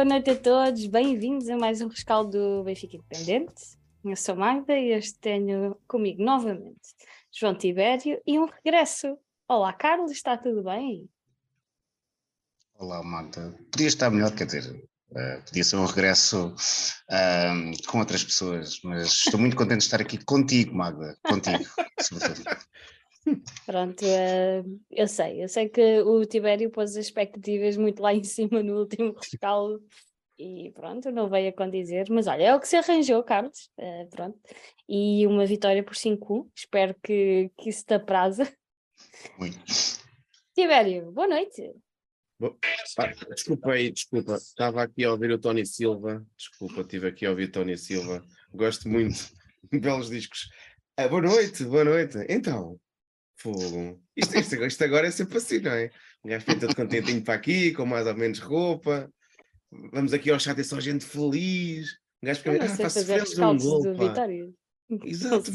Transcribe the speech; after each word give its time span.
boa 0.00 0.08
noite 0.08 0.30
a 0.30 0.36
todos, 0.36 0.86
bem-vindos 0.86 1.46
a 1.50 1.58
mais 1.58 1.82
um 1.82 1.88
rescaldo 1.88 2.30
do 2.30 2.64
Benfica 2.64 2.96
Independente. 2.96 3.76
Eu 4.02 4.16
sou 4.16 4.34
Magda 4.34 4.72
e 4.72 4.96
hoje 4.96 5.12
tenho 5.12 5.76
comigo 5.86 6.22
novamente 6.22 6.80
João 7.30 7.54
Tibério 7.54 8.18
e 8.26 8.38
um 8.38 8.46
regresso. 8.46 9.18
Olá, 9.46 9.74
Carlos, 9.74 10.10
está 10.10 10.38
tudo 10.38 10.62
bem? 10.62 11.06
Olá, 12.78 13.02
Magda. 13.02 13.54
Podia 13.70 13.88
estar 13.88 14.08
melhor, 14.08 14.34
quer 14.34 14.46
dizer, 14.46 14.72
uh, 15.10 15.44
podia 15.44 15.64
ser 15.64 15.76
um 15.76 15.84
regresso 15.84 16.46
uh, 16.48 17.86
com 17.86 17.98
outras 17.98 18.24
pessoas, 18.24 18.80
mas 18.82 19.06
estou 19.08 19.38
muito 19.38 19.54
contente 19.54 19.80
de 19.80 19.84
estar 19.84 20.00
aqui 20.00 20.16
contigo, 20.24 20.74
Magda, 20.74 21.14
contigo, 21.22 21.62
sobretudo. 22.00 22.42
Pronto, 23.66 24.04
uh, 24.04 24.80
eu 24.90 25.06
sei, 25.06 25.42
eu 25.42 25.48
sei 25.48 25.68
que 25.68 26.00
o 26.00 26.24
Tibério 26.24 26.70
pôs 26.70 26.92
as 26.92 27.04
expectativas 27.04 27.76
muito 27.76 28.02
lá 28.02 28.14
em 28.14 28.24
cima 28.24 28.62
no 28.62 28.78
último 28.78 29.12
rescaldo 29.12 29.82
e 30.38 30.72
pronto, 30.72 31.10
não 31.10 31.28
veio 31.28 31.50
a 31.50 31.52
condizer, 31.52 32.06
mas 32.08 32.26
olha, 32.26 32.44
é 32.44 32.54
o 32.54 32.60
que 32.60 32.66
se 32.66 32.76
arranjou, 32.76 33.22
Carlos, 33.22 33.70
uh, 33.78 34.08
pronto, 34.08 34.38
e 34.88 35.26
uma 35.26 35.44
vitória 35.44 35.82
por 35.82 35.94
5-1, 35.94 36.48
espero 36.56 36.94
que, 37.02 37.50
que 37.58 37.68
isso 37.68 37.84
te 37.84 37.94
apraza. 37.94 38.50
Muito. 39.38 39.60
Tibério, 40.54 41.12
boa 41.12 41.28
noite. 41.28 41.74
Bom, 42.38 42.56
desculpa 43.28 43.72
aí, 43.72 43.92
desculpa, 43.92 44.36
estava 44.36 44.82
aqui 44.82 45.04
a 45.04 45.12
ouvir 45.12 45.30
o 45.30 45.38
Tony 45.38 45.66
Silva, 45.66 46.26
desculpa, 46.38 46.80
estive 46.80 47.08
aqui 47.08 47.26
a 47.26 47.30
ouvir 47.30 47.50
o 47.50 47.52
Tony 47.52 47.76
Silva, 47.76 48.24
gosto 48.54 48.88
muito, 48.88 49.30
belos 49.70 50.08
discos. 50.08 50.48
Ah, 50.96 51.06
boa 51.06 51.20
noite, 51.20 51.64
boa 51.64 51.84
noite. 51.84 52.16
Então, 52.30 52.80
Fogo. 53.40 53.98
Isto, 54.14 54.36
isto, 54.38 54.54
isto, 54.56 54.84
agora 54.84 55.06
é 55.06 55.10
sempre 55.10 55.38
assim, 55.38 55.60
não 55.60 55.72
é? 55.72 55.90
O 56.22 56.28
gajo 56.28 56.44
fica 56.44 56.60
todo 56.60 56.76
contentinho 56.76 57.22
para 57.22 57.34
aqui, 57.34 57.72
com 57.72 57.86
mais 57.86 58.06
ou 58.06 58.14
menos 58.14 58.38
roupa. 58.38 59.10
Vamos 59.92 60.12
aqui 60.12 60.30
ao 60.30 60.38
chat, 60.38 60.60
é 60.60 60.62
só 60.62 60.78
gente 60.78 61.04
feliz. 61.04 61.92
O 62.22 62.26
gajo 62.26 62.40
fica, 62.42 62.64
ah, 62.64 62.68
faço 62.68 63.06
feliz 63.06 63.38
um 63.38 63.56
gol. 63.56 63.82
Exato. 65.04 65.52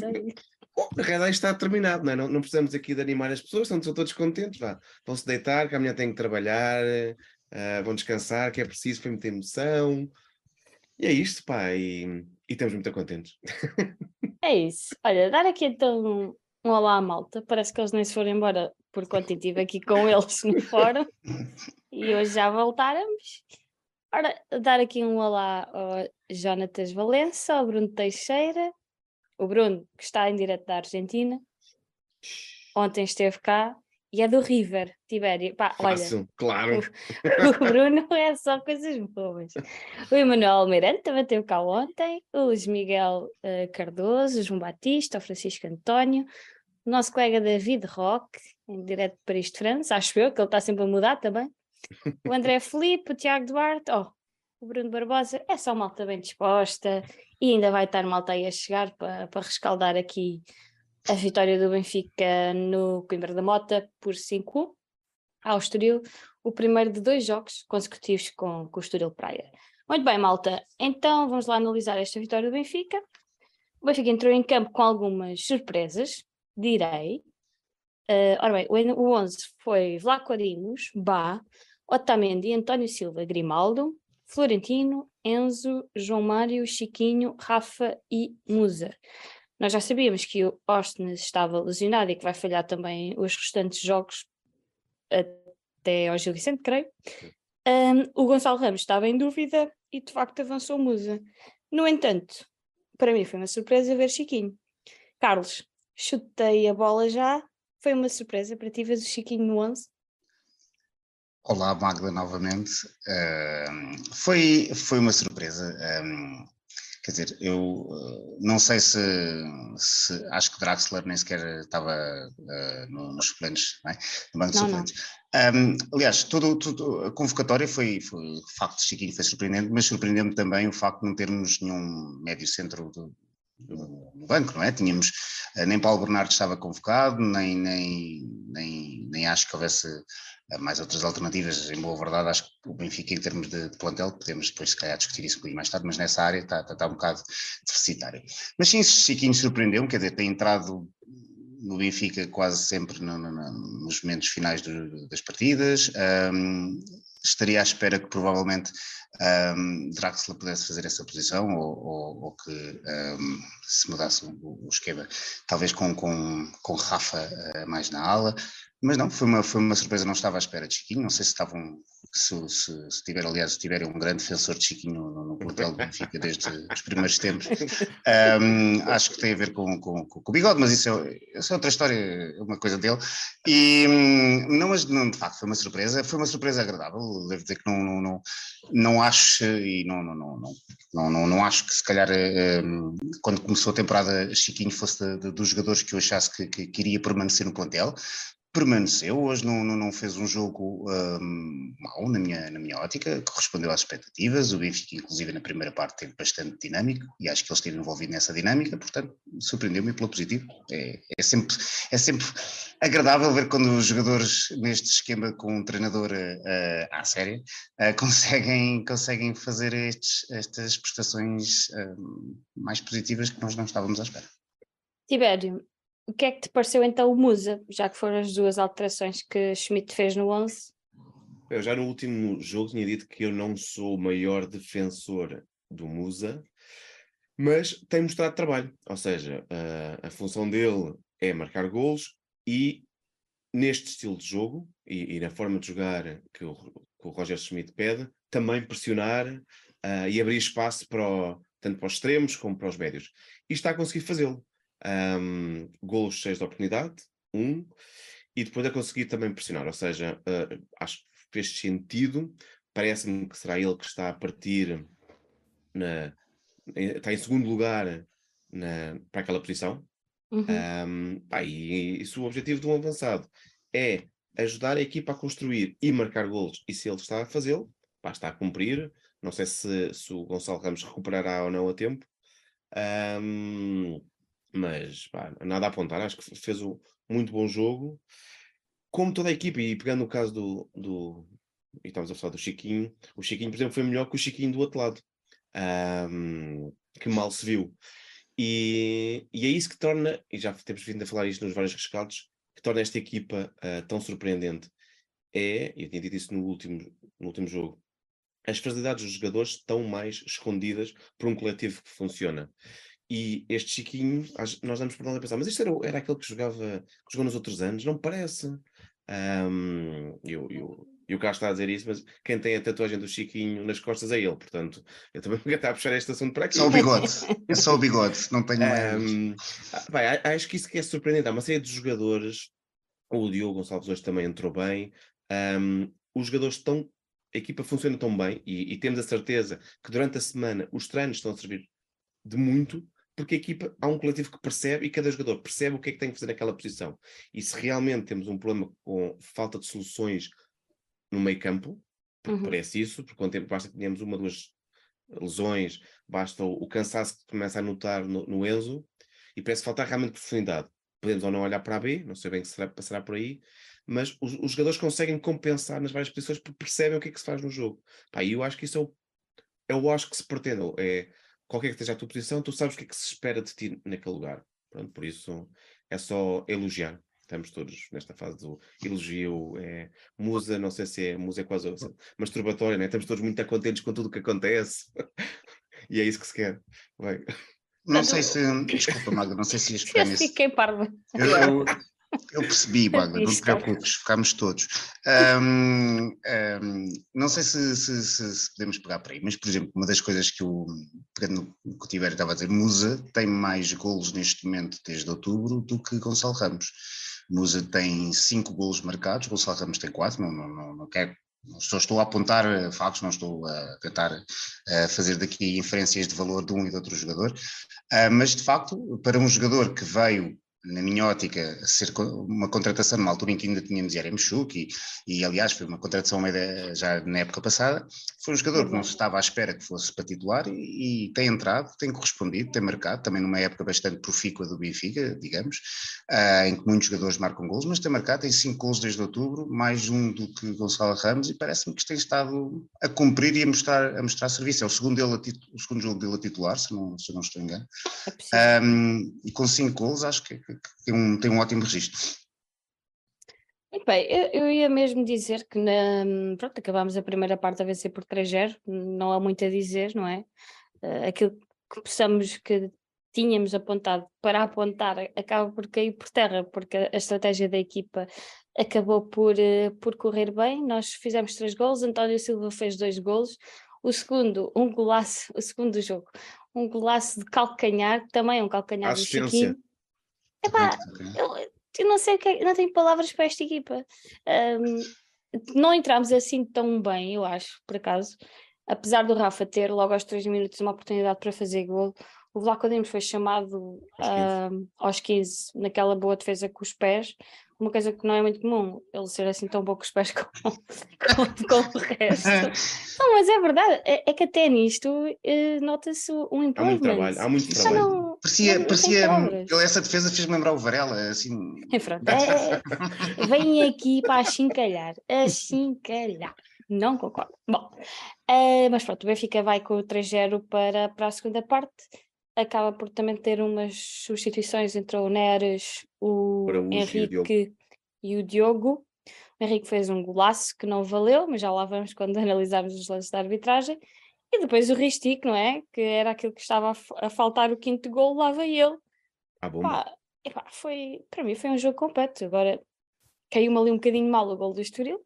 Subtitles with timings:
[0.76, 2.16] Bom, a realidade está terminado, não é?
[2.16, 4.80] Não, não, precisamos aqui de animar as pessoas, estão todos contentes, vá.
[5.06, 9.12] Vão se deitar, que amanhã têm que trabalhar, uh, vão descansar, que é preciso, foi
[9.12, 10.10] muita emoção.
[10.98, 12.06] E é isto, pá, e,
[12.50, 13.38] e estamos muito contentes.
[14.44, 14.96] É isso.
[15.04, 17.44] Olha, dar aqui então um olá à malta.
[17.44, 21.06] Parece que eles nem se foram embora por quanto estive aqui com eles no fórum
[21.92, 23.44] e hoje já voltáramos.
[24.12, 28.74] Ora, dar aqui um olá ao Jonatas Valença, ao Bruno Teixeira,
[29.38, 31.40] o Bruno que está em direto da Argentina.
[32.76, 33.76] Ontem esteve cá
[34.12, 35.54] e é do River, Tibério.
[35.56, 36.80] Pá, Fácil, olha, claro.
[36.80, 39.52] O, o, Bruno é só coisas boas.
[40.10, 45.18] O Emanuel Almeirante também teve cá ontem, o Luís Miguel uh, Cardoso, o João Batista,
[45.18, 46.26] o Francisco António,
[46.86, 50.48] o nosso colega David Roque, em direto de Paris de França, acho eu, que ele
[50.48, 51.50] está sempre a mudar também.
[52.28, 54.08] O André Felipe, o Tiago Duarte, oh,
[54.62, 57.04] o Bruno Barbosa, é só malta bem disposta
[57.42, 60.42] e ainda vai estar malta aí a chegar para, para rescaldar aqui
[61.08, 64.76] a vitória do Benfica no Coimbra da Mota por 5
[65.44, 66.02] ao Estoril,
[66.44, 69.52] o primeiro de dois jogos consecutivos com, com o Estoril Praia.
[69.88, 73.00] Muito bem, malta, então vamos lá analisar esta vitória do Benfica.
[73.80, 76.24] O Benfica entrou em campo com algumas surpresas,
[76.56, 77.24] direi.
[78.10, 81.42] Uh, ora bem, o 11 foi Vlaco Arimos, Bá,
[81.88, 83.96] Otamendi, António Silva, Grimaldo,
[84.28, 88.96] Florentino, Enzo, João Mário, Chiquinho, Rafa e Musa.
[89.60, 93.80] Nós já sabíamos que o Austin estava lesionado e que vai falhar também os restantes
[93.80, 94.28] jogos
[95.10, 96.88] até ao Gil Vicente, creio.
[97.68, 101.22] Um, o Gonçalo Ramos estava em dúvida e de facto avançou Musa.
[101.72, 102.46] No entanto,
[102.98, 104.58] para mim foi uma surpresa ver Chiquinho.
[105.20, 107.42] Carlos, chutei a bola já.
[107.82, 109.88] Foi uma surpresa para ti ver o Chiquinho no 11?
[111.44, 112.72] Olá, Magda, novamente.
[113.08, 115.78] Uh, foi, foi uma surpresa.
[116.04, 116.44] Um,
[117.04, 119.00] quer dizer, eu uh, não sei se,
[119.78, 123.98] se, Acho que Draxler nem sequer estava uh, no, nos suplentes, não é?
[124.34, 125.04] no banco de suplentes.
[125.36, 128.20] Um, aliás, tudo, a convocatória foi, foi.
[128.26, 132.20] O facto de Chiquinho foi surpreendente, mas surpreendeu-me também o facto de não termos nenhum
[132.24, 133.16] médio centro do,
[133.60, 134.72] no banco, não é?
[134.72, 135.12] Tínhamos,
[135.56, 139.88] eh, nem Paulo Bernardo estava convocado, nem, nem, nem, nem acho que houvesse
[140.52, 144.12] eh, mais outras alternativas, em boa verdade, acho que o Benfica em termos de, plantel,
[144.12, 146.88] podemos depois se calhar discutir isso um mais tarde, mas nessa área está, está, está
[146.88, 147.22] um bocado
[147.66, 148.22] deficitário.
[148.58, 150.88] Mas sim, Chiquinho surpreendeu, quer dizer, tem entrado
[151.62, 155.92] no Benfica quase sempre no, no, nos momentos finais do, das partidas,
[156.34, 156.80] um,
[157.24, 158.72] estaria à espera que provavelmente
[159.56, 164.70] um, Draxler pudesse fazer essa posição ou, ou, ou que um, se mudasse o, o,
[164.70, 165.08] esquema,
[165.48, 168.36] talvez com, com, com Rafa uh, mais na ala,
[168.86, 171.26] mas não, foi uma, foi uma surpresa, não estava à espera de Chiquinho, não sei
[171.26, 171.80] se estavam,
[172.14, 175.72] se, se, se tiver, aliás, se tiverem um grande defensor de Chiquinho no, no plantel
[175.72, 177.48] do Benfica desde os primeiros tempos,
[178.40, 181.52] um, acho que tem a ver com, com, com, o bigode, mas isso é, isso
[181.52, 183.00] é outra história, é uma coisa dele,
[183.48, 187.42] e hum, não, mas não, de facto foi uma surpresa, foi uma surpresa agradável, devo
[187.42, 188.22] dizer que não, não, não,
[188.72, 190.40] não acho, e não, não, não,
[190.94, 192.08] não, não, não, acho que se calhar
[192.64, 196.46] um, quando começou a temporada Chiquinho fosse de, de, dos jogadores que eu achasse que,
[196.46, 197.96] que, que iria permanecer no plantel,
[198.56, 203.22] permaneceu, hoje não, não, não fez um jogo um, mau na minha, na minha ótica,
[203.22, 207.52] correspondeu às expectativas, o Benfica inclusive na primeira parte teve bastante dinâmico e acho que
[207.52, 211.54] ele esteve envolvido nessa dinâmica, portanto surpreendeu-me pelo positivo, é, é, sempre,
[211.92, 212.26] é sempre
[212.80, 217.44] agradável ver quando os jogadores neste esquema com um treinador uh, à série
[217.82, 224.04] uh, conseguem, conseguem fazer estes, estas prestações uh, mais positivas que nós não estávamos à
[224.04, 224.26] espera.
[225.10, 225.62] Tibério,
[226.08, 229.24] o que é que te pareceu então o Musa, já que foram as duas alterações
[229.24, 230.74] que Schmidt fez no 11?
[231.50, 235.88] Eu já no último jogo tinha dito que eu não sou o maior defensor do
[235.88, 236.44] Musa,
[237.38, 238.74] mas tem mostrado trabalho.
[238.88, 242.16] Ou seja, a, a função dele é marcar golos
[242.48, 242.84] e
[243.54, 247.38] neste estilo de jogo e, e na forma de jogar que o, que o Roger
[247.38, 252.58] Schmidt pede, também pressionar uh, e abrir espaço para o, tanto para os extremos como
[252.58, 253.12] para os médios.
[253.50, 254.46] E está a conseguir fazê-lo.
[254.86, 256.96] Um, golos cheios de oportunidade,
[257.34, 257.66] um,
[258.36, 262.36] e depois a conseguir também pressionar, ou seja, uh, acho que fez sentido,
[262.74, 264.86] parece-me que será ele que está a partir,
[265.74, 266.14] na,
[266.76, 268.06] está em segundo lugar
[268.52, 269.86] na, para aquela posição,
[270.32, 270.46] uhum.
[270.88, 273.28] um, pá, e, e se o objetivo de um avançado
[273.74, 277.72] é ajudar a equipa a construir e marcar golos, e se ele está a fazê-lo,
[278.06, 282.06] está a cumprir, não sei se, se o Gonçalo Ramos recuperará ou não a tempo,
[283.22, 284.02] um,
[284.58, 288.00] mas pá, nada a apontar, acho que fez um muito bom jogo.
[288.92, 291.28] Como toda a equipe, e pegando o caso do, do
[291.84, 294.52] e estamos a falar do Chiquinho, o Chiquinho, por exemplo, foi melhor que o Chiquinho
[294.52, 295.02] do outro lado,
[296.10, 297.76] um, que mal se viu.
[298.38, 301.74] E, e, é isso que torna, e já temos vindo a falar isto nos vários
[301.74, 304.70] rescaldos, que torna esta equipa uh, tão surpreendente.
[305.34, 306.80] É, eu tinha dito isso no último,
[307.20, 307.82] no último jogo,
[308.48, 312.50] as fragilidades dos jogadores estão mais escondidas por um coletivo que funciona.
[313.10, 314.28] E este Chiquinho,
[314.64, 317.26] nós damos por nada a pensar, mas isto era, era aquele que jogava, que jogou
[317.26, 317.86] nos outros anos?
[317.86, 318.48] Não parece.
[319.08, 323.08] Um, eu, eu, eu cá está a dizer isso, mas quem tem a tatuagem do
[323.08, 326.46] Chiquinho nas costas é ele, portanto, eu também vou estar a puxar este assunto para
[326.46, 326.58] aqui.
[326.58, 327.08] Só o bigode,
[327.48, 329.36] é só o bigode, não tenho um,
[329.92, 331.28] bem, acho que isso que é surpreendente.
[331.28, 332.50] Há uma série de jogadores,
[333.12, 334.92] o Diogo Gonçalves hoje também entrou bem,
[335.60, 336.90] um, os jogadores estão
[337.34, 340.88] a equipa funciona tão bem e, e, temos a certeza que durante a semana os
[340.88, 341.70] treinos estão a servir
[342.24, 345.80] de muito, porque a equipa há um coletivo que percebe e cada jogador percebe o
[345.80, 347.00] que é que tem que fazer naquela posição.
[347.34, 350.30] E se realmente temos um problema com falta de soluções
[351.12, 351.82] no meio campo,
[352.28, 352.44] uhum.
[352.44, 354.52] parece isso, porque quando tempo basta que tenhamos uma, duas
[355.10, 358.86] lesões, basta o, o cansaço que começa a notar no, no Enzo,
[359.36, 360.68] e parece faltar realmente profundidade.
[361.02, 363.40] Podemos ou não olhar para a B, não sei bem se será, passará por aí,
[363.86, 367.20] mas os, os, jogadores conseguem compensar nas várias posições porque percebem o que é que
[367.20, 367.82] se faz no jogo.
[368.12, 368.96] Pá, e eu acho que isso é o,
[369.70, 370.74] é o acho que se pretende.
[370.80, 371.10] É,
[371.48, 373.54] qualquer que esteja a tua posição, tu sabes o que é que se espera de
[373.54, 374.44] ti naquele lugar.
[374.70, 375.50] Pronto, por isso
[375.90, 377.00] é só elogiar.
[377.22, 381.74] Estamos todos nesta fase do elogio, é, musa, não sei se é musa é quase
[382.20, 382.86] masturbatória, né?
[382.86, 384.92] estamos todos muito contentes com tudo o que acontece
[385.90, 386.62] e é isso que se quer.
[387.00, 387.26] Bem.
[387.88, 388.40] Não sei se.
[388.66, 390.28] Desculpa, Magda, não sei se ias pegar nesse.
[390.28, 390.92] Fiquei parva.
[391.14, 391.66] Eu, eu,
[392.32, 394.68] eu percebi, Magda, não te preocupes, ficámos todos.
[395.42, 399.72] Um, um, não sei se, se, se, se, podemos pegar por aí, mas, por exemplo,
[399.76, 400.66] uma das coisas que o,
[401.14, 405.10] pegando no que o Tiberio estava a dizer, Musa tem mais golos neste momento desde
[405.10, 406.72] outubro do que Gonçalo Ramos.
[407.30, 411.16] Musa tem cinco golos marcados, Gonçalo Ramos tem quatro, não, não, não, não quero
[411.60, 414.12] só estou a apontar eh, factos, não estou a tentar
[414.68, 418.44] a fazer daqui inferências de valor de um e de outro jogador, uh, mas de
[418.44, 423.38] facto, para um jogador que veio na minha ótica, ser uma contratação numa altura em
[423.38, 424.68] que ainda tínhamos Yaremchuk
[425.08, 426.22] e, e aliás foi uma contratação
[426.74, 427.86] já na época passada,
[428.24, 431.14] foi um jogador que não se estava à espera que fosse para titular e, e,
[431.14, 435.58] tem entrado, tem correspondido, tem marcado, também numa época bastante profícua do Benfica, digamos,
[436.12, 439.48] uh, em que muitos jogadores marcam gols, mas tem marcado, tem cinco gols desde outubro,
[439.48, 443.48] mais um do que Gonçalo Ramos e parece-me que tem estado a cumprir e a
[443.48, 446.74] mostrar, a mostrar serviço, é o segundo, dele o segundo jogo dele a titular, se
[446.74, 447.68] não, se não estou engano,
[448.34, 450.40] é um, e com cinco gols acho que
[450.86, 452.00] tem um, tem um ótimo registro.
[453.86, 456.06] Bem, eu, eu, ia mesmo dizer que na,
[456.38, 460.08] pronto, acabámos a primeira parte a vencer por 3-0, não há muito a dizer, não
[460.08, 460.24] é?
[460.82, 461.32] Uh, aquilo
[461.72, 462.72] que possamos que
[463.12, 468.08] tínhamos apontado para apontar acaba por cair por terra, porque a, estratégia da equipa
[468.58, 470.66] acabou por, uh, por correr bem.
[470.66, 473.38] Nós fizemos três gols, António Silva fez dois gols,
[473.84, 476.08] o segundo, um golaço, o segundo jogo,
[476.56, 479.58] um golaço de calcanhar, também um calcanhar do Chiquinho.
[480.46, 480.78] Epá,
[481.18, 481.36] eu,
[481.80, 483.86] eu não sei o que é, não tenho palavras para esta equipa.
[484.28, 484.76] Um,
[485.54, 488.16] não entramos assim tão bem, eu acho, por acaso.
[488.68, 491.94] Apesar do Rafa ter logo aos 3 minutos uma oportunidade para fazer gol,
[492.34, 494.56] o Vlaco Dimos foi chamado aos 15.
[494.56, 497.16] Uh, aos 15 naquela boa defesa com os pés,
[497.60, 500.12] uma coisa que não é muito comum, ele ser assim tão bom com os pés
[500.12, 502.28] com, com, com o resto.
[503.00, 506.58] não, mas é verdade, é, é que até nisto uh, nota-se um improvement.
[506.58, 507.76] Há muito trabalho, há muito trabalho.
[507.76, 511.56] Não, parecia, não, parecia essa defesa fez-me lembrar o Varela, assim.
[511.72, 516.36] É, pronto, é, vem aqui para achincalhar, achincalhar.
[516.68, 517.34] Não concordo.
[517.48, 517.70] Bom,
[518.30, 521.72] uh, mas pronto, o Benfica vai com o 3-0 para, para a segunda parte
[522.36, 527.54] acaba por também ter umas substituições entre o Neres, o Henrique
[528.04, 528.86] e o Diogo.
[529.40, 532.88] O Henrique fez um golaço que não valeu, mas já lá vamos quando analisarmos os
[532.88, 533.80] lances da arbitragem.
[534.34, 535.62] E depois o Ristic, não é?
[535.72, 538.78] Que era aquilo que estava a, a faltar o quinto gol, lá veio ele.
[539.42, 539.62] Ah, bom.
[539.62, 542.26] Pá, epá, foi, para mim foi um jogo completo.
[542.26, 542.62] Agora
[543.30, 545.00] caiu-me ali um bocadinho mal o gol do Estoril,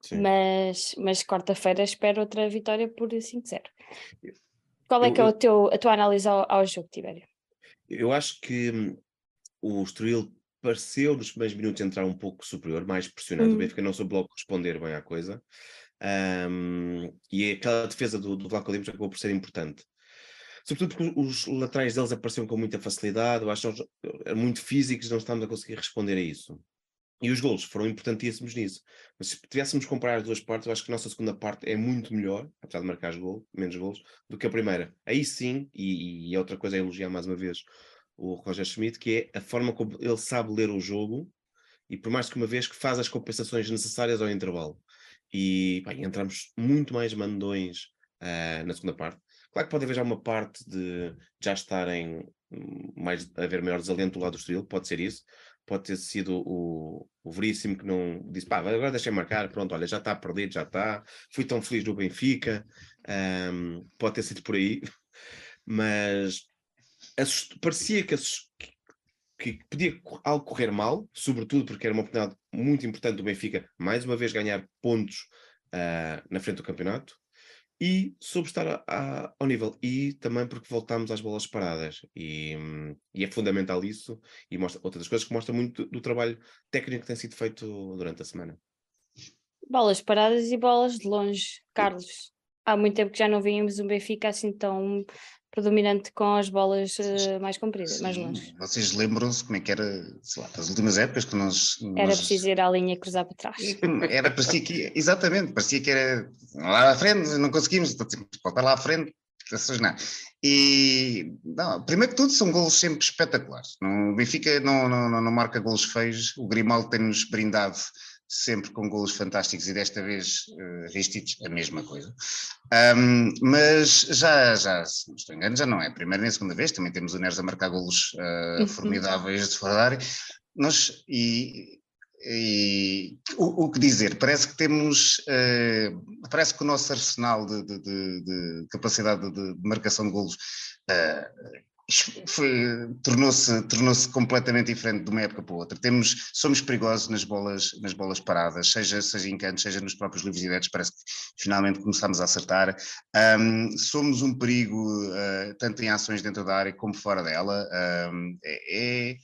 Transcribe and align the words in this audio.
Sim. 0.00 0.20
mas, 0.20 0.94
mas 0.98 1.22
quarta-feira 1.22 1.82
espero 1.82 2.20
outra 2.20 2.48
vitória 2.48 2.88
por 2.88 3.08
5-0. 3.08 3.62
Qual 4.88 5.04
é 5.04 5.08
Eu- 5.08 5.14
que 5.14 5.20
é 5.20 5.24
o 5.24 5.28
eu- 5.28 5.32
teu, 5.32 5.66
a 5.68 5.78
tua 5.78 5.92
análise 5.92 6.26
ao, 6.28 6.46
ao 6.50 6.66
jogo, 6.66 6.88
Tibério? 6.90 7.22
Eu 7.88 8.12
acho 8.12 8.40
que 8.40 8.70
hum, 8.70 8.96
o 9.62 9.82
Estoril 9.82 10.32
pareceu 10.60 11.16
nos 11.16 11.30
primeiros 11.30 11.56
minutos 11.56 11.80
entrar 11.80 12.04
um 12.04 12.16
pouco 12.16 12.44
superior, 12.46 12.86
mais 12.86 13.08
pressionado. 13.08 13.50
Hum. 13.50 13.54
O 13.54 13.58
Benfica 13.58 13.82
não 13.82 13.92
soube 13.92 14.14
logo 14.14 14.28
responder 14.36 14.80
bem 14.80 14.94
à 14.94 15.02
coisa. 15.02 15.42
Ahm, 16.00 17.10
e 17.32 17.52
aquela 17.52 17.86
defesa 17.86 18.18
do, 18.18 18.36
do 18.36 18.48
Vlaco 18.48 18.72
Dimos 18.72 18.88
acabou 18.88 19.08
por 19.10 19.18
ser 19.18 19.30
importante. 19.30 19.84
Sobretudo 20.64 20.96
porque 20.96 21.20
os 21.20 21.46
laterais 21.46 21.94
deles 21.94 22.12
apareciam 22.12 22.46
com 22.46 22.56
muita 22.56 22.78
facilidade, 22.78 23.42
eu 23.44 23.50
acho 23.50 23.62
que 23.62 23.68
eles 23.68 24.20
eram 24.26 24.38
muito 24.38 24.60
físicos, 24.62 25.10
não 25.10 25.18
estávamos 25.18 25.46
a 25.46 25.48
conseguir 25.48 25.76
responder 25.76 26.16
a 26.16 26.20
isso. 26.20 26.60
E 27.20 27.30
os 27.30 27.40
golos 27.40 27.64
foram 27.64 27.86
importantíssimos 27.86 28.54
nisso. 28.54 28.80
Mas 29.18 29.28
se 29.28 29.40
tivéssemos 29.48 29.84
que 29.84 29.88
comparar 29.88 30.16
as 30.16 30.22
duas 30.22 30.40
partes, 30.40 30.66
eu 30.66 30.72
acho 30.72 30.84
que 30.84 30.90
a 30.90 30.94
nossa 30.94 31.08
segunda 31.08 31.34
parte 31.34 31.68
é 31.68 31.76
muito 31.76 32.14
melhor, 32.14 32.48
apesar 32.62 32.80
de 32.80 32.86
marcar 32.86 33.16
gol, 33.16 33.46
menos 33.52 33.74
golos, 33.74 34.02
do 34.28 34.38
que 34.38 34.46
a 34.46 34.50
primeira. 34.50 34.94
Aí 35.04 35.24
sim, 35.24 35.68
e, 35.74 36.30
e 36.30 36.34
é 36.34 36.38
outra 36.38 36.56
coisa 36.56 36.76
a 36.76 36.78
elogiar 36.78 37.08
mais 37.08 37.26
uma 37.26 37.34
vez 37.36 37.64
o 38.16 38.34
Roger 38.34 38.64
Schmidt, 38.64 38.98
que 38.98 39.30
é 39.32 39.38
a 39.38 39.40
forma 39.40 39.72
como 39.72 39.96
ele 40.00 40.16
sabe 40.16 40.52
ler 40.52 40.70
o 40.70 40.80
jogo 40.80 41.30
e 41.88 41.96
por 41.96 42.10
mais 42.10 42.28
que 42.28 42.36
uma 42.36 42.46
vez 42.46 42.66
que 42.66 42.74
faz 42.74 42.98
as 42.98 43.08
compensações 43.08 43.70
necessárias 43.70 44.20
ao 44.20 44.30
intervalo. 44.30 44.78
E 45.32 45.82
entramos 45.98 46.52
muito 46.56 46.92
mais 46.94 47.14
mandões 47.14 47.88
ah, 48.20 48.64
na 48.64 48.74
segunda 48.74 48.94
parte. 48.94 49.20
Claro 49.52 49.68
que 49.68 49.70
pode 49.70 49.84
haver 49.84 49.94
já 49.94 50.02
uma 50.02 50.20
parte 50.20 50.68
de 50.68 51.14
já 51.40 51.52
estarem 51.52 52.24
hum, 52.50 52.92
mais 52.96 53.30
haver 53.36 53.62
maior 53.62 53.80
desalento 53.80 54.18
do 54.18 54.22
lado 54.22 54.32
do 54.32 54.38
Estoril, 54.38 54.64
pode 54.64 54.88
ser 54.88 55.00
isso. 55.00 55.22
Pode 55.68 55.84
ter 55.84 55.96
sido 55.98 56.42
o, 56.46 57.06
o 57.22 57.30
Veríssimo 57.30 57.76
que 57.76 57.84
não 57.84 58.22
disse, 58.32 58.46
pá, 58.46 58.56
agora 58.58 58.90
deixem 58.90 59.12
marcar, 59.12 59.50
pronto, 59.50 59.74
olha, 59.74 59.86
já 59.86 59.98
está 59.98 60.16
perdido, 60.16 60.54
já 60.54 60.62
está. 60.62 61.04
Fui 61.30 61.44
tão 61.44 61.60
feliz 61.60 61.84
no 61.84 61.94
Benfica, 61.94 62.66
ahm, 63.06 63.82
pode 63.98 64.14
ter 64.16 64.22
sido 64.22 64.42
por 64.42 64.54
aí, 64.56 64.80
mas 65.66 66.44
assust- 67.18 67.58
parecia 67.60 68.02
que, 68.02 68.14
assus- 68.14 68.50
que- 69.38 69.58
podia 69.70 70.00
algo 70.24 70.44
correr 70.44 70.70
mal, 70.72 71.08
sobretudo 71.12 71.66
porque 71.66 71.86
era 71.86 71.94
uma 71.94 72.02
oportunidade 72.02 72.36
muito 72.52 72.86
importante 72.86 73.16
do 73.16 73.22
Benfica, 73.22 73.68
mais 73.78 74.04
uma 74.06 74.16
vez 74.16 74.32
ganhar 74.32 74.66
pontos 74.80 75.28
ah, 75.72 76.22
na 76.30 76.40
frente 76.40 76.56
do 76.56 76.62
campeonato, 76.62 77.14
e 77.80 78.16
soube 78.20 78.48
estar 78.48 78.66
a- 78.66 78.84
a- 78.88 79.34
ao 79.38 79.46
nível, 79.46 79.78
e 79.82 80.14
também 80.14 80.46
porque 80.48 80.66
voltámos 80.68 81.10
às 81.10 81.20
bolas 81.20 81.46
paradas, 81.46 82.00
e, 82.14 82.56
e 83.14 83.24
é 83.24 83.30
fundamental 83.30 83.84
isso, 83.84 84.20
e 84.50 84.58
mostra 84.58 84.80
outras 84.84 85.06
coisas 85.08 85.26
que 85.26 85.32
mostra 85.34 85.54
muito 85.54 85.84
do, 85.84 85.90
do 85.92 86.00
trabalho 86.00 86.38
técnico 86.70 87.02
que 87.02 87.06
tem 87.06 87.16
sido 87.16 87.34
feito 87.36 87.96
durante 87.96 88.22
a 88.22 88.24
semana. 88.24 88.58
Bolas 89.68 90.00
paradas 90.00 90.50
e 90.50 90.56
bolas 90.56 90.98
de 90.98 91.06
longe, 91.08 91.62
Carlos. 91.74 92.32
Há 92.64 92.76
muito 92.76 92.96
tempo 92.96 93.12
que 93.12 93.18
já 93.18 93.28
não 93.28 93.40
víamos 93.40 93.78
um 93.78 93.86
Benfica 93.86 94.28
assim 94.28 94.52
tão 94.52 95.04
predominante 95.50 96.12
com 96.12 96.34
as 96.36 96.48
bolas 96.48 96.96
eh, 96.98 97.38
mais 97.38 97.56
compridas, 97.58 98.00
mais 98.00 98.14
Sim, 98.16 98.26
longe. 98.26 98.54
Vocês 98.58 98.92
lembram-se 98.92 99.44
como 99.44 99.56
é 99.56 99.60
que 99.60 99.72
era, 99.72 100.04
sei 100.22 100.42
lá, 100.42 100.48
nas 100.56 100.68
últimas 100.68 100.98
épocas 100.98 101.24
que 101.24 101.34
nós. 101.36 101.76
Era 101.96 102.08
nós- 102.08 102.18
preciso 102.18 102.48
ir 102.48 102.60
à 102.60 102.70
linha 102.70 102.94
e 102.94 102.96
cruzar 102.98 103.24
para 103.24 103.36
trás. 103.36 103.76
Era, 104.10 104.30
parecia 104.30 104.60
que, 104.60 104.92
exatamente, 104.94 105.52
parecia 105.52 105.80
que 105.80 105.90
era 105.90 106.30
lá 106.54 106.90
à 106.90 106.96
frente, 106.96 107.28
não 107.38 107.50
conseguimos, 107.50 107.96
voltar 108.44 108.62
lá 108.62 108.74
à 108.74 108.76
frente, 108.76 109.14
não. 109.80 109.94
E, 110.44 111.32
não, 111.44 111.82
primeiro 111.84 112.12
que 112.12 112.16
tudo, 112.16 112.32
são 112.32 112.52
golos 112.52 112.74
sempre 112.74 113.02
espetaculares. 113.02 113.76
O 113.82 114.14
Benfica 114.14 114.60
não, 114.60 114.88
não, 114.88 115.08
não, 115.08 115.20
não 115.20 115.32
marca 115.32 115.58
golos 115.58 115.84
feios, 115.84 116.36
o 116.36 116.46
Grimaldo 116.46 116.88
tem-nos 116.90 117.28
brindado 117.28 117.76
sempre 118.28 118.70
com 118.70 118.88
golos 118.90 119.12
fantásticos 119.12 119.66
e 119.68 119.72
desta 119.72 120.02
vez, 120.02 120.46
uh, 120.48 120.92
Ristich, 120.92 121.38
a 121.44 121.48
mesma 121.48 121.82
coisa. 121.82 122.14
Um, 122.96 123.32
mas 123.40 124.02
já, 124.02 124.54
já, 124.54 124.84
se 124.84 125.08
não 125.08 125.16
estou 125.16 125.34
engano, 125.34 125.56
já 125.56 125.64
não 125.64 125.80
é 125.80 125.86
a 125.86 125.92
primeira 125.92 126.20
nem 126.20 126.28
a 126.28 126.32
segunda 126.32 126.54
vez, 126.54 126.70
também 126.70 126.92
temos 126.92 127.14
o 127.14 127.18
Neres 127.18 127.38
a 127.38 127.42
marcar 127.42 127.70
golos 127.70 128.12
uh, 128.14 128.66
formidáveis 128.66 129.48
de 129.48 129.56
fora 129.56 129.74
da 129.74 129.84
área. 129.84 129.98
Nós, 130.54 131.04
e, 131.08 131.80
e 132.26 133.16
o, 133.38 133.64
o, 133.64 133.70
que 133.70 133.78
dizer? 133.78 134.18
Parece 134.18 134.48
que 134.48 134.56
temos, 134.56 135.20
uh, 135.20 136.28
parece 136.28 136.52
que 136.52 136.62
o 136.62 136.66
nosso 136.66 136.92
arsenal 136.92 137.46
de, 137.46 137.62
de, 137.62 137.78
de, 137.78 138.24
de 138.24 138.66
capacidade 138.70 139.30
de, 139.32 139.56
marcação 139.62 140.04
de 140.04 140.12
golos 140.12 140.34
uh, 140.34 141.67
tornou-se 143.02 143.62
tornou 143.62 143.94
completamente 144.12 144.66
diferente 144.66 145.04
de 145.04 145.10
uma 145.10 145.22
época 145.22 145.42
para 145.42 145.54
outra. 145.54 145.78
Temos, 145.78 146.30
somos 146.34 146.60
perigosos 146.60 147.08
nas 147.08 147.24
bolas, 147.24 147.70
nas 147.80 147.94
bolas 147.94 148.20
paradas, 148.20 148.70
seja, 148.70 149.00
seja 149.00 149.28
em 149.28 149.38
cantos, 149.38 149.62
seja 149.62 149.80
nos 149.80 149.94
próprios 149.94 150.22
livros 150.22 150.42
diretos, 150.42 150.68
parece 150.68 150.92
que 150.92 151.42
finalmente 151.42 151.80
começamos 151.80 152.20
a 152.20 152.24
acertar. 152.24 152.76
Um, 153.40 153.70
somos 153.78 154.20
um 154.20 154.36
perigo, 154.36 154.76
uh, 154.76 155.54
tanto 155.58 155.82
em 155.82 155.88
ações 155.88 156.20
dentro 156.20 156.44
da 156.44 156.56
área 156.56 156.72
como 156.72 156.94
fora 156.94 157.22
dela. 157.22 157.66
Um, 158.12 158.38
é, 158.44 159.10
é 159.10 159.16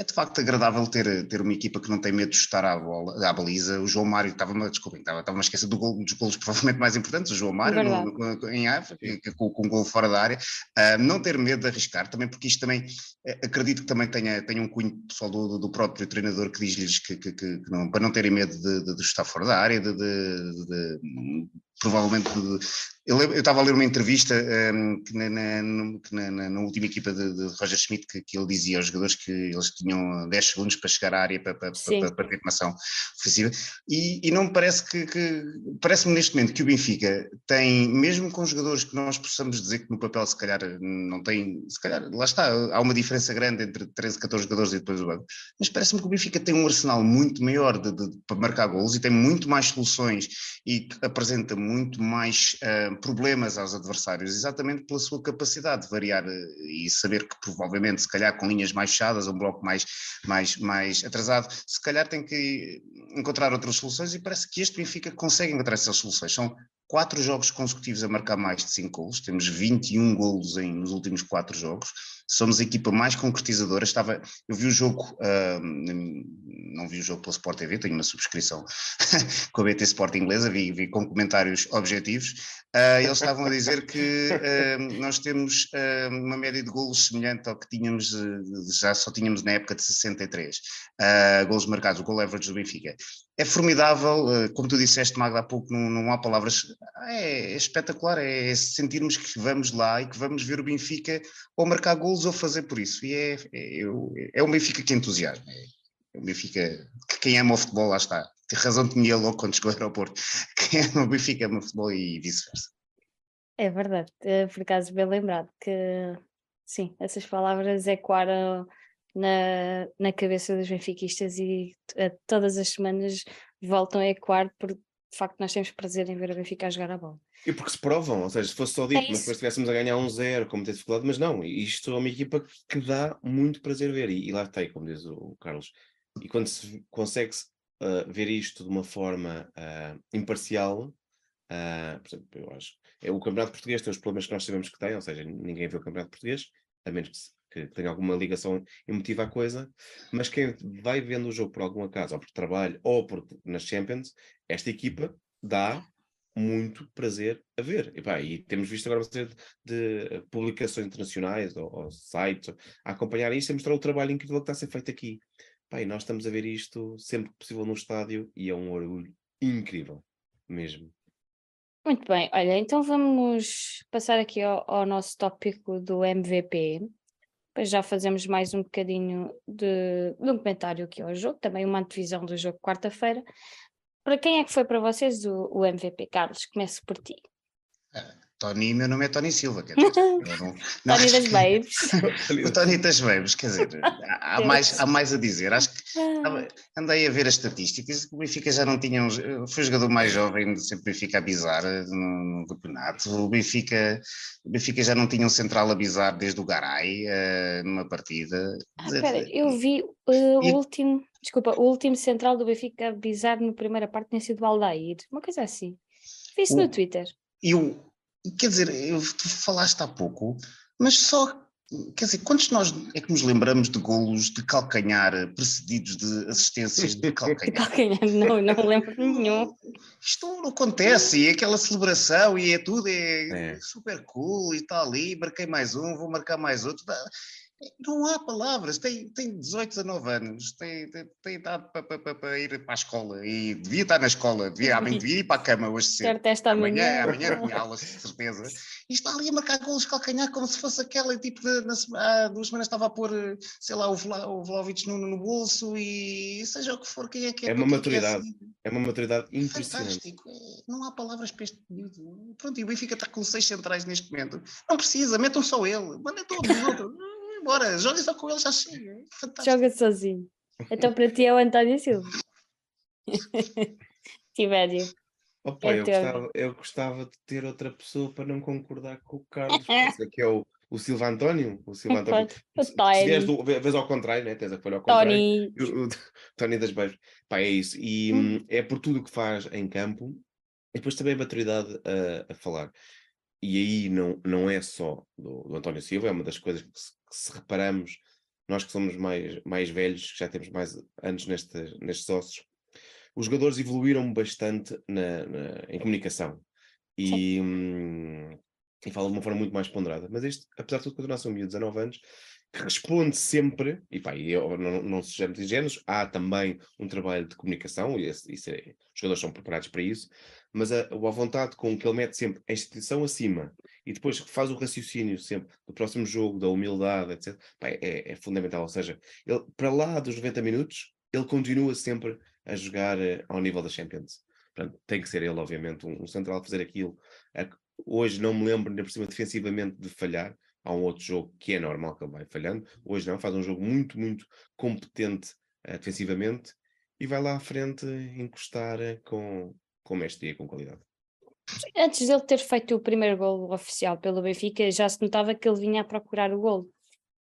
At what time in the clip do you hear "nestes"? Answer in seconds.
301.80-302.08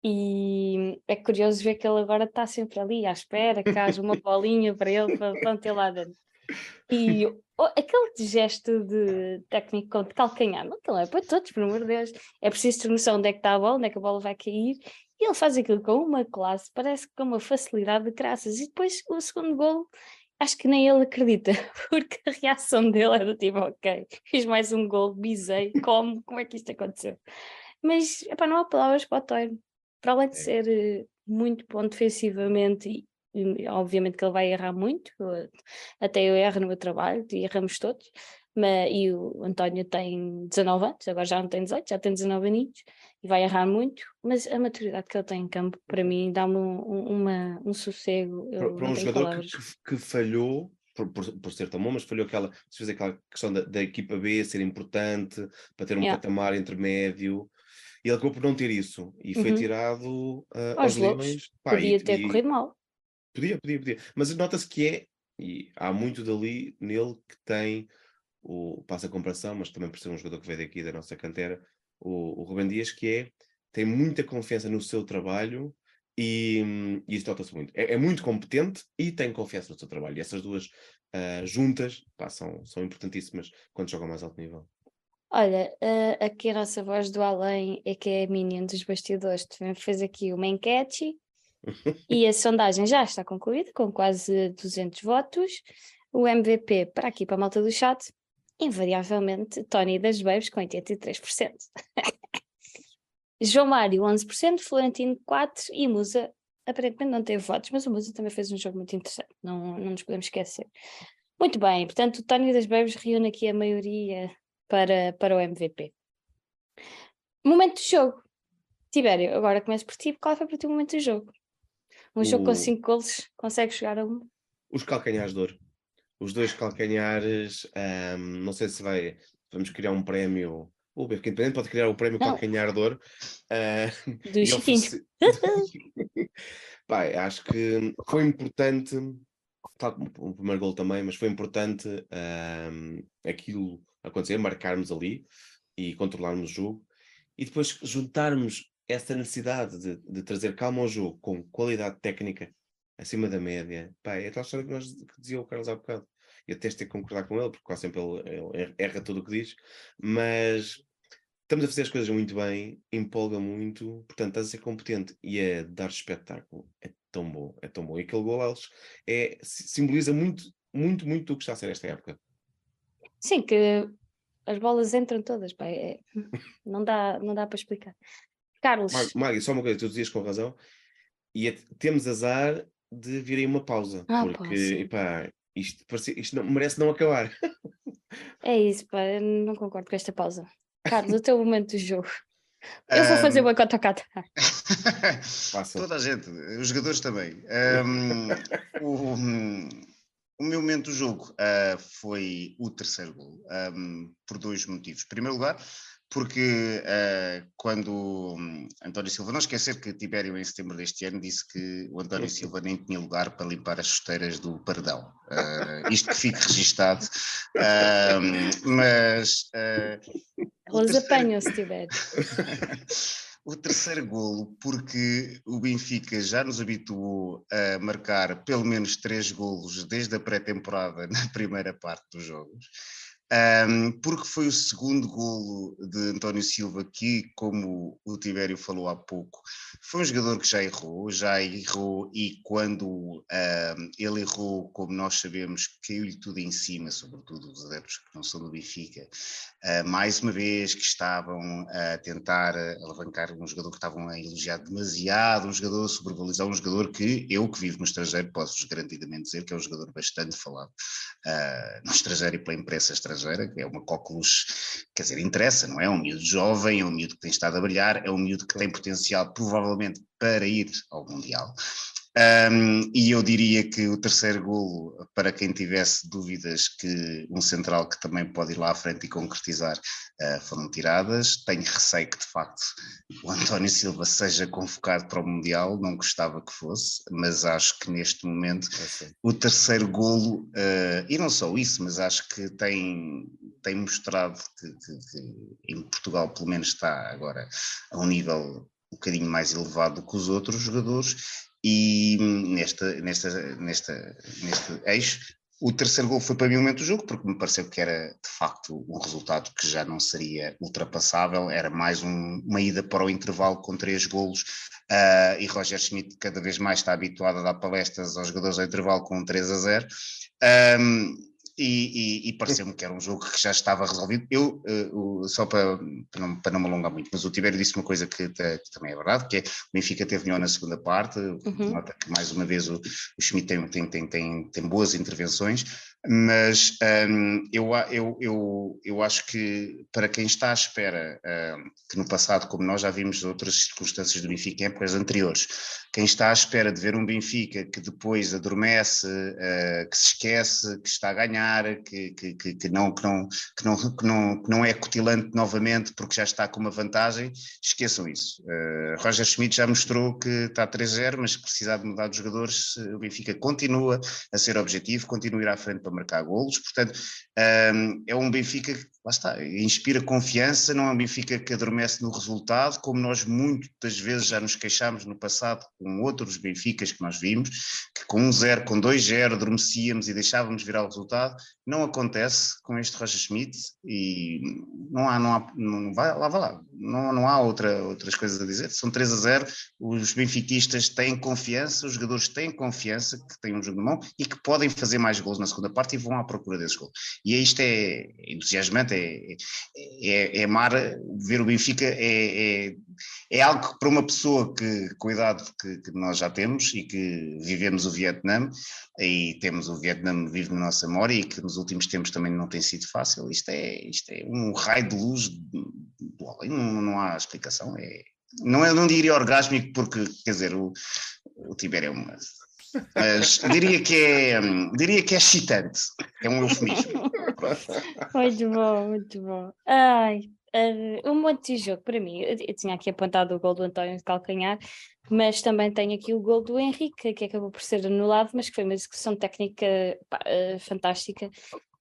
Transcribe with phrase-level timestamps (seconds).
[0.04, 4.16] E é curioso ver que ele agora está sempre ali à espera que haja uma
[4.20, 6.16] bolinha para ele para, para meter lá dentro.
[6.92, 11.88] E oh, aquele gesto de técnico de calcanhar, não é para todos, pelo amor de
[11.88, 12.12] Deus.
[12.42, 14.20] É preciso ter noção onde é que está a bola, onde é que a bola
[14.20, 14.78] vai cair.
[15.20, 18.60] E ele faz aquilo com uma classe, parece que com uma facilidade de graças.
[18.60, 19.88] E depois o segundo gol
[20.40, 21.52] acho que nem ele acredita,
[21.90, 26.40] porque a reação dele é do tipo, ok, fiz mais um gol, bisei, como, como
[26.40, 27.16] é que isto aconteceu?
[27.82, 29.60] Mas, epá, não há palavras para o Toiro.
[30.02, 30.40] Para além de é.
[30.40, 33.08] ser eh, muito bom defensivamente e,
[33.70, 35.12] obviamente que ele vai errar muito,
[36.00, 38.12] até eu erro no meu trabalho e erramos todos,
[38.56, 42.48] mas, e o António tem 19 anos, agora já não tem 18, já tem 19
[42.48, 42.84] aninhos,
[43.24, 46.58] e vai errar muito, mas a maturidade que ele tem em campo, para mim, dá-me
[46.58, 48.50] um, uma, um sossego.
[48.50, 52.26] Para, para um jogador que, que, falhou, por, por, por, ser tão bom, mas falhou
[52.26, 52.52] aquela,
[52.90, 56.20] aquela questão da, da, equipa B ser importante, para ter um yeah.
[56.20, 57.50] patamar intermédio.
[58.04, 59.58] E ele acabou por não ter isso e foi Uhum.
[59.58, 61.52] tirado uh, Aos aos leões.
[61.64, 62.76] Podia e- ter e- corrido mal.
[63.34, 63.98] Podia, podia, podia.
[64.16, 65.06] Mas nota-se que é,
[65.40, 67.88] e há muito dali nele que tem
[68.44, 71.16] o, passa a comparação, mas também por ser um jogador que veio daqui da nossa
[71.16, 71.62] cantera,
[72.00, 73.32] o, o Rubem Dias, que é,
[73.72, 75.74] tem muita confiança no seu trabalho
[76.18, 77.72] e, e isso nota-se muito.
[77.76, 80.18] É, é muito competente e tem confiança no seu trabalho.
[80.18, 80.70] E essas duas
[81.14, 84.66] ah, juntas pá, são, são importantíssimas quando jogam mais alto nível.
[85.30, 89.46] Olha, eh, aqui a nossa voz do além é que é a Minion dos bastidores.
[89.46, 91.16] Também fez aqui uma enquete
[92.10, 95.62] e a sondagem já está concluída, com quase 200 votos.
[96.12, 98.12] O MVP, para aqui para a malta do chat,
[98.60, 101.54] invariavelmente, Tony das Babes com 83%.
[103.42, 106.32] João Mário, 11%, Florentino, 4% e Musa,
[106.66, 109.92] aparentemente não teve votos, mas o Musa também fez um jogo muito interessante, não, não
[109.92, 110.68] nos podemos esquecer.
[111.40, 114.30] Muito bem, portanto, o Tony das Babes reúne aqui a maioria
[114.68, 115.92] para, para o MVP.
[117.44, 118.22] Momento do jogo.
[118.92, 120.14] Tibério, agora começo por ti.
[120.22, 121.34] Qual foi para ti o momento do jogo?
[122.16, 124.20] Um jogo com O- 5 golos, consegue chegar a um?
[124.72, 125.60] Os calcanhares de ouro.
[126.20, 129.18] Os dois calcanhares, ahm, não sei se vai,
[129.52, 130.72] vamos criar um prémio.
[130.94, 132.28] O Benfica Independente pode criar o prémio Não.
[132.32, 133.00] calcanhar de ouro.
[133.50, 133.88] ah,
[134.26, 135.06] Do Chiquinho.
[136.88, 138.96] Pai, acho que foi importante,
[139.78, 145.26] tal como o primeiro gol também, mas foi importante ahm, aquilo acontecer, marcarmos ali
[145.78, 146.86] e controlarmos o jogo
[147.38, 152.54] e depois juntarmos essa necessidade de, de trazer calma ao jogo com qualidade técnica
[152.98, 153.94] acima da média.
[154.04, 156.08] Pá, é tal história que, nós, que dizia o Carlos há bocado.
[156.48, 159.24] Eu até ter que concordar com ele, porque quase sempre ele, ele erra tudo o
[159.24, 159.56] que diz,
[160.02, 160.84] mas
[161.44, 165.40] estamos a fazer as coisas muito bem, empolga muito, portanto, estás a ser competente e
[165.40, 166.68] a dar espetáculo.
[166.82, 168.00] É tão bom, é tão bom.
[168.00, 168.42] E aquele gol
[169.08, 172.20] é, si- simboliza muito, muito, muito do que está a ser esta época.
[173.20, 173.88] Sim, que
[174.46, 176.00] as bolas entram todas, pá, é-
[176.66, 177.96] não, dá, não dá para explicar.
[178.62, 180.56] Carlos, Mag- Magui, só uma coisa, tu dizias com razão,
[181.34, 184.76] e é- temos azar de vir aí uma pausa, Ah, pá, porque sim.
[184.82, 187.32] epá, isto, parece- isto não, merece não acabar.
[188.44, 190.46] é isso, pá, eu não concordo com esta pausa.
[190.84, 192.08] Carlos, o teu momento do jogo.
[192.90, 194.04] Eu vou fazer Ahm, uma cota cata.
[195.52, 195.80] Passa.
[195.80, 197.44] Toda a gente, os jogadores também.
[197.50, 198.30] Ahm,
[198.82, 199.14] o,
[200.40, 205.04] o meu momento do jogo ah, foi o terceiro gol, ahm, por dois motivos.
[205.04, 205.58] Em primeiro lugar,
[206.12, 211.48] porque ah, quando hum, António Silva, não esquecer que Tibério em setembro deste ano disse
[211.48, 215.12] que o António Silva nem tinha lugar para limpar as chuteiras do Pardão.
[215.30, 217.08] Ah, isto que fique registado.
[217.58, 220.00] Ahm, mas ah,
[220.70, 221.88] o Elas terceiro- apanham se tiver.
[223.46, 229.86] o terceiro golo, porque o Benfica já nos habituou a marcar pelo menos três golos
[229.86, 232.66] desde a pré-temporada na primeira parte dos jogos.
[233.32, 238.96] Ahm, porque foi o segundo golo de António Silva que, como o Tibério falou há
[238.96, 239.42] pouco,
[239.82, 245.22] foi um jogador que já errou, já errou e quando ahm, ele errou, como nós
[245.22, 249.08] sabemos, caiu-lhe tudo em cima, sobretudo os adeptos que não são do Benfica,
[249.64, 254.58] Uh, mais uma vez que estavam a tentar alavancar um jogador que estavam a elogiar
[254.58, 259.26] demasiado, um jogador a sobrevalorizar, um jogador que eu que vivo no estrangeiro posso-vos garantidamente
[259.26, 260.72] dizer que é um jogador bastante falado
[261.28, 263.21] uh, no estrangeiro e pela imprensa estrangeira,
[263.54, 265.90] que é uma cóculus, quer dizer, interessa, não é?
[265.90, 268.58] Um miúdo jovem, é um miúdo que tem estado a brilhar, é um miúdo que
[268.58, 271.54] tem potencial provavelmente para ir ao Mundial.
[272.18, 277.88] Um, e eu diria que o terceiro golo, para quem tivesse dúvidas que um central
[277.88, 281.38] que também pode ir lá à frente e concretizar, uh, foram tiradas.
[281.46, 282.62] Tenho receio que, de facto,
[283.24, 287.90] o António Silva seja convocado para o Mundial, não gostava que fosse, mas acho que
[287.90, 288.68] neste momento
[289.24, 293.26] o terceiro golo, uh, e não só isso, mas acho que tem,
[293.64, 297.48] tem mostrado que, que, que em Portugal, pelo menos, está agora
[297.94, 301.16] a um nível um bocadinho mais elevado do que os outros jogadores
[301.64, 305.20] e nesta, nesta, nesta, neste eixo,
[305.62, 308.08] o terceiro gol foi para mim o momento do jogo, porque me pareceu que era
[308.08, 313.06] de facto um resultado que já não seria ultrapassável, era mais um, uma ida para
[313.06, 314.42] o intervalo com três golos,
[314.92, 318.66] uh, e Roger Schmidt cada vez mais está habituado a dar palestras aos jogadores ao
[318.66, 319.88] intervalo com um 3 a 0.
[320.80, 324.26] Um, e, e, e pareceu-me que era um jogo que já estava resolvido.
[324.30, 324.62] Eu,
[324.94, 325.78] uh, só para,
[326.12, 328.60] para, não, para não me alongar muito, mas o Tibério disse uma coisa que, que,
[328.74, 331.72] também é verdade, que é o Benfica teve melhor na segunda parte, uhum.
[331.72, 335.66] nota que mais uma vez o, o Schmidt tem, tem, tem, tem, tem boas intervenções,
[336.08, 341.98] Mas um, eu, eu, eu, eu acho que para quem está à espera, um, que
[341.98, 345.48] no passado, como nós já vimos outras circunstâncias do Benfica em épocas anteriores,
[345.94, 350.80] quem está à espera de ver um Benfica que depois adormece, uh, que se esquece,
[350.80, 354.66] que está a ganhar, que, que, que, não, que, não, que, não, que, não, não
[354.66, 358.42] é cutilante novamente porque já está com uma vantagem, esqueçam isso.
[358.44, 362.98] Uh, Roger Schmidt já mostrou que está 3-0, mas precisar de mudar de jogadores, o
[362.98, 364.00] Benfica continua
[364.34, 367.00] a ser objetivo, continua a à frente para marcar golos, portanto
[367.36, 372.80] é um Benfica lá está, inspira confiança, não é um Benfica que adormece no resultado,
[372.82, 377.50] como nós muitas vezes já nos queixámos no passado com outros Benficas que nós vimos,
[377.96, 381.36] que com 1-0, com 2-0 adormecíamos e deixávamos virar o resultado,
[381.66, 384.40] não acontece com este Roger Schmidt e
[384.92, 388.42] não há, não há, não vai, lá vai lá, não, não há outra, outras coisas
[388.42, 389.48] a dizer, são 3 a 0,
[389.80, 394.26] os benfiquistas têm confiança, os jogadores têm confiança que têm um jogo de mão e
[394.26, 396.92] que podem fazer mais gols na segunda parte e vão à procura desses gols.
[397.26, 399.36] E isto é entusiasmante, é,
[400.04, 400.72] é, é amar,
[401.28, 402.76] ver o Benfica é, é,
[403.32, 406.74] é, algo que para uma pessoa que, com a idade que, que, nós já temos
[406.74, 408.50] e que vivemos o Vietnã,
[409.00, 412.48] e temos o Vietnã vive na nossa memória e que nos últimos tempos também não
[412.48, 417.00] tem sido fácil, isto é, isto é um raio de luz do além, não, não
[417.00, 418.04] há explicação, é,
[418.40, 420.72] não, é, não diria orgásmico porque, quer dizer, o,
[421.36, 422.18] o Tibério é uma
[422.96, 424.40] mas diria que é
[424.78, 425.80] diria que é excitante,
[426.24, 427.11] é um eufemismo.
[428.14, 429.52] Muito bom, muito bom.
[429.66, 430.20] Ai,
[430.56, 432.22] uh, um monte de jogo para mim.
[432.22, 434.58] Eu, tinha aqui apontado o gol do António de Calcanhar,
[435.10, 438.56] mas também tenho aqui o gol do Henrique, que acabou por ser anulado, mas que
[438.56, 439.66] foi uma execução técnica
[440.10, 441.30] pá, uh, fantástica.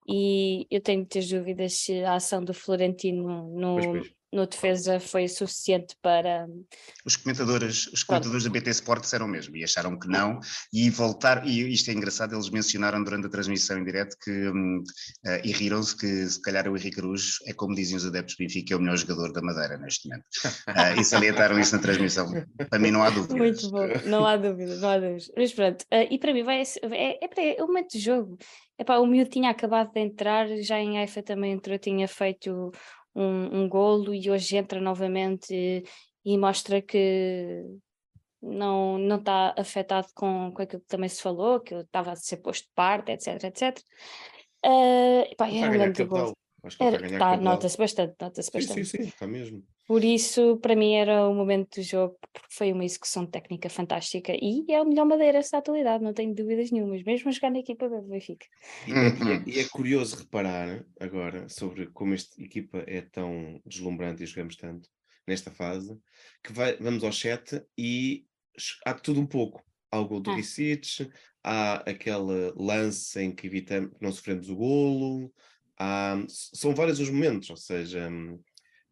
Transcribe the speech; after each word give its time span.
E 0.08 0.66
eu 0.70 0.80
tenho 0.80 1.00
muitas 1.00 1.28
dúvidas 1.28 1.74
se 1.74 2.02
a 2.02 2.14
ação 2.14 2.42
do 2.42 2.52
Florentino 2.52 3.48
no, 3.48 3.76
pois, 3.76 3.86
pois 3.86 4.19
no 4.32 4.46
defesa 4.46 5.00
foi 5.00 5.26
suficiente 5.28 5.96
para. 6.00 6.46
Os 7.04 7.16
comentadores, 7.16 7.88
os 7.88 8.04
comentadores 8.04 8.44
da 8.44 8.50
BT 8.50 8.70
Sport 8.70 9.02
disseram 9.02 9.26
mesmo 9.26 9.56
e 9.56 9.64
acharam 9.64 9.98
que 9.98 10.08
não, 10.08 10.38
e 10.72 10.88
voltar, 10.88 11.46
e 11.46 11.72
isto 11.72 11.90
é 11.90 11.94
engraçado, 11.94 12.34
eles 12.34 12.48
mencionaram 12.48 13.02
durante 13.02 13.26
a 13.26 13.30
transmissão 13.30 13.78
em 13.78 13.84
direto 13.84 14.16
que 14.22 14.48
uh, 14.48 14.82
e 15.42 15.52
riram-se 15.52 15.96
que 15.96 16.26
se 16.28 16.40
calhar 16.40 16.68
o 16.68 16.76
Henrique 16.76 17.00
Aruz 17.00 17.38
é 17.46 17.52
como 17.52 17.74
dizem 17.74 17.96
os 17.96 18.06
adeptos 18.06 18.36
do 18.36 18.38
Benfica, 18.38 18.74
é 18.74 18.76
o 18.76 18.80
melhor 18.80 18.96
jogador 18.96 19.32
da 19.32 19.42
Madeira 19.42 19.76
neste 19.78 20.08
momento. 20.08 20.24
Uh, 20.68 21.00
e 21.00 21.04
salientaram 21.04 21.58
isso 21.58 21.74
na 21.74 21.82
transmissão. 21.82 22.30
Para 22.68 22.78
mim 22.78 22.92
não 22.92 23.02
há 23.02 23.10
dúvida. 23.10 23.34
Muito 23.34 23.70
bom, 23.70 23.86
não 24.06 24.24
há 24.24 24.36
dúvida, 24.36 24.76
não 24.76 24.88
há 24.88 24.98
dúvida. 24.98 25.32
Mas 25.36 25.52
pronto, 25.52 25.82
uh, 25.82 26.06
e 26.08 26.18
para 26.18 26.32
mim 26.32 26.44
vai, 26.44 26.62
é, 26.62 27.24
é, 27.24 27.28
para, 27.28 27.42
é 27.42 27.62
o 27.62 27.66
momento 27.66 27.90
de 27.90 27.98
jogo. 27.98 28.38
Epá, 28.78 28.96
o 28.96 29.06
miúdo 29.06 29.28
tinha 29.28 29.50
acabado 29.50 29.92
de 29.92 30.00
entrar, 30.00 30.46
já 30.62 30.78
em 30.78 30.98
Haifa 30.98 31.22
também 31.22 31.52
entrou, 31.52 31.78
tinha 31.78 32.08
feito 32.08 32.72
um, 33.14 33.62
um 33.62 33.68
golo 33.68 34.14
e 34.14 34.30
hoje 34.30 34.56
entra 34.56 34.80
novamente 34.80 35.54
e, 35.54 35.84
e 36.24 36.38
mostra 36.38 36.80
que 36.80 37.64
não 38.42 38.98
não 38.98 39.16
está 39.16 39.54
afetado 39.56 40.08
com, 40.14 40.52
com 40.52 40.62
aquilo 40.62 40.82
que 40.82 40.88
também 40.88 41.08
se 41.08 41.22
falou, 41.22 41.60
que 41.60 41.74
estava 41.74 42.12
a 42.12 42.16
ser 42.16 42.38
posto 42.38 42.64
de 42.64 42.72
parte, 42.74 43.12
etc, 43.12 43.44
etc. 43.44 43.78
Uh, 44.64 45.36
pá, 45.36 45.48
é 45.48 45.68
um 45.68 45.72
grande 45.72 46.04
gol. 46.04 46.34
Tá, 47.18 47.36
nota-se 47.36 47.78
bastante, 47.78 48.14
nota-se 48.20 48.50
bastante. 48.52 48.84
Sim, 48.84 48.98
sim, 48.98 49.02
sim, 49.04 49.08
está 49.08 49.26
mesmo. 49.26 49.64
Por 49.86 50.04
isso, 50.04 50.56
para 50.58 50.76
mim, 50.76 50.94
era 50.94 51.28
o 51.28 51.34
momento 51.34 51.80
do 51.80 51.82
jogo, 51.82 52.16
porque 52.32 52.46
foi 52.50 52.72
uma 52.72 52.84
execução 52.84 53.26
técnica 53.26 53.68
fantástica 53.68 54.32
e 54.40 54.64
é 54.68 54.80
o 54.80 54.86
melhor 54.86 55.04
Madeira 55.04 55.38
essa 55.38 55.58
atualidade, 55.58 56.04
não 56.04 56.12
tenho 56.12 56.32
dúvidas 56.32 56.70
nenhumas, 56.70 57.02
mesmo 57.02 57.28
a 57.28 57.32
jogar 57.32 57.50
na 57.50 57.58
equipa 57.58 57.88
do 57.88 58.02
Benfica. 58.02 58.46
E, 58.86 58.92
é, 58.92 59.42
e 59.46 59.58
é 59.58 59.68
curioso 59.68 60.16
reparar 60.16 60.84
agora 61.00 61.48
sobre 61.48 61.88
como 61.88 62.14
esta 62.14 62.40
equipa 62.40 62.84
é 62.86 63.00
tão 63.00 63.60
deslumbrante 63.66 64.22
e 64.22 64.26
jogamos 64.26 64.54
tanto 64.54 64.88
nesta 65.26 65.50
fase, 65.50 65.98
que 66.44 66.52
vai, 66.52 66.76
vamos 66.76 67.02
ao 67.02 67.10
chat 67.10 67.60
e 67.76 68.26
há 68.86 68.94
tudo 68.94 69.20
um 69.20 69.26
pouco. 69.26 69.60
Há 69.90 69.98
o 69.98 70.06
gol 70.06 70.20
do 70.20 70.30
ah. 70.30 70.36
Ricic, 70.36 71.10
há 71.42 71.76
aquele 71.78 72.52
lance 72.54 73.20
em 73.20 73.34
que 73.34 73.48
evitamos, 73.48 73.90
não 74.00 74.12
sofremos 74.12 74.48
o 74.48 74.54
golo, 74.54 75.32
há, 75.80 76.22
são 76.28 76.74
vários 76.74 77.00
os 77.00 77.08
momentos, 77.08 77.48
ou 77.48 77.56
seja, 77.56 78.10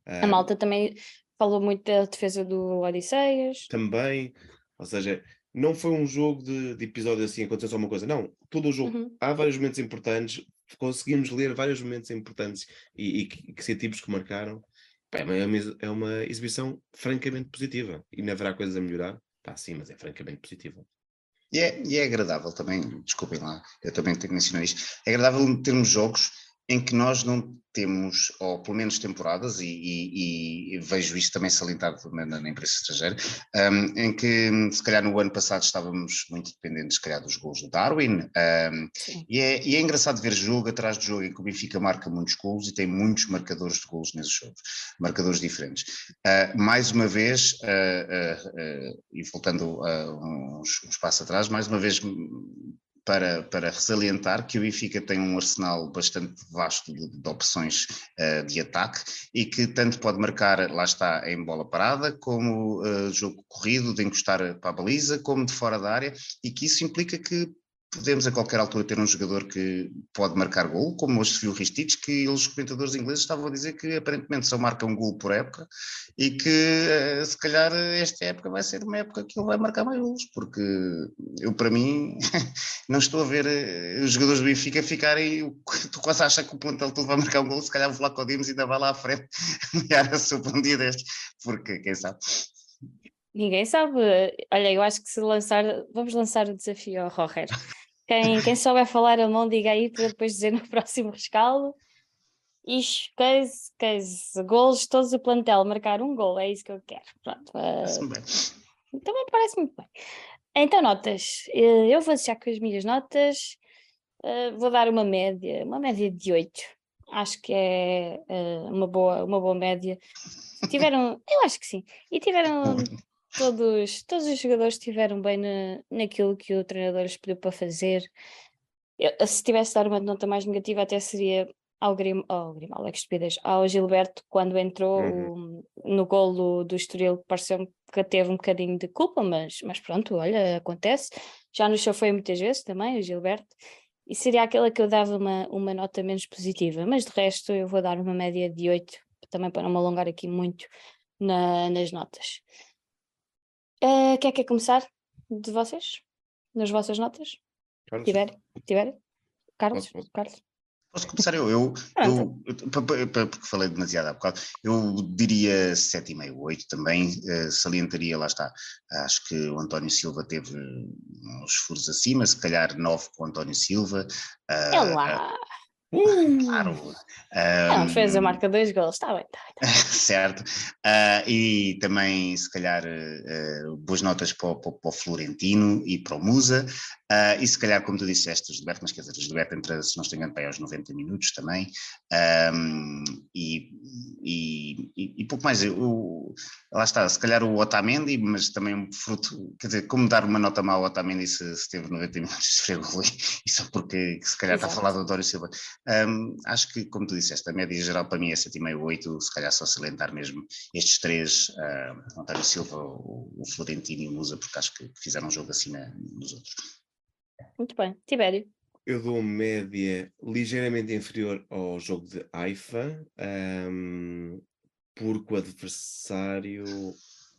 a 0.07 0.27
malta 0.27 0.57
também 0.57 0.97
falou 1.39 1.61
muito 1.61 1.85
da 1.85 2.07
defesa 2.07 2.45
do 2.45 2.81
Odisseias. 2.81 3.67
Também, 3.69 4.33
ou 4.79 4.87
seja, 4.87 5.23
não 5.55 5.75
foi 5.75 5.91
um 5.91 6.07
jogo 6.07 6.43
de, 6.43 6.75
de 6.75 6.85
episódio 6.87 7.25
assim, 7.25 7.45
aconteceu 7.45 7.69
só 7.69 7.77
uma 7.77 7.89
coisa, 7.89 8.07
não, 8.07 8.33
todo 8.49 8.69
o 8.69 8.73
jogo, 8.73 8.97
uhum. 8.97 9.17
há 9.21 9.35
vários 9.35 9.57
momentos 9.57 9.79
importantes, 9.79 10.45
conseguimos 10.79 11.31
ler 11.31 11.55
vários 11.55 11.83
momentos 11.83 12.11
importantes 12.11 12.67
e, 12.97 13.21
e 13.21 13.27
que, 13.27 13.53
que 13.53 13.77
tipos 13.77 14.01
que 14.01 14.11
marcaram. 14.11 14.63
Pá, 15.11 15.21
é, 15.21 15.47
uma, 15.47 15.57
é 15.81 15.91
uma 15.91 16.25
exibição 16.25 16.79
francamente 16.95 17.49
positiva 17.49 18.05
e 18.13 18.23
não 18.23 18.33
haverá 18.33 18.53
coisas 18.53 18.77
a 18.77 18.81
melhorar. 18.81 19.19
Pá, 19.43 19.57
sim, 19.57 19.75
mas 19.75 19.89
é 19.89 19.97
francamente 19.97 20.39
positiva. 20.39 20.85
E 21.51 21.59
é, 21.59 21.83
e 21.83 21.97
é 21.97 22.05
agradável 22.05 22.53
também, 22.53 22.83
desculpem 23.03 23.39
lá, 23.39 23.63
eu 23.83 23.91
também 23.91 24.15
tenho 24.15 24.29
que 24.29 24.35
mencionar 24.35 24.63
isto, 24.63 24.83
é 25.07 25.15
agradável 25.15 25.63
termos 25.63 25.89
jogos 25.89 26.31
em 26.69 26.81
que 26.81 26.95
nós 26.95 27.25
não 27.25 27.59
temos, 27.73 28.33
ou 28.41 28.61
pelo 28.61 28.77
menos 28.77 28.99
temporadas, 28.99 29.61
e, 29.61 29.67
e, 29.67 30.75
e 30.75 30.81
vejo 30.81 31.17
isto 31.17 31.33
também 31.33 31.49
salientado 31.49 31.97
na, 32.11 32.27
na 32.27 32.49
imprensa 32.49 32.73
estrangeira, 32.73 33.17
um, 33.55 34.01
em 34.01 34.13
que 34.13 34.51
se 34.73 34.83
calhar 34.83 35.03
no 35.05 35.19
ano 35.19 35.31
passado 35.31 35.63
estávamos 35.63 36.27
muito 36.29 36.51
dependentes, 36.51 36.97
se 36.97 37.03
calhar, 37.03 37.21
dos 37.23 37.37
gols 37.37 37.63
do 37.63 37.71
Darwin, 37.71 38.23
um, 38.23 38.89
e, 39.29 39.39
é, 39.39 39.65
e, 39.65 39.77
é, 39.77 39.81
engraçado 39.81 40.21
ver 40.21 40.33
jogo 40.33 40.69
atrás 40.69 40.99
de 40.99 41.07
jogo 41.07 41.23
em 41.23 41.33
que 41.33 41.41
o 41.41 41.45
Benfica 41.45 41.79
marca 41.79 42.11
muitos 42.11 42.35
gols 42.35 42.67
e 42.67 42.75
tem 42.75 42.87
muitos 42.87 43.29
marcadores 43.29 43.79
de 43.79 43.87
gols 43.87 44.13
nesses 44.15 44.33
jogos, 44.33 44.61
marcadores 44.99 45.39
diferentes. 45.39 45.85
Uh, 46.27 46.59
mais 46.59 46.91
uma 46.91 47.07
vez, 47.07 47.53
uh, 47.63 48.49
uh, 48.49 49.03
e 49.13 49.23
voltando 49.33 49.83
uns, 50.61 50.83
uns 50.85 50.99
passos 50.99 51.23
atrás, 51.23 51.49
mais 51.49 51.69
uma 51.69 51.79
vez 51.79 52.01
para, 53.09 53.43
para 53.43 53.73
que 54.47 54.59
o 54.59 54.61
Benfica 54.61 55.01
tem 55.01 55.19
um 55.19 55.37
arsenal 55.37 55.91
bastante 55.91 56.35
vasto 56.53 56.93
de, 56.93 57.09
de 57.09 57.27
opções 57.27 57.87
uh, 58.21 58.47
de 58.47 58.61
ataque 58.61 59.01
e 59.35 59.47
que 59.47 59.67
tanto 59.67 59.99
pode 59.99 60.19
marcar, 60.19 60.71
lá 60.71 60.85
está, 60.85 61.23
em 61.25 61.43
bola 61.43 61.65
parada, 61.65 62.13
como 62.13 62.83
uh, 62.83 63.11
jogo 63.11 63.43
corrido, 63.49 63.95
de 63.95 64.05
encostar 64.05 64.61
para 64.61 64.71
a 64.71 64.73
baliza, 64.75 65.19
como 65.21 65.47
de 65.47 65.55
fora 65.55 65.79
da 65.79 65.91
área, 65.91 66.13
e 66.45 66.51
que 66.51 66.67
isso 66.67 66.85
implica 66.85 67.17
que 67.17 67.51
podemos 67.91 68.27
a 68.27 68.33
qualquer 68.33 68.61
altura 68.61 68.85
ter 68.85 68.99
um 68.99 69.07
jogador 69.07 69.47
que 69.49 69.91
pode 70.13 70.37
marcar 70.37 70.69
gol, 70.69 70.95
como 70.97 71.21
hoje 71.21 71.35
se 71.35 71.41
viu 71.41 71.51
o 71.51 71.55
Ristich, 71.55 71.99
que 71.99 72.29
os 72.29 72.47
comentadores 72.47 72.95
ingleses 72.95 73.21
estavam 73.21 73.47
a 73.47 73.51
dizer 73.51 73.75
que 73.75 73.97
aparentemente 73.97 74.47
só 74.47 74.59
marca 74.59 74.85
um 74.85 74.95
gol 74.95 75.17
por 75.17 75.33
época 75.33 75.67
e 76.17 76.33
que 76.33 76.49
eh, 76.49 77.25
se 77.25 77.37
calhar 77.39 77.73
esta 77.73 78.27
época 78.27 78.51
vai 78.51 78.63
ser 78.63 78.83
uma 78.83 78.99
época 78.99 79.25
que 79.25 79.39
ele 79.39 79.47
vai 79.47 79.57
marcar 79.57 79.85
mais 79.85 79.99
gols, 80.01 80.25
porque 80.35 80.61
eu 81.41 81.53
para 81.55 81.71
mim 81.71 82.19
não 82.89 82.99
estou 82.99 83.23
a 83.23 83.25
ver 83.25 83.47
eh, 83.47 84.01
os 84.03 84.13
jogadores 84.13 84.41
do 84.41 84.47
Benfica 84.47 84.83
ficarem, 84.83 85.57
tu 85.91 86.01
quase 86.01 86.23
achas 86.23 86.47
que 86.47 86.55
o 86.55 86.59
plantel 86.59 86.91
todo 86.91 87.07
vai 87.07 87.17
marcar 87.17 87.41
um 87.41 87.49
gol, 87.49 87.63
se 87.63 87.71
calhar 87.71 87.91
o 87.91 87.95
Vlaco 87.95 88.25
Dimos 88.27 88.49
ainda 88.49 88.67
vai 88.67 88.79
lá 88.79 88.91
à 88.91 88.95
frente 88.95 89.29
olhar 89.75 90.13
a 90.13 90.19
sopa 90.19 90.51
um 90.55 90.61
dia 90.61 90.77
destes, 90.77 91.05
porque 91.43 91.79
quem 91.79 91.95
sabe. 91.95 92.19
Ninguém 93.39 93.65
sabe. 93.65 93.93
Olha, 94.53 94.73
eu 94.73 94.83
acho 94.83 95.01
que 95.01 95.09
se 95.09 95.21
lançar, 95.21 95.65
vamos 95.95 96.13
lançar 96.13 96.49
o 96.49 96.57
desafio 96.57 97.05
ao 97.05 97.09
Roger. 97.09 97.47
Quem, 98.05 98.43
quem 98.43 98.57
souber 98.57 98.85
falar 98.85 99.21
a 99.21 99.29
mão, 99.29 99.49
diga 99.49 99.71
aí 99.71 99.89
para 99.93 100.09
depois 100.09 100.33
dizer 100.33 100.51
no 100.51 100.59
próximo 100.69 101.11
rescaldo. 101.11 101.73
Ixi, 102.67 103.13
case, 103.17 103.71
case, 103.79 104.43
golos, 104.43 104.89
todos 104.89 105.13
o 105.13 105.21
plantel, 105.21 105.65
marcar 105.65 106.03
um 106.03 106.17
gol, 106.17 106.37
é 106.37 106.51
isso 106.51 106.65
que 106.65 106.73
eu 106.73 106.83
quero. 106.85 107.05
Pronto. 107.23 107.53
Uh, 107.55 108.59
então 108.93 109.15
me 109.15 109.31
parece 109.31 109.57
muito 109.57 109.73
bem. 109.77 109.87
Então, 110.57 110.83
notas. 110.83 111.45
Eh, 111.55 111.95
eu 111.95 112.01
vou 112.01 112.17
deixar 112.17 112.35
com 112.35 112.51
as 112.51 112.59
minhas 112.59 112.85
notas. 112.85 113.57
Uh, 114.25 114.59
vou 114.59 114.69
dar 114.69 114.89
uma 114.89 115.05
média, 115.05 115.65
uma 115.65 115.79
média 115.79 116.11
de 116.11 116.33
8. 116.33 116.61
Acho 117.13 117.41
que 117.41 117.53
é 117.55 118.21
uh, 118.29 118.75
uma, 118.75 118.89
boa, 118.89 119.23
uma 119.23 119.41
boa 119.41 119.55
média. 119.55 119.97
Tiveram, 120.69 121.23
eu 121.31 121.45
acho 121.45 121.61
que 121.61 121.67
sim. 121.67 121.85
E 122.11 122.19
tiveram 122.19 122.77
todos, 123.37 124.03
todos 124.05 124.27
os 124.27 124.39
jogadores 124.39 124.75
estiveram 124.75 125.21
bem 125.21 125.37
na, 125.37 125.83
naquilo 125.91 126.37
que 126.37 126.55
o 126.55 126.65
treinador 126.65 127.03
lhes 127.03 127.17
pediu 127.17 127.37
para 127.37 127.53
fazer. 127.53 128.03
Eu, 128.99 129.27
se 129.27 129.43
tivesse 129.43 129.75
dar 129.75 129.87
uma 129.87 130.01
nota 130.01 130.27
mais 130.27 130.45
negativa, 130.45 130.83
até 130.83 130.99
seria 131.01 131.49
ao 131.81 131.95
Grim, 131.95 132.25
ao 132.29 132.55
Grimaldo, 132.55 132.89
é 132.89 132.93
que 132.93 132.99
estupidez, 132.99 133.37
ao 133.45 133.67
Gilberto, 133.69 134.23
quando 134.29 134.59
entrou 134.59 135.01
uhum. 135.01 135.63
o, 135.77 135.95
no 135.95 136.07
golo 136.07 136.65
do 136.65 136.75
Estoril, 136.75 137.19
pareceu 137.29 137.69
que 137.93 138.05
teve 138.05 138.31
um 138.31 138.37
bocadinho 138.37 138.77
de 138.79 138.89
culpa, 138.89 139.23
mas, 139.23 139.59
mas 139.65 139.81
pronto, 139.81 140.17
olha, 140.17 140.57
acontece. 140.57 141.11
Já 141.53 141.69
no 141.69 141.79
show 141.79 141.95
foi 141.95 142.13
muitas 142.13 142.39
vezes 142.41 142.63
também, 142.63 142.99
o 142.99 143.03
Gilberto, 143.03 143.47
e 144.07 144.15
seria 144.15 144.43
aquela 144.43 144.71
que 144.71 144.83
eu 144.83 144.89
dava 144.89 145.17
uma, 145.17 145.47
uma 145.49 145.75
nota 145.75 146.03
menos 146.03 146.27
positiva, 146.27 146.85
mas 146.87 147.05
de 147.05 147.13
resto 147.15 147.53
eu 147.53 147.69
vou 147.69 147.81
dar 147.81 147.99
uma 147.99 148.15
média 148.15 148.51
de 148.51 148.69
8, 148.69 148.99
também 149.31 149.51
para 149.51 149.63
não 149.63 149.71
me 149.71 149.77
alongar 149.77 150.09
aqui 150.09 150.27
muito 150.27 150.67
na, 151.21 151.71
nas 151.71 151.93
notas. 151.93 152.41
Uh, 153.83 154.19
quer 154.21 154.33
que 154.33 154.45
começar 154.45 154.87
de 155.31 155.51
vocês? 155.53 156.01
Nas 156.55 156.71
vossas 156.71 156.99
notas? 156.99 157.37
Carlos. 157.89 158.07
Tiver? 158.07 158.39
Tiver? 158.67 158.97
Carlos? 159.57 159.85
Posso, 159.85 159.93
posso. 159.93 160.11
Carlos? 160.13 160.43
Posso 160.93 161.07
começar 161.07 161.35
eu? 161.35 161.51
Eu, 161.51 161.75
eu, 161.99 162.43
eu, 162.97 163.29
porque 163.29 163.47
falei 163.47 163.69
demasiado 163.69 164.07
há 164.07 164.15
bocado, 164.15 164.41
eu 164.65 164.97
diria 165.15 165.73
7,5, 165.73 166.35
8 166.35 166.65
também, 166.69 167.11
uh, 167.11 167.53
salientaria, 167.53 168.17
lá 168.17 168.27
está, 168.27 168.51
acho 169.05 169.29
que 169.29 169.49
o 169.49 169.61
António 169.61 169.91
Silva 169.91 170.27
teve 170.27 170.57
uns 170.57 171.55
furos 171.67 171.89
acima, 171.91 172.27
se 172.27 172.41
calhar 172.41 172.77
9 172.77 173.09
com 173.15 173.25
o 173.25 173.27
António 173.27 173.55
Silva. 173.55 174.07
Uh, 174.51 174.75
é 174.75 174.81
lá! 174.81 175.35
Uh, 175.93 176.19
Uh, 176.19 176.45
claro. 176.45 176.73
Um, 176.73 177.79
Não, 177.79 177.89
fez 177.89 178.17
a 178.17 178.21
marca 178.21 178.49
dois 178.49 178.73
gols, 178.73 178.95
está 178.95 179.15
bem. 179.15 179.25
Tá 179.33 179.41
bem. 179.61 179.71
certo. 179.91 180.41
Uh, 180.85 181.29
e 181.29 181.79
também, 181.81 182.37
se 182.37 182.51
calhar, 182.51 182.85
uh, 182.85 183.77
boas 183.77 184.03
notas 184.03 184.33
para 184.33 184.49
o, 184.49 184.57
para 184.57 184.89
o, 184.89 184.93
Florentino 184.93 185.83
e 185.87 185.99
para 185.99 186.17
o 186.17 186.25
Musa. 186.25 186.67
Uh, 187.11 187.43
e 187.43 187.49
se 187.49 187.59
calhar, 187.59 187.83
como 187.83 187.97
tu 187.97 188.05
disseste, 188.05 188.53
o 188.53 188.55
Gilberto, 188.55 188.81
mas 188.83 188.93
quer 188.93 189.01
dizer, 189.01 189.13
o 189.13 189.21
Gilberto 189.21 189.55
entra, 189.55 189.83
se 189.83 189.97
não 189.97 190.03
estou 190.03 190.17
enganado, 190.17 190.41
aos 190.47 190.59
90 190.59 190.93
minutos 190.93 191.33
também. 191.33 191.71
Um, 192.53 193.05
e, 193.35 193.71
e, 194.23 195.23
e, 195.23 195.25
pouco 195.27 195.43
mais. 195.43 195.63
Eu, 195.63 196.35
lá 196.71 196.85
está, 196.85 197.09
se 197.09 197.19
calhar 197.19 197.43
o 197.43 197.57
Otamendi, 197.57 198.19
mas 198.19 198.51
também 198.51 198.75
um 198.75 198.93
fruto, 198.93 199.57
quer 199.59 199.69
dizer, 199.69 199.83
como 199.87 200.07
dar 200.07 200.25
uma 200.25 200.39
nota 200.39 200.63
má 200.63 200.75
ao 200.75 200.85
Otamendi 200.85 201.27
se, 201.27 201.57
se 201.57 201.71
teve 201.71 201.91
90 201.91 202.21
minutos 202.21 202.43
de 202.43 202.51
esfregou 202.51 203.03
e 203.03 203.51
só 203.51 203.65
porque 203.73 204.21
se 204.23 204.37
calhar 204.37 204.57
Exato. 204.57 204.73
está 204.73 204.81
a 204.81 204.83
falar 204.83 204.99
do 204.99 205.07
Dório 205.07 205.25
Silva. 205.25 205.49
Um, 205.89 206.37
acho 206.47 206.73
que, 206.73 206.85
como 206.87 207.07
tu 207.07 207.15
disseste, 207.15 207.49
a 207.49 207.55
média 207.55 207.83
geral 207.83 208.07
para 208.07 208.19
mim 208.19 208.33
é 208.33 208.35
7,5, 208.35 208.83
8, 208.83 209.21
se 209.21 209.35
calhar 209.35 209.53
só 209.53 209.65
salientar 209.65 210.13
mesmo 210.13 210.45
estes 210.75 210.99
três, 211.01 211.49
uh, 211.49 212.21
António 212.21 212.45
Silva, 212.45 212.77
o, 212.77 213.33
o 213.39 213.51
Florentino 213.55 214.03
e 214.03 214.09
o 214.09 214.13
Musa, 214.13 214.37
porque 214.37 214.59
acho 214.59 214.75
que 214.75 214.91
fizeram 215.03 215.29
um 215.29 215.31
jogo 215.31 215.51
acima 215.51 215.79
dos 215.97 216.35
outros. 216.35 216.55
Muito 217.59 217.75
bem. 217.75 217.97
Tibério. 218.07 218.47
Eu 218.87 219.03
dou 219.03 219.23
média 219.23 220.11
ligeiramente 220.23 220.95
inferior 220.95 221.45
ao 221.51 221.79
jogo 221.79 222.07
de 222.07 222.25
Haifa, 222.33 223.07
um, 223.71 224.41
porque 224.95 225.35
o 225.35 225.37
adversário 225.37 226.65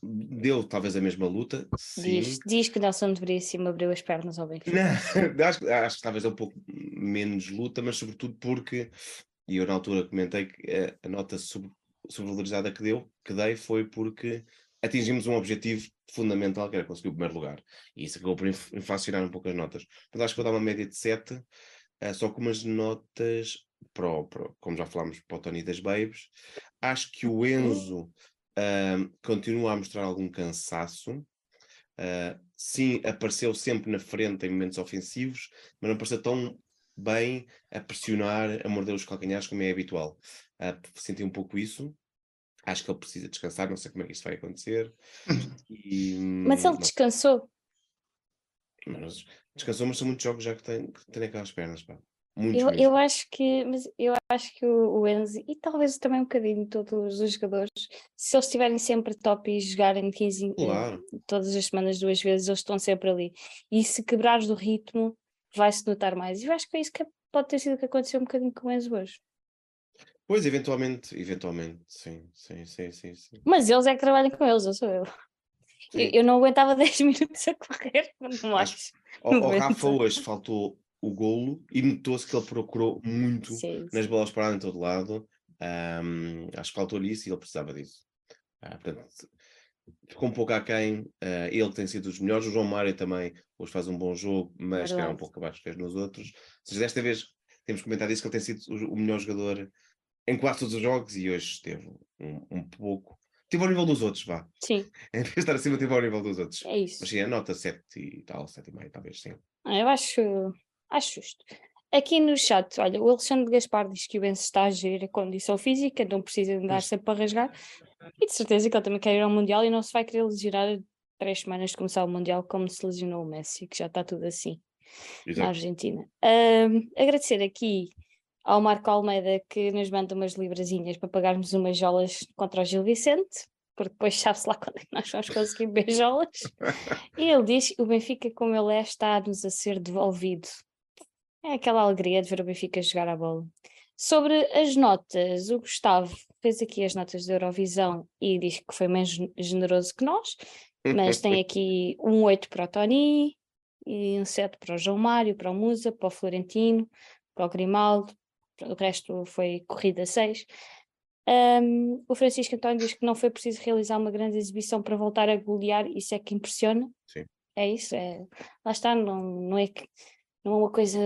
deu 0.02 0.64
talvez 0.64 0.96
a 0.96 1.02
mesma 1.02 1.28
luta. 1.28 1.68
Diz, 1.98 2.40
diz 2.46 2.70
que 2.70 2.80
Nelson 2.80 3.14
de 3.14 3.20
Veríssimo 3.20 3.68
abriu 3.68 3.92
as 3.92 4.02
pernas 4.02 4.38
ao 4.38 4.48
Benfica. 4.48 4.72
Não, 4.72 4.84
acho, 5.46 5.68
acho 5.68 5.96
que 5.98 6.04
talvez 6.04 6.24
é 6.24 6.28
um 6.28 6.36
pouco 6.36 6.54
menos 6.68 7.50
luta, 7.50 7.82
mas 7.82 7.98
sobretudo 7.98 8.36
porque, 8.40 8.92
e 9.48 9.58
eu 9.58 9.66
na 9.66 9.74
altura 9.74 10.08
comentei 10.08 10.46
que 10.46 10.72
a, 10.72 11.08
a 11.08 11.10
nota 11.10 11.38
sobre, 11.38 11.72
sobrevalorizada 12.08 12.72
que 12.72 12.84
deu, 12.84 13.10
que 13.24 13.34
dei 13.34 13.56
foi 13.56 13.86
porque 13.86 14.46
atingimos 14.82 15.28
um 15.28 15.36
objetivo 15.36 15.88
fundamental, 16.12 16.70
que 16.70 16.78
era 16.78 16.86
conseguir 16.86 17.10
o 17.10 17.14
primeiro 17.14 17.34
lugar. 17.34 17.64
E 17.96 18.06
isso 18.06 18.18
acabou 18.18 18.36
por 18.36 18.48
inflacionar 18.48 19.24
um 19.24 19.30
pouco 19.30 19.50
as 19.50 19.56
notas. 19.56 19.86
Mas 20.14 20.22
acho 20.22 20.34
que 20.34 20.42
vou 20.42 20.52
dar 20.52 20.58
uma 20.58 20.64
média 20.64 20.86
de 20.86 20.96
7, 20.96 21.34
uh, 21.34 21.46
eh, 22.02 22.14
só 22.14 22.30
com 22.30 22.42
umas 22.42 22.64
notas, 22.64 23.58
pro, 23.94 24.28
pro, 24.28 24.56
como 24.60 24.78
já 24.78 24.86
falámos, 24.86 25.20
para 25.22 25.38
o 25.38 25.42
Tony 25.42 25.64
das 25.64 25.80
Babes. 25.80 26.30
Acho 26.82 27.12
que 27.12 27.28
o 27.28 27.46
Enzo 27.46 28.12
uh, 28.58 29.18
continua 29.24 29.74
a 29.74 29.76
mostrar 29.76 30.04
algum 30.04 30.30
cansaço. 30.30 31.12
Uh, 31.12 32.40
sim, 32.56 33.02
apareceu 33.06 33.54
sempre 33.54 33.92
na 33.92 34.00
frente 34.00 34.46
em 34.46 34.50
momentos 34.50 34.78
ofensivos, 34.78 35.50
mas 35.82 35.90
não 35.90 35.96
apareceu 35.96 36.22
tão 36.22 36.58
bem 36.96 37.48
a 37.72 37.80
pressionar, 37.80 38.66
a 38.66 38.70
morder 38.70 38.96
os 38.96 39.06
calcanhares 39.06 39.48
como 39.48 39.62
é 39.62 39.72
habitual. 39.72 40.18
Uh, 40.62 40.80
senti 40.96 41.24
um 41.24 41.30
pouco 41.30 41.58
isso 41.58 41.96
acho 42.72 42.84
que 42.84 42.92
ele 42.92 43.00
precisa 43.00 43.30
descansar, 43.30 43.70
não 43.70 43.78
sei 43.78 43.92
como 43.92 44.04
é 44.04 44.08
que 44.08 44.14
isto 44.14 44.24
vai 44.24 44.36
acontecer. 44.36 44.94
E, 45.70 46.18
mas 46.20 46.66
ele 46.66 46.78
descansou. 46.78 47.48
Mas, 48.88 49.24
descansou, 49.56 49.86
mas 49.86 49.98
são 49.98 50.08
muitos 50.08 50.24
jogos 50.24 50.44
já 50.44 50.56
que 50.56 50.64
tem, 50.64 50.92
que 50.92 51.12
tem 51.12 51.24
aquelas 51.24 51.52
pernas, 51.52 51.84
pá. 51.84 51.98
eu, 52.38 52.70
eu 52.72 52.96
acho 52.96 53.28
que, 53.30 53.64
mas 53.66 53.88
eu 53.98 54.16
acho 54.32 54.54
que 54.56 54.66
o, 54.66 55.02
o 55.02 55.08
Enzo 55.08 55.40
e 55.48 55.56
talvez 55.56 55.98
também 55.98 56.22
um 56.22 56.24
bocadinho 56.24 56.68
todos 56.68 57.20
os 57.20 57.34
jogadores, 57.34 57.72
se 58.18 58.36
eles 58.36 58.46
estiverem 58.46 58.78
sempre 58.80 59.16
top 59.16 59.52
e 59.52 59.60
jogarem 59.60 60.10
15 60.10 60.54
claro. 60.56 61.04
todas 61.28 61.56
as 61.56 61.66
semanas 61.66 62.00
duas 62.00 62.22
vezes, 62.22 62.48
eles 62.48 62.60
estão 62.60 62.80
sempre 62.80 63.10
ali. 63.10 63.34
E 63.72 63.84
se 63.84 64.04
quebrares 64.04 64.48
do 64.48 64.56
ritmo, 64.56 65.16
vai-se 65.56 65.86
notar 65.86 66.16
mais. 66.16 66.42
E 66.42 66.46
eu 66.48 66.54
acho 66.54 66.68
que 66.68 66.78
é 66.78 66.82
isso 66.82 66.92
que 66.92 67.06
pode 67.32 67.48
ter 67.48 67.60
sido 67.60 67.76
o 67.76 67.78
que 67.78 67.86
aconteceu 67.86 68.20
um 68.20 68.24
bocadinho 68.24 68.54
com 68.54 68.68
o 68.68 68.72
Enzo 68.72 68.96
hoje. 68.96 69.20
Pois, 70.30 70.46
eventualmente, 70.46 71.20
eventualmente, 71.20 71.80
sim, 71.88 72.30
sim, 72.36 72.64
sim, 72.64 72.92
sim. 72.92 73.16
sim. 73.16 73.42
Mas 73.44 73.68
eles 73.68 73.88
é 73.88 73.96
que 73.96 74.00
trabalham 74.00 74.30
com 74.30 74.46
eles, 74.46 74.64
eu 74.64 74.74
sou 74.76 74.88
eu. 74.88 75.04
Eu, 75.92 76.10
eu, 76.14 76.24
não 76.24 76.38
aguentava 76.38 76.76
10 76.78 77.02
minutos 77.02 77.48
a 77.48 77.56
correr, 77.56 78.12
não 78.44 78.56
acho. 78.58 78.92
Ao, 79.24 79.40
Rafa 79.58 79.88
hoje 79.88 80.22
faltou 80.22 80.78
o 81.02 81.12
golo 81.12 81.64
e 81.72 81.82
notou-se 81.82 82.28
que 82.28 82.36
ele 82.36 82.46
procurou 82.46 83.02
muito 83.04 83.54
sim, 83.54 83.88
nas 83.92 84.06
bolas 84.06 84.30
paradas 84.30 84.58
em 84.58 84.60
todo 84.60 84.78
lado. 84.78 85.28
Um, 85.60 86.50
acho 86.56 86.72
que 86.72 86.76
faltou-lhe 86.76 87.10
isso 87.10 87.28
e 87.28 87.32
ele 87.32 87.40
precisava 87.40 87.74
disso. 87.74 88.02
Ah, 88.62 88.78
portanto, 88.78 89.08
ficou 90.08 90.30
um 90.30 90.34
pouco 90.34 90.54
aquém. 90.54 91.00
Uh, 91.00 91.50
ele 91.50 91.74
tem 91.74 91.88
sido 91.88 92.04
dos 92.04 92.20
melhores. 92.20 92.46
O 92.46 92.52
João 92.52 92.66
Mário 92.66 92.94
também 92.94 93.34
hoje 93.58 93.72
faz 93.72 93.88
um 93.88 93.98
bom 93.98 94.14
jogo, 94.14 94.54
mas 94.60 94.92
que 94.92 95.00
era 95.00 95.10
um 95.10 95.18
pouco 95.18 95.40
abaixo 95.40 95.64
que 95.64 95.72
nos 95.72 95.96
outros. 95.96 96.28
Ou 96.28 96.66
seja, 96.66 96.82
desta 96.82 97.02
vez 97.02 97.26
temos 97.66 97.82
comentado 97.82 98.12
isso 98.12 98.22
que 98.22 98.28
ele 98.28 98.38
tem 98.38 98.42
sido 98.42 98.62
o 98.92 98.96
melhor 98.96 99.20
jogador 99.20 99.72
em 100.30 100.38
quase 100.38 100.60
todos 100.60 100.74
os 100.76 100.82
jogos 100.82 101.16
e 101.16 101.30
hoje 101.30 101.54
esteve 101.54 101.88
um, 102.20 102.46
um 102.52 102.64
pouco. 102.64 103.18
Esteve 103.44 103.64
ao 103.64 103.70
nível 103.70 103.86
dos 103.86 104.04
outros, 104.04 104.24
vá. 104.26 104.48
Sim. 104.64 104.86
Em 105.12 105.24
vez 105.24 105.34
de 105.34 105.40
estar 105.40 105.56
acima, 105.56 105.74
esteve 105.74 105.94
ao 105.94 106.02
nível 106.02 106.22
dos 106.22 106.38
outros. 106.38 106.64
É 106.66 106.78
isso. 106.78 107.00
Mas 107.02 107.10
sim, 107.10 107.20
a 107.20 107.28
nota 107.28 107.56
7 107.56 107.82
e 107.96 108.22
tal, 108.22 108.46
7,5, 108.46 108.92
talvez 108.92 109.22
sim. 109.22 109.34
Ah, 109.66 109.80
eu 109.80 109.88
acho, 109.88 110.22
acho 110.92 111.16
justo. 111.16 111.44
Aqui 111.92 112.20
no 112.20 112.38
chat, 112.38 112.80
olha, 112.80 113.02
o 113.02 113.10
Alexandre 113.10 113.52
Gaspar 113.52 113.90
diz 113.92 114.06
que 114.06 114.20
o 114.20 114.22
Benz 114.22 114.42
está 114.42 114.66
a 114.66 114.70
gerir 114.70 115.04
a 115.04 115.08
condição 115.08 115.58
física, 115.58 116.06
não 116.06 116.22
precisa 116.22 116.54
andar 116.54 116.84
sempre 116.84 117.06
para 117.06 117.20
rasgar. 117.20 117.52
E 118.22 118.28
de 118.28 118.34
certeza 118.34 118.70
que 118.70 118.78
ele 118.78 118.84
também 118.84 119.00
quer 119.00 119.16
ir 119.16 119.22
ao 119.22 119.30
Mundial 119.30 119.66
e 119.66 119.72
não 119.72 119.82
se 119.82 119.92
vai 119.92 120.06
querer 120.06 120.24
lesionar 120.24 120.80
três 121.18 121.40
semanas 121.40 121.72
de 121.72 121.78
começar 121.78 122.04
o 122.04 122.08
Mundial 122.08 122.44
como 122.44 122.70
se 122.70 122.86
lesionou 122.86 123.24
o 123.24 123.28
Messi, 123.28 123.66
que 123.66 123.76
já 123.76 123.88
está 123.88 124.04
tudo 124.04 124.26
assim 124.26 124.62
Exato. 125.26 125.42
na 125.42 125.48
Argentina. 125.48 126.08
Um, 126.24 126.88
agradecer 126.96 127.42
aqui 127.42 127.90
ao 128.44 128.62
Marco 128.62 128.90
Almeida 128.90 129.42
que 129.50 129.72
nos 129.72 129.90
manda 129.90 130.16
umas 130.16 130.34
librazinhas 130.34 130.98
para 130.98 131.10
pagarmos 131.10 131.54
umas 131.54 131.78
jolas 131.78 132.20
contra 132.36 132.62
o 132.62 132.66
Gil 132.66 132.84
Vicente, 132.84 133.48
porque 133.76 133.92
depois 133.92 134.20
sabe-se 134.20 134.48
lá 134.48 134.56
quando 134.60 134.78
é 134.78 134.80
que 134.80 134.88
nós 134.92 135.10
vamos 135.10 135.30
conseguir 135.30 135.68
beijolas. 135.68 136.28
e 137.18 137.30
ele 137.30 137.44
diz 137.44 137.70
que 137.70 137.82
o 137.82 137.86
Benfica, 137.86 138.30
como 138.32 138.56
ele 138.56 138.74
é, 138.74 138.82
está-nos 138.82 139.46
a 139.46 139.50
ser 139.50 139.80
devolvido. 139.80 140.48
É 141.44 141.54
aquela 141.54 141.82
alegria 141.82 142.22
de 142.22 142.30
ver 142.30 142.42
o 142.42 142.44
Benfica 142.44 142.82
jogar 142.82 143.08
a 143.08 143.16
bola. 143.16 143.46
Sobre 143.96 144.46
as 144.54 144.76
notas, 144.76 145.50
o 145.50 145.60
Gustavo 145.60 146.16
fez 146.42 146.62
aqui 146.62 146.84
as 146.84 146.96
notas 146.96 147.26
da 147.26 147.34
Eurovisão 147.34 148.08
e 148.22 148.40
diz 148.40 148.60
que 148.60 148.74
foi 148.74 148.88
menos 148.88 149.18
generoso 149.38 149.94
que 149.96 150.06
nós, 150.06 150.36
mas 150.96 151.20
tem 151.20 151.40
aqui 151.42 151.98
um 152.00 152.24
8 152.24 152.50
para 152.50 152.64
o 152.64 152.68
Tony, 152.68 153.38
e 153.86 154.20
um 154.20 154.26
7 154.26 154.58
para 154.60 154.76
o 154.76 154.78
João 154.78 154.98
Mário, 154.98 155.36
para 155.36 155.50
o 155.50 155.54
Musa, 155.54 155.92
para 155.92 156.08
o 156.08 156.12
Florentino, 156.12 156.88
para 157.34 157.46
o 157.46 157.50
Grimaldo, 157.50 158.14
o 158.62 158.74
resto 158.74 159.26
foi 159.26 159.64
corrida 159.68 160.06
6. 160.06 160.46
Um, 161.28 162.04
o 162.08 162.16
Francisco 162.16 162.56
António 162.56 162.80
diz 162.80 162.94
que 162.94 163.06
não 163.06 163.14
foi 163.14 163.30
preciso 163.30 163.62
realizar 163.62 163.98
uma 163.98 164.10
grande 164.10 164.38
exibição 164.38 164.82
para 164.82 164.96
voltar 164.96 165.30
a 165.30 165.36
golear, 165.36 165.86
isso 165.88 166.16
é 166.16 166.20
que 166.20 166.34
impressiona. 166.34 166.90
Sim. 167.08 167.26
É 167.56 167.68
isso, 167.68 167.96
é, 167.96 168.26
lá 168.66 168.72
está, 168.72 168.96
não, 168.96 169.22
não, 169.22 169.58
é 169.58 169.68
que, 169.68 169.88
não 170.44 170.54
é 170.54 170.56
uma 170.56 170.72
coisa 170.72 171.00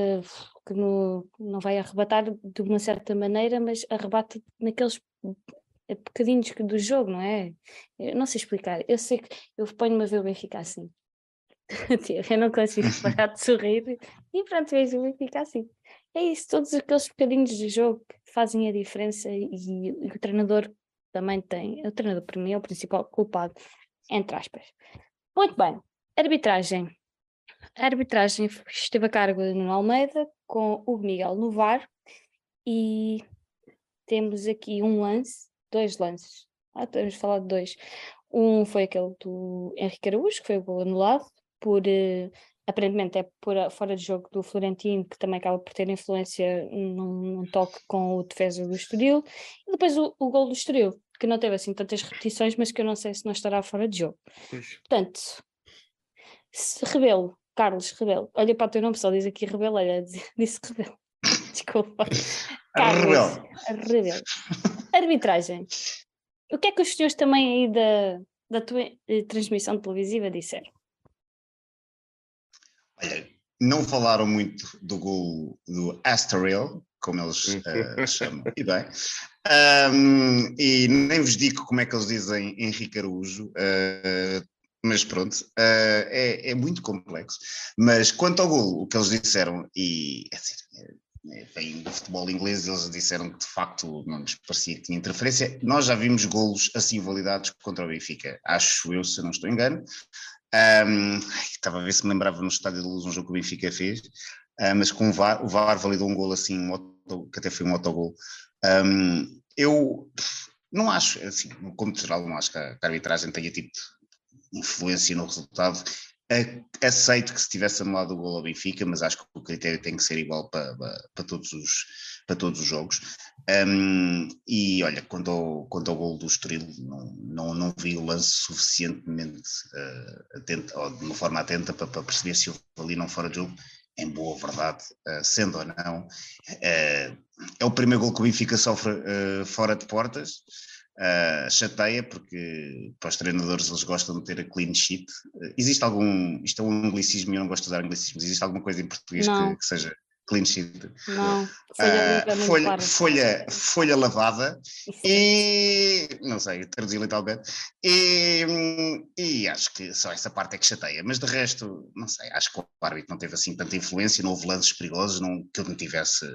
que 0.65 0.73
no, 0.73 1.27
não 1.39 1.59
vai 1.59 1.77
arrebatar 1.77 2.25
de 2.31 2.61
uma 2.61 2.79
certa 2.79 3.13
maneira, 3.15 3.59
mas 3.59 3.85
arrebata 3.89 4.39
naqueles 4.59 5.01
bocadinhos 5.89 6.51
do 6.51 6.77
jogo, 6.77 7.11
não 7.11 7.21
é? 7.21 7.53
Eu 7.99 8.15
não 8.15 8.25
sei 8.25 8.39
explicar, 8.39 8.83
eu 8.87 8.97
sei 8.97 9.19
que 9.19 9.35
eu 9.57 9.65
ponho-me 9.75 10.03
a 10.03 10.07
ver 10.07 10.19
o 10.19 10.23
Benfica 10.23 10.59
assim. 10.59 10.89
eu 12.29 12.37
não 12.37 12.51
consigo 12.51 12.87
parar 13.01 13.27
de 13.27 13.43
sorrir 13.43 13.97
e 14.33 14.43
pronto, 14.43 14.69
vejo 14.71 14.99
o 14.99 15.03
Benfica 15.03 15.41
assim. 15.41 15.69
É 16.15 16.21
isso, 16.21 16.47
todos 16.47 16.73
aqueles 16.73 17.07
bocadinhos 17.07 17.49
de 17.49 17.69
jogo 17.69 18.05
que 18.07 18.31
fazem 18.31 18.69
a 18.69 18.71
diferença 18.71 19.29
e, 19.29 19.49
e 19.51 19.91
o 19.91 20.19
treinador 20.19 20.71
também 21.11 21.41
tem, 21.41 21.85
o 21.85 21.91
treinador 21.91 22.23
para 22.23 22.41
mim 22.41 22.53
é 22.53 22.57
o 22.57 22.61
principal 22.61 23.05
culpado, 23.05 23.53
entre 24.09 24.35
aspas. 24.35 24.63
Muito 25.35 25.55
bem, 25.55 25.79
arbitragem. 26.15 26.95
A 27.75 27.85
arbitragem 27.85 28.47
esteve 28.67 29.07
a 29.07 29.09
cargo 29.09 29.41
de 29.41 29.53
Nuno 29.53 29.71
Almeida 29.71 30.27
com 30.45 30.83
o 30.85 30.97
Miguel 30.97 31.35
Novar 31.35 31.89
e 32.65 33.23
temos 34.05 34.47
aqui 34.47 34.83
um 34.83 35.01
lance, 35.01 35.47
dois 35.71 35.97
lances. 35.97 36.45
Ah, 36.75 36.85
temos 36.85 37.15
falar 37.15 37.39
de 37.39 37.47
dois. 37.47 37.75
Um 38.31 38.65
foi 38.65 38.83
aquele 38.83 39.15
do 39.19 39.73
Henrique 39.77 40.09
Araújo, 40.09 40.41
que 40.41 40.47
foi 40.47 40.57
o 40.57 40.63
gol 40.63 40.81
anulado, 40.81 41.25
por 41.59 41.81
uh, 41.81 42.31
aparentemente 42.67 43.17
é 43.17 43.27
por 43.41 43.55
fora 43.71 43.95
de 43.95 44.03
jogo 44.03 44.29
do 44.31 44.41
Florentino, 44.41 45.05
que 45.05 45.17
também 45.17 45.39
acaba 45.39 45.59
por 45.59 45.73
ter 45.73 45.89
influência 45.89 46.65
num, 46.71 47.35
num 47.35 47.45
toque 47.45 47.79
com 47.87 48.17
o 48.17 48.23
defesa 48.23 48.65
do 48.67 48.75
Estoril, 48.75 49.23
e 49.67 49.71
depois 49.71 49.97
o, 49.97 50.15
o 50.17 50.29
gol 50.29 50.47
do 50.47 50.53
Estoril, 50.53 50.93
que 51.19 51.27
não 51.27 51.37
teve 51.37 51.55
assim 51.55 51.73
tantas 51.73 52.01
repetições, 52.01 52.55
mas 52.55 52.71
que 52.71 52.81
eu 52.81 52.85
não 52.85 52.95
sei 52.95 53.13
se 53.13 53.25
não 53.25 53.31
estará 53.31 53.61
fora 53.61 53.87
de 53.87 53.99
jogo. 53.99 54.17
Pois. 54.49 54.79
Portanto, 54.79 55.19
Rebelo, 56.85 57.37
Carlos 57.55 57.91
Rebelo, 57.91 58.29
olha 58.33 58.55
para 58.55 58.67
o 58.67 58.69
teu 58.69 58.81
nome, 58.81 58.97
só 58.97 59.11
diz 59.11 59.25
aqui 59.25 59.45
Rebelo, 59.45 59.75
olha, 59.75 60.03
disse 60.37 60.59
Rebelo. 60.65 60.97
Desculpa. 61.51 62.05
Carlos, 62.75 63.39
Rebelo. 63.67 64.21
Arbitragem. 64.93 65.67
O 66.51 66.57
que 66.57 66.67
é 66.67 66.71
que 66.71 66.81
os 66.81 66.95
senhores 66.95 67.15
também 67.15 67.65
aí 67.65 67.71
da, 67.71 68.19
da 68.49 68.61
tua 68.61 68.81
eh, 68.81 69.23
transmissão 69.27 69.79
televisiva 69.79 70.29
disseram? 70.29 70.71
Olha, 73.03 73.27
não 73.61 73.83
falaram 73.83 74.25
muito 74.25 74.77
do 74.81 74.97
gol 74.97 75.59
do 75.67 75.99
Astoril, 76.03 76.85
como 76.99 77.21
eles 77.21 77.45
uh, 77.45 78.07
chamam, 78.07 78.43
e 78.55 78.63
bem. 78.63 78.85
Um, 79.91 80.55
e 80.57 80.87
nem 80.87 81.19
vos 81.19 81.35
digo 81.35 81.65
como 81.65 81.81
é 81.81 81.85
que 81.85 81.93
eles 81.93 82.07
dizem 82.07 82.55
Henrique 82.57 82.99
Araújo, 82.99 83.47
uh, 83.47 84.47
mas 84.85 85.03
pronto, 85.03 85.33
uh, 85.33 86.07
é, 86.09 86.51
é, 86.51 86.55
muito 86.55 86.81
complexo. 86.81 87.39
Mas 87.77 88.11
quanto 88.11 88.41
ao 88.41 88.47
gol, 88.47 88.81
o 88.81 88.87
que 88.87 88.95
eles 88.95 89.09
disseram, 89.09 89.69
e 89.75 90.23
é 90.31 90.35
assim, 90.35 90.55
vem 91.55 91.81
do 91.81 91.91
futebol 91.91 92.29
inglês, 92.29 92.67
eles 92.67 92.89
disseram 92.89 93.29
que 93.29 93.39
de 93.39 93.45
facto 93.45 94.03
não 94.05 94.19
nos 94.19 94.35
parecia 94.35 94.75
que 94.75 94.83
tinha 94.83 94.97
interferência. 94.97 95.57
Nós 95.61 95.85
já 95.85 95.95
vimos 95.95 96.25
golos 96.25 96.69
assim 96.75 96.99
validados 96.99 97.53
contra 97.61 97.85
o 97.85 97.87
Benfica, 97.87 98.39
acho 98.45 98.93
eu, 98.93 99.03
se 99.03 99.21
não 99.21 99.31
estou 99.31 99.49
engano. 99.49 99.83
Um, 100.53 101.17
estava 101.17 101.81
a 101.81 101.83
ver 101.83 101.93
se 101.93 102.03
me 102.03 102.13
lembrava 102.13 102.41
no 102.41 102.47
Estádio 102.47 102.81
de 102.81 102.87
Luz 102.87 103.05
um 103.05 103.11
jogo 103.11 103.27
que 103.27 103.31
o 103.31 103.33
Benfica 103.33 103.71
fez, 103.71 104.01
uh, 104.61 104.75
mas 104.75 104.91
com 104.91 105.09
o 105.09 105.13
VAR, 105.13 105.43
o 105.43 105.47
VAR 105.47 105.77
validou 105.79 106.07
um 106.07 106.15
gol 106.15 106.31
assim, 106.31 106.59
um 106.59 106.73
auto, 106.73 107.29
que 107.31 107.39
até 107.39 107.49
foi 107.49 107.65
um 107.65 107.73
autogol. 107.73 108.13
Um, 108.63 109.41
eu 109.57 110.11
não 110.71 110.91
acho, 110.91 111.23
assim, 111.25 111.49
como 111.75 111.95
geral, 111.95 112.27
não 112.27 112.37
acho 112.37 112.51
que 112.51 112.57
a, 112.57 112.75
que 112.75 112.85
a 112.85 112.87
arbitragem 112.87 113.31
tenha 113.31 113.51
tido 113.51 113.69
influência 114.53 115.15
no 115.15 115.25
resultado 115.25 115.83
aceito 116.81 117.33
que 117.33 117.41
se 117.41 117.49
tivesse 117.49 117.81
anulado 117.81 118.13
o 118.13 118.17
gol 118.17 118.37
ao 118.37 118.43
Benfica, 118.43 118.85
mas 118.85 119.01
acho 119.01 119.17
que 119.17 119.23
o 119.33 119.41
critério 119.41 119.81
tem 119.81 119.95
que 119.95 120.03
ser 120.03 120.17
igual 120.17 120.49
para, 120.49 120.75
para, 121.13 121.25
todos, 121.25 121.51
os, 121.53 121.85
para 122.27 122.35
todos 122.35 122.59
os 122.59 122.65
jogos. 122.65 123.01
Um, 123.49 124.29
e 124.47 124.83
olha, 124.83 125.01
quanto 125.01 125.31
ao, 125.31 125.65
quanto 125.65 125.91
ao 125.91 125.97
gol 125.97 126.17
do 126.17 126.25
Estoril, 126.25 126.65
não, 126.79 127.05
não, 127.21 127.53
não 127.53 127.73
vi 127.77 127.97
o 127.97 128.05
lance 128.05 128.29
suficientemente 128.31 129.49
uh, 129.73 130.37
atento, 130.37 130.77
ou 130.79 130.95
de 130.95 131.05
uma 131.05 131.15
forma 131.15 131.39
atenta 131.39 131.73
para, 131.73 131.87
para 131.87 132.03
perceber 132.03 132.35
se 132.35 132.49
houve 132.49 132.61
ali 132.79 132.95
não 132.95 133.07
fora 133.07 133.29
de 133.29 133.35
jogo. 133.37 133.53
Em 133.95 134.09
boa 134.09 134.35
verdade, 134.39 134.83
uh, 135.07 135.23
sendo 135.23 135.59
ou 135.59 135.65
não, 135.65 135.99
uh, 135.99 137.17
é 137.59 137.65
o 137.65 137.71
primeiro 137.71 138.01
gol 138.01 138.13
que 138.13 138.21
o 138.21 138.23
Benfica 138.23 138.57
sofre 138.57 138.93
fora 139.45 139.75
de 139.75 139.85
portas. 139.85 140.43
Uh, 140.95 141.49
chateia 141.49 142.03
porque 142.03 142.93
para 142.99 143.09
os 143.09 143.17
treinadores 143.17 143.67
eles 143.67 143.83
gostam 143.83 144.19
de 144.19 144.25
ter 144.25 144.39
a 144.39 144.43
clean 144.43 144.75
sheet. 144.75 145.05
Uh, 145.33 145.53
existe 145.57 145.83
algum, 145.83 146.39
isto 146.43 146.61
é 146.61 146.65
um 146.65 146.85
anglicismo 146.85 147.33
e 147.33 147.37
eu 147.37 147.41
não 147.41 147.47
gosto 147.47 147.63
de 147.63 147.69
usar 147.69 147.83
anglicismos, 147.83 148.23
existe 148.23 148.43
alguma 148.43 148.61
coisa 148.61 148.79
em 148.79 148.87
português 148.87 149.27
que, 149.27 149.55
que, 149.55 149.65
seja 149.65 149.95
clean 150.27 150.45
sheet? 150.45 150.91
Não, 151.07 151.47
folha, 151.75 152.25
uh, 152.27 152.37
folha, 152.45 152.81
folha, 152.81 153.45
folha, 153.49 153.97
lavada 153.97 154.61
e 155.03 156.07
não 156.21 156.39
sei, 156.39 156.65
traduzir 156.65 156.99
literalmente 156.99 157.51
e, 157.83 158.45
e 159.17 159.47
acho 159.47 159.73
que 159.73 159.93
só 159.93 160.11
essa 160.11 160.29
parte 160.29 160.55
é 160.55 160.57
que 160.57 160.65
chateia, 160.65 161.03
mas 161.03 161.19
de 161.19 161.25
resto, 161.25 161.91
não 161.95 162.07
sei, 162.07 162.29
acho 162.31 162.51
que 162.51 162.59
o 162.59 162.65
árbitro 162.81 163.11
não 163.11 163.17
teve 163.17 163.33
assim 163.33 163.55
tanta 163.55 163.75
influência, 163.75 164.23
não 164.23 164.31
houve 164.31 164.47
lances 164.47 164.73
perigosos, 164.73 165.19
não, 165.19 165.43
que 165.53 165.59
eu 165.59 165.65
não 165.65 165.75
tivesse 165.75 166.25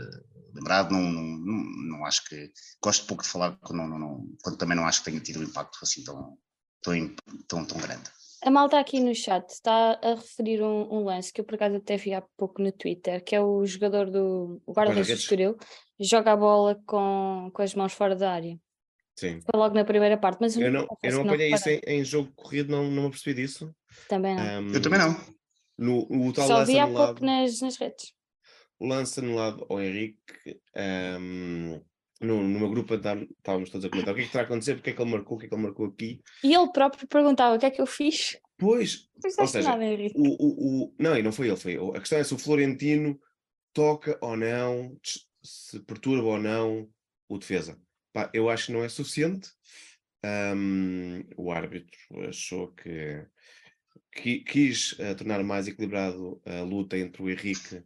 lembrado, 0.55 0.93
não, 0.93 1.03
não, 1.03 1.39
não, 1.39 2.07
acho 2.07 2.25
que. 2.25 2.51
Gosto 2.83 3.07
pouco 3.07 3.23
de 3.23 3.29
falar 3.29 3.57
quando, 3.59 3.79
não, 3.79 3.99
não, 3.99 4.37
quando 4.43 4.57
também 4.57 4.77
não 4.77 4.87
acho 4.87 5.01
que 5.01 5.11
tenha 5.11 5.21
tido 5.21 5.41
um 5.41 5.45
impacto 5.45 5.79
assim 5.83 6.03
tão, 6.03 6.37
tão, 6.83 7.15
tão, 7.47 7.65
tão 7.65 7.79
grande. 7.79 8.11
A 8.43 8.51
malta 8.51 8.79
aqui 8.79 9.01
no 9.01 9.15
chat 9.15 9.49
está 9.49 9.99
a 10.03 10.15
referir 10.15 10.63
um, 10.63 10.93
um, 10.93 11.05
lance 11.05 11.33
que 11.33 11.41
eu 11.41 11.45
por 11.45 11.57
acaso 11.57 11.77
até 11.77 11.97
vi 11.97 12.15
há 12.15 12.23
pouco 12.37 12.63
no 12.63 12.71
Twitter, 12.71 13.23
que 13.23 13.35
é 13.35 13.41
o 13.41 13.65
jogador 13.67 14.11
do 14.11 14.63
guarda-redes 14.69 15.09
do 15.09 15.15
Estoril, 15.15 15.57
joga 15.99 16.33
a 16.33 16.37
bola 16.37 16.81
com, 16.87 17.51
com 17.53 17.63
as 17.63 17.75
mãos 17.75 17.93
fora 17.93 18.15
da 18.15 18.33
área. 18.33 18.59
Sim. 19.17 19.41
Foi 19.41 19.59
logo 19.59 19.75
na 19.75 19.85
primeira 19.85 20.17
parte, 20.17 20.39
mas 20.41 20.57
eu 20.57 20.71
não, 20.71 20.87
eu 21.03 21.13
não 21.13 21.23
apanhei 21.23 21.53
isso 21.53 21.69
em, 21.69 21.81
em, 21.87 22.05
jogo 22.05 22.31
corrido, 22.37 22.71
não, 22.71 22.85
não 22.85 23.05
me 23.05 23.11
percebi 23.11 23.43
disso. 23.43 23.75
Também 24.09 24.37
não. 24.37 24.63
Um, 24.63 24.73
eu 24.73 24.81
também 24.81 24.99
não. 25.01 25.17
No, 25.77 26.29
o 26.29 26.33
tal 26.33 26.47
Só 26.47 26.65
vi 26.65 26.79
há 26.79 26.87
pouco 26.87 27.25
nas, 27.25 27.61
nas 27.61 27.77
redes 27.77 28.13
lança 28.81 29.21
no 29.21 29.35
lado 29.35 29.67
ao 29.69 29.81
Henrique, 29.81 30.61
um, 31.21 31.81
no, 32.21 32.43
numa 32.43 32.69
grupa 32.69 32.95
estávamos 32.95 33.71
todos 33.71 33.85
a 33.85 33.91
comentar 33.91 34.13
o 34.13 34.17
que 34.17 34.23
é 34.23 34.27
que 34.27 34.33
terá 34.33 34.43
a 34.43 34.47
acontecer, 34.47 34.75
porque 34.75 34.91
é 34.91 34.93
que 34.93 35.01
ele 35.01 35.11
marcou, 35.11 35.37
o 35.37 35.41
que 35.41 35.47
é 35.47 35.49
que 35.49 35.55
ele 35.55 35.63
marcou 35.63 35.87
aqui. 35.87 36.21
E 36.43 36.55
ele 36.55 36.73
próprio 36.73 37.07
perguntava 37.07 37.57
o 37.57 37.59
que 37.59 37.67
é 37.67 37.71
que 37.71 37.81
eu 37.81 37.87
fiz. 37.87 38.39
Pois, 38.57 39.09
ou 39.39 39.47
seja, 39.47 39.77
nada, 39.77 39.85
o, 40.17 40.29
o, 40.29 40.85
o, 40.85 40.95
não, 40.99 41.17
e 41.17 41.23
não 41.23 41.31
foi 41.31 41.47
ele, 41.47 41.57
foi 41.57 41.77
a 41.77 42.01
questão 42.01 42.19
é 42.19 42.25
se 42.25 42.35
o 42.35 42.39
Florentino 42.39 43.19
toca 43.73 44.19
ou 44.21 44.37
não, 44.37 44.99
se 45.43 45.79
perturba 45.81 46.27
ou 46.27 46.39
não 46.39 46.89
o 47.29 47.39
defesa. 47.39 47.81
Pá, 48.13 48.29
eu 48.35 48.51
acho 48.51 48.67
que 48.67 48.73
não 48.73 48.83
é 48.83 48.89
suficiente. 48.89 49.51
Um, 50.25 51.23
o 51.37 51.53
árbitro 51.53 52.29
achou 52.29 52.73
que, 52.73 53.25
que 54.13 54.41
quis 54.41 54.93
uh, 54.95 55.15
tornar 55.17 55.45
mais 55.45 55.69
equilibrado 55.69 56.43
a 56.45 56.63
luta 56.63 56.99
entre 56.99 57.23
o 57.23 57.31
Henrique 57.31 57.85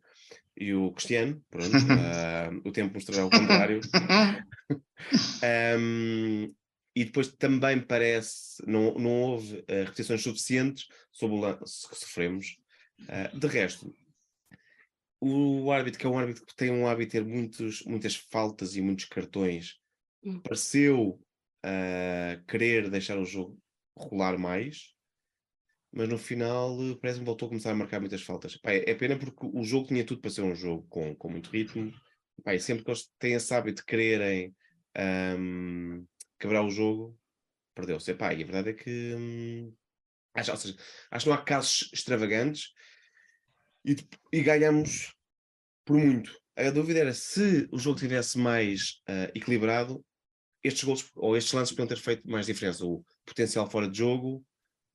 e 0.56 0.74
o 0.74 0.92
Cristiano, 0.92 1.42
pronto, 1.50 1.76
uh, 1.76 2.60
o 2.68 2.72
tempo 2.72 2.94
mostrará 2.94 3.26
o 3.26 3.30
contrário. 3.30 3.80
um, 5.78 6.54
e 6.94 7.04
depois 7.04 7.28
também 7.28 7.80
parece, 7.80 8.62
não, 8.66 8.94
não 8.94 9.10
houve 9.22 9.58
uh, 9.60 9.64
repetições 9.84 10.22
suficientes 10.22 10.86
sobre 11.10 11.36
o 11.36 11.40
lance 11.40 11.88
que 11.88 11.96
sofremos. 11.96 12.58
Uh, 13.00 13.38
de 13.38 13.46
resto, 13.46 13.92
o 15.20 15.70
árbitro, 15.70 16.00
que 16.00 16.06
é 16.06 16.08
um 16.08 16.18
árbitro 16.18 16.44
que 16.44 16.54
tem 16.54 16.70
um 16.70 16.86
hábito 16.86 17.12
de 17.12 17.18
ter 17.20 17.24
muitos, 17.24 17.82
muitas 17.84 18.16
faltas 18.16 18.76
e 18.76 18.82
muitos 18.82 19.04
cartões, 19.06 19.78
hum. 20.22 20.40
pareceu 20.40 21.20
uh, 21.64 22.44
querer 22.46 22.90
deixar 22.90 23.18
o 23.18 23.24
jogo 23.24 23.58
rolar 23.96 24.38
mais, 24.38 24.94
mas 25.92 26.08
no 26.08 26.16
final 26.18 26.76
eh, 26.80 26.96
parece 27.00 27.18
que 27.18 27.24
voltou 27.24 27.46
a 27.46 27.48
começar 27.50 27.70
a 27.70 27.74
marcar 27.74 28.00
muitas 28.00 28.22
faltas. 28.22 28.56
Pá, 28.56 28.72
é 28.72 28.94
pena 28.94 29.18
porque 29.18 29.46
o 29.46 29.62
jogo 29.62 29.88
tinha 29.88 30.04
tudo 30.04 30.20
para 30.20 30.30
ser 30.30 30.42
um 30.42 30.54
jogo 30.54 30.86
com, 30.88 31.14
com 31.14 31.28
muito 31.28 31.50
ritmo. 31.50 31.92
Pá, 32.42 32.54
e 32.54 32.60
sempre 32.60 32.84
que 32.84 32.90
eles 32.90 33.10
têm 33.18 33.34
esse 33.34 33.52
hábito 33.52 33.82
de 33.82 33.86
quererem 33.86 34.54
um, 35.38 36.06
quebrar 36.38 36.64
o 36.64 36.70
jogo, 36.70 37.18
perdeu-se. 37.74 38.10
E 38.10 38.14
a 38.14 38.26
verdade 38.34 38.70
é 38.70 38.72
que 38.72 39.14
hum, 39.14 39.74
acho, 40.34 40.56
seja, 40.56 40.76
acho 41.10 41.24
que 41.24 41.30
não 41.30 41.36
há 41.36 41.42
casos 41.42 41.90
extravagantes 41.92 42.72
e, 43.84 43.96
e 44.32 44.42
ganhamos 44.42 45.14
por 45.84 45.98
muito. 45.98 46.40
A 46.56 46.70
dúvida 46.70 47.00
era 47.00 47.14
se 47.14 47.68
o 47.70 47.78
jogo 47.78 47.98
tivesse 47.98 48.38
mais 48.38 49.02
uh, 49.08 49.30
equilibrado, 49.34 50.04
estes 50.62 50.84
gols 50.84 51.10
ou 51.16 51.36
estes 51.36 51.52
lances 51.52 51.72
podiam 51.72 51.88
ter 51.88 51.98
feito 51.98 52.28
mais 52.28 52.46
diferença. 52.46 52.84
O 52.84 53.04
potencial 53.26 53.68
fora 53.70 53.88
de 53.88 53.98
jogo 53.98 54.44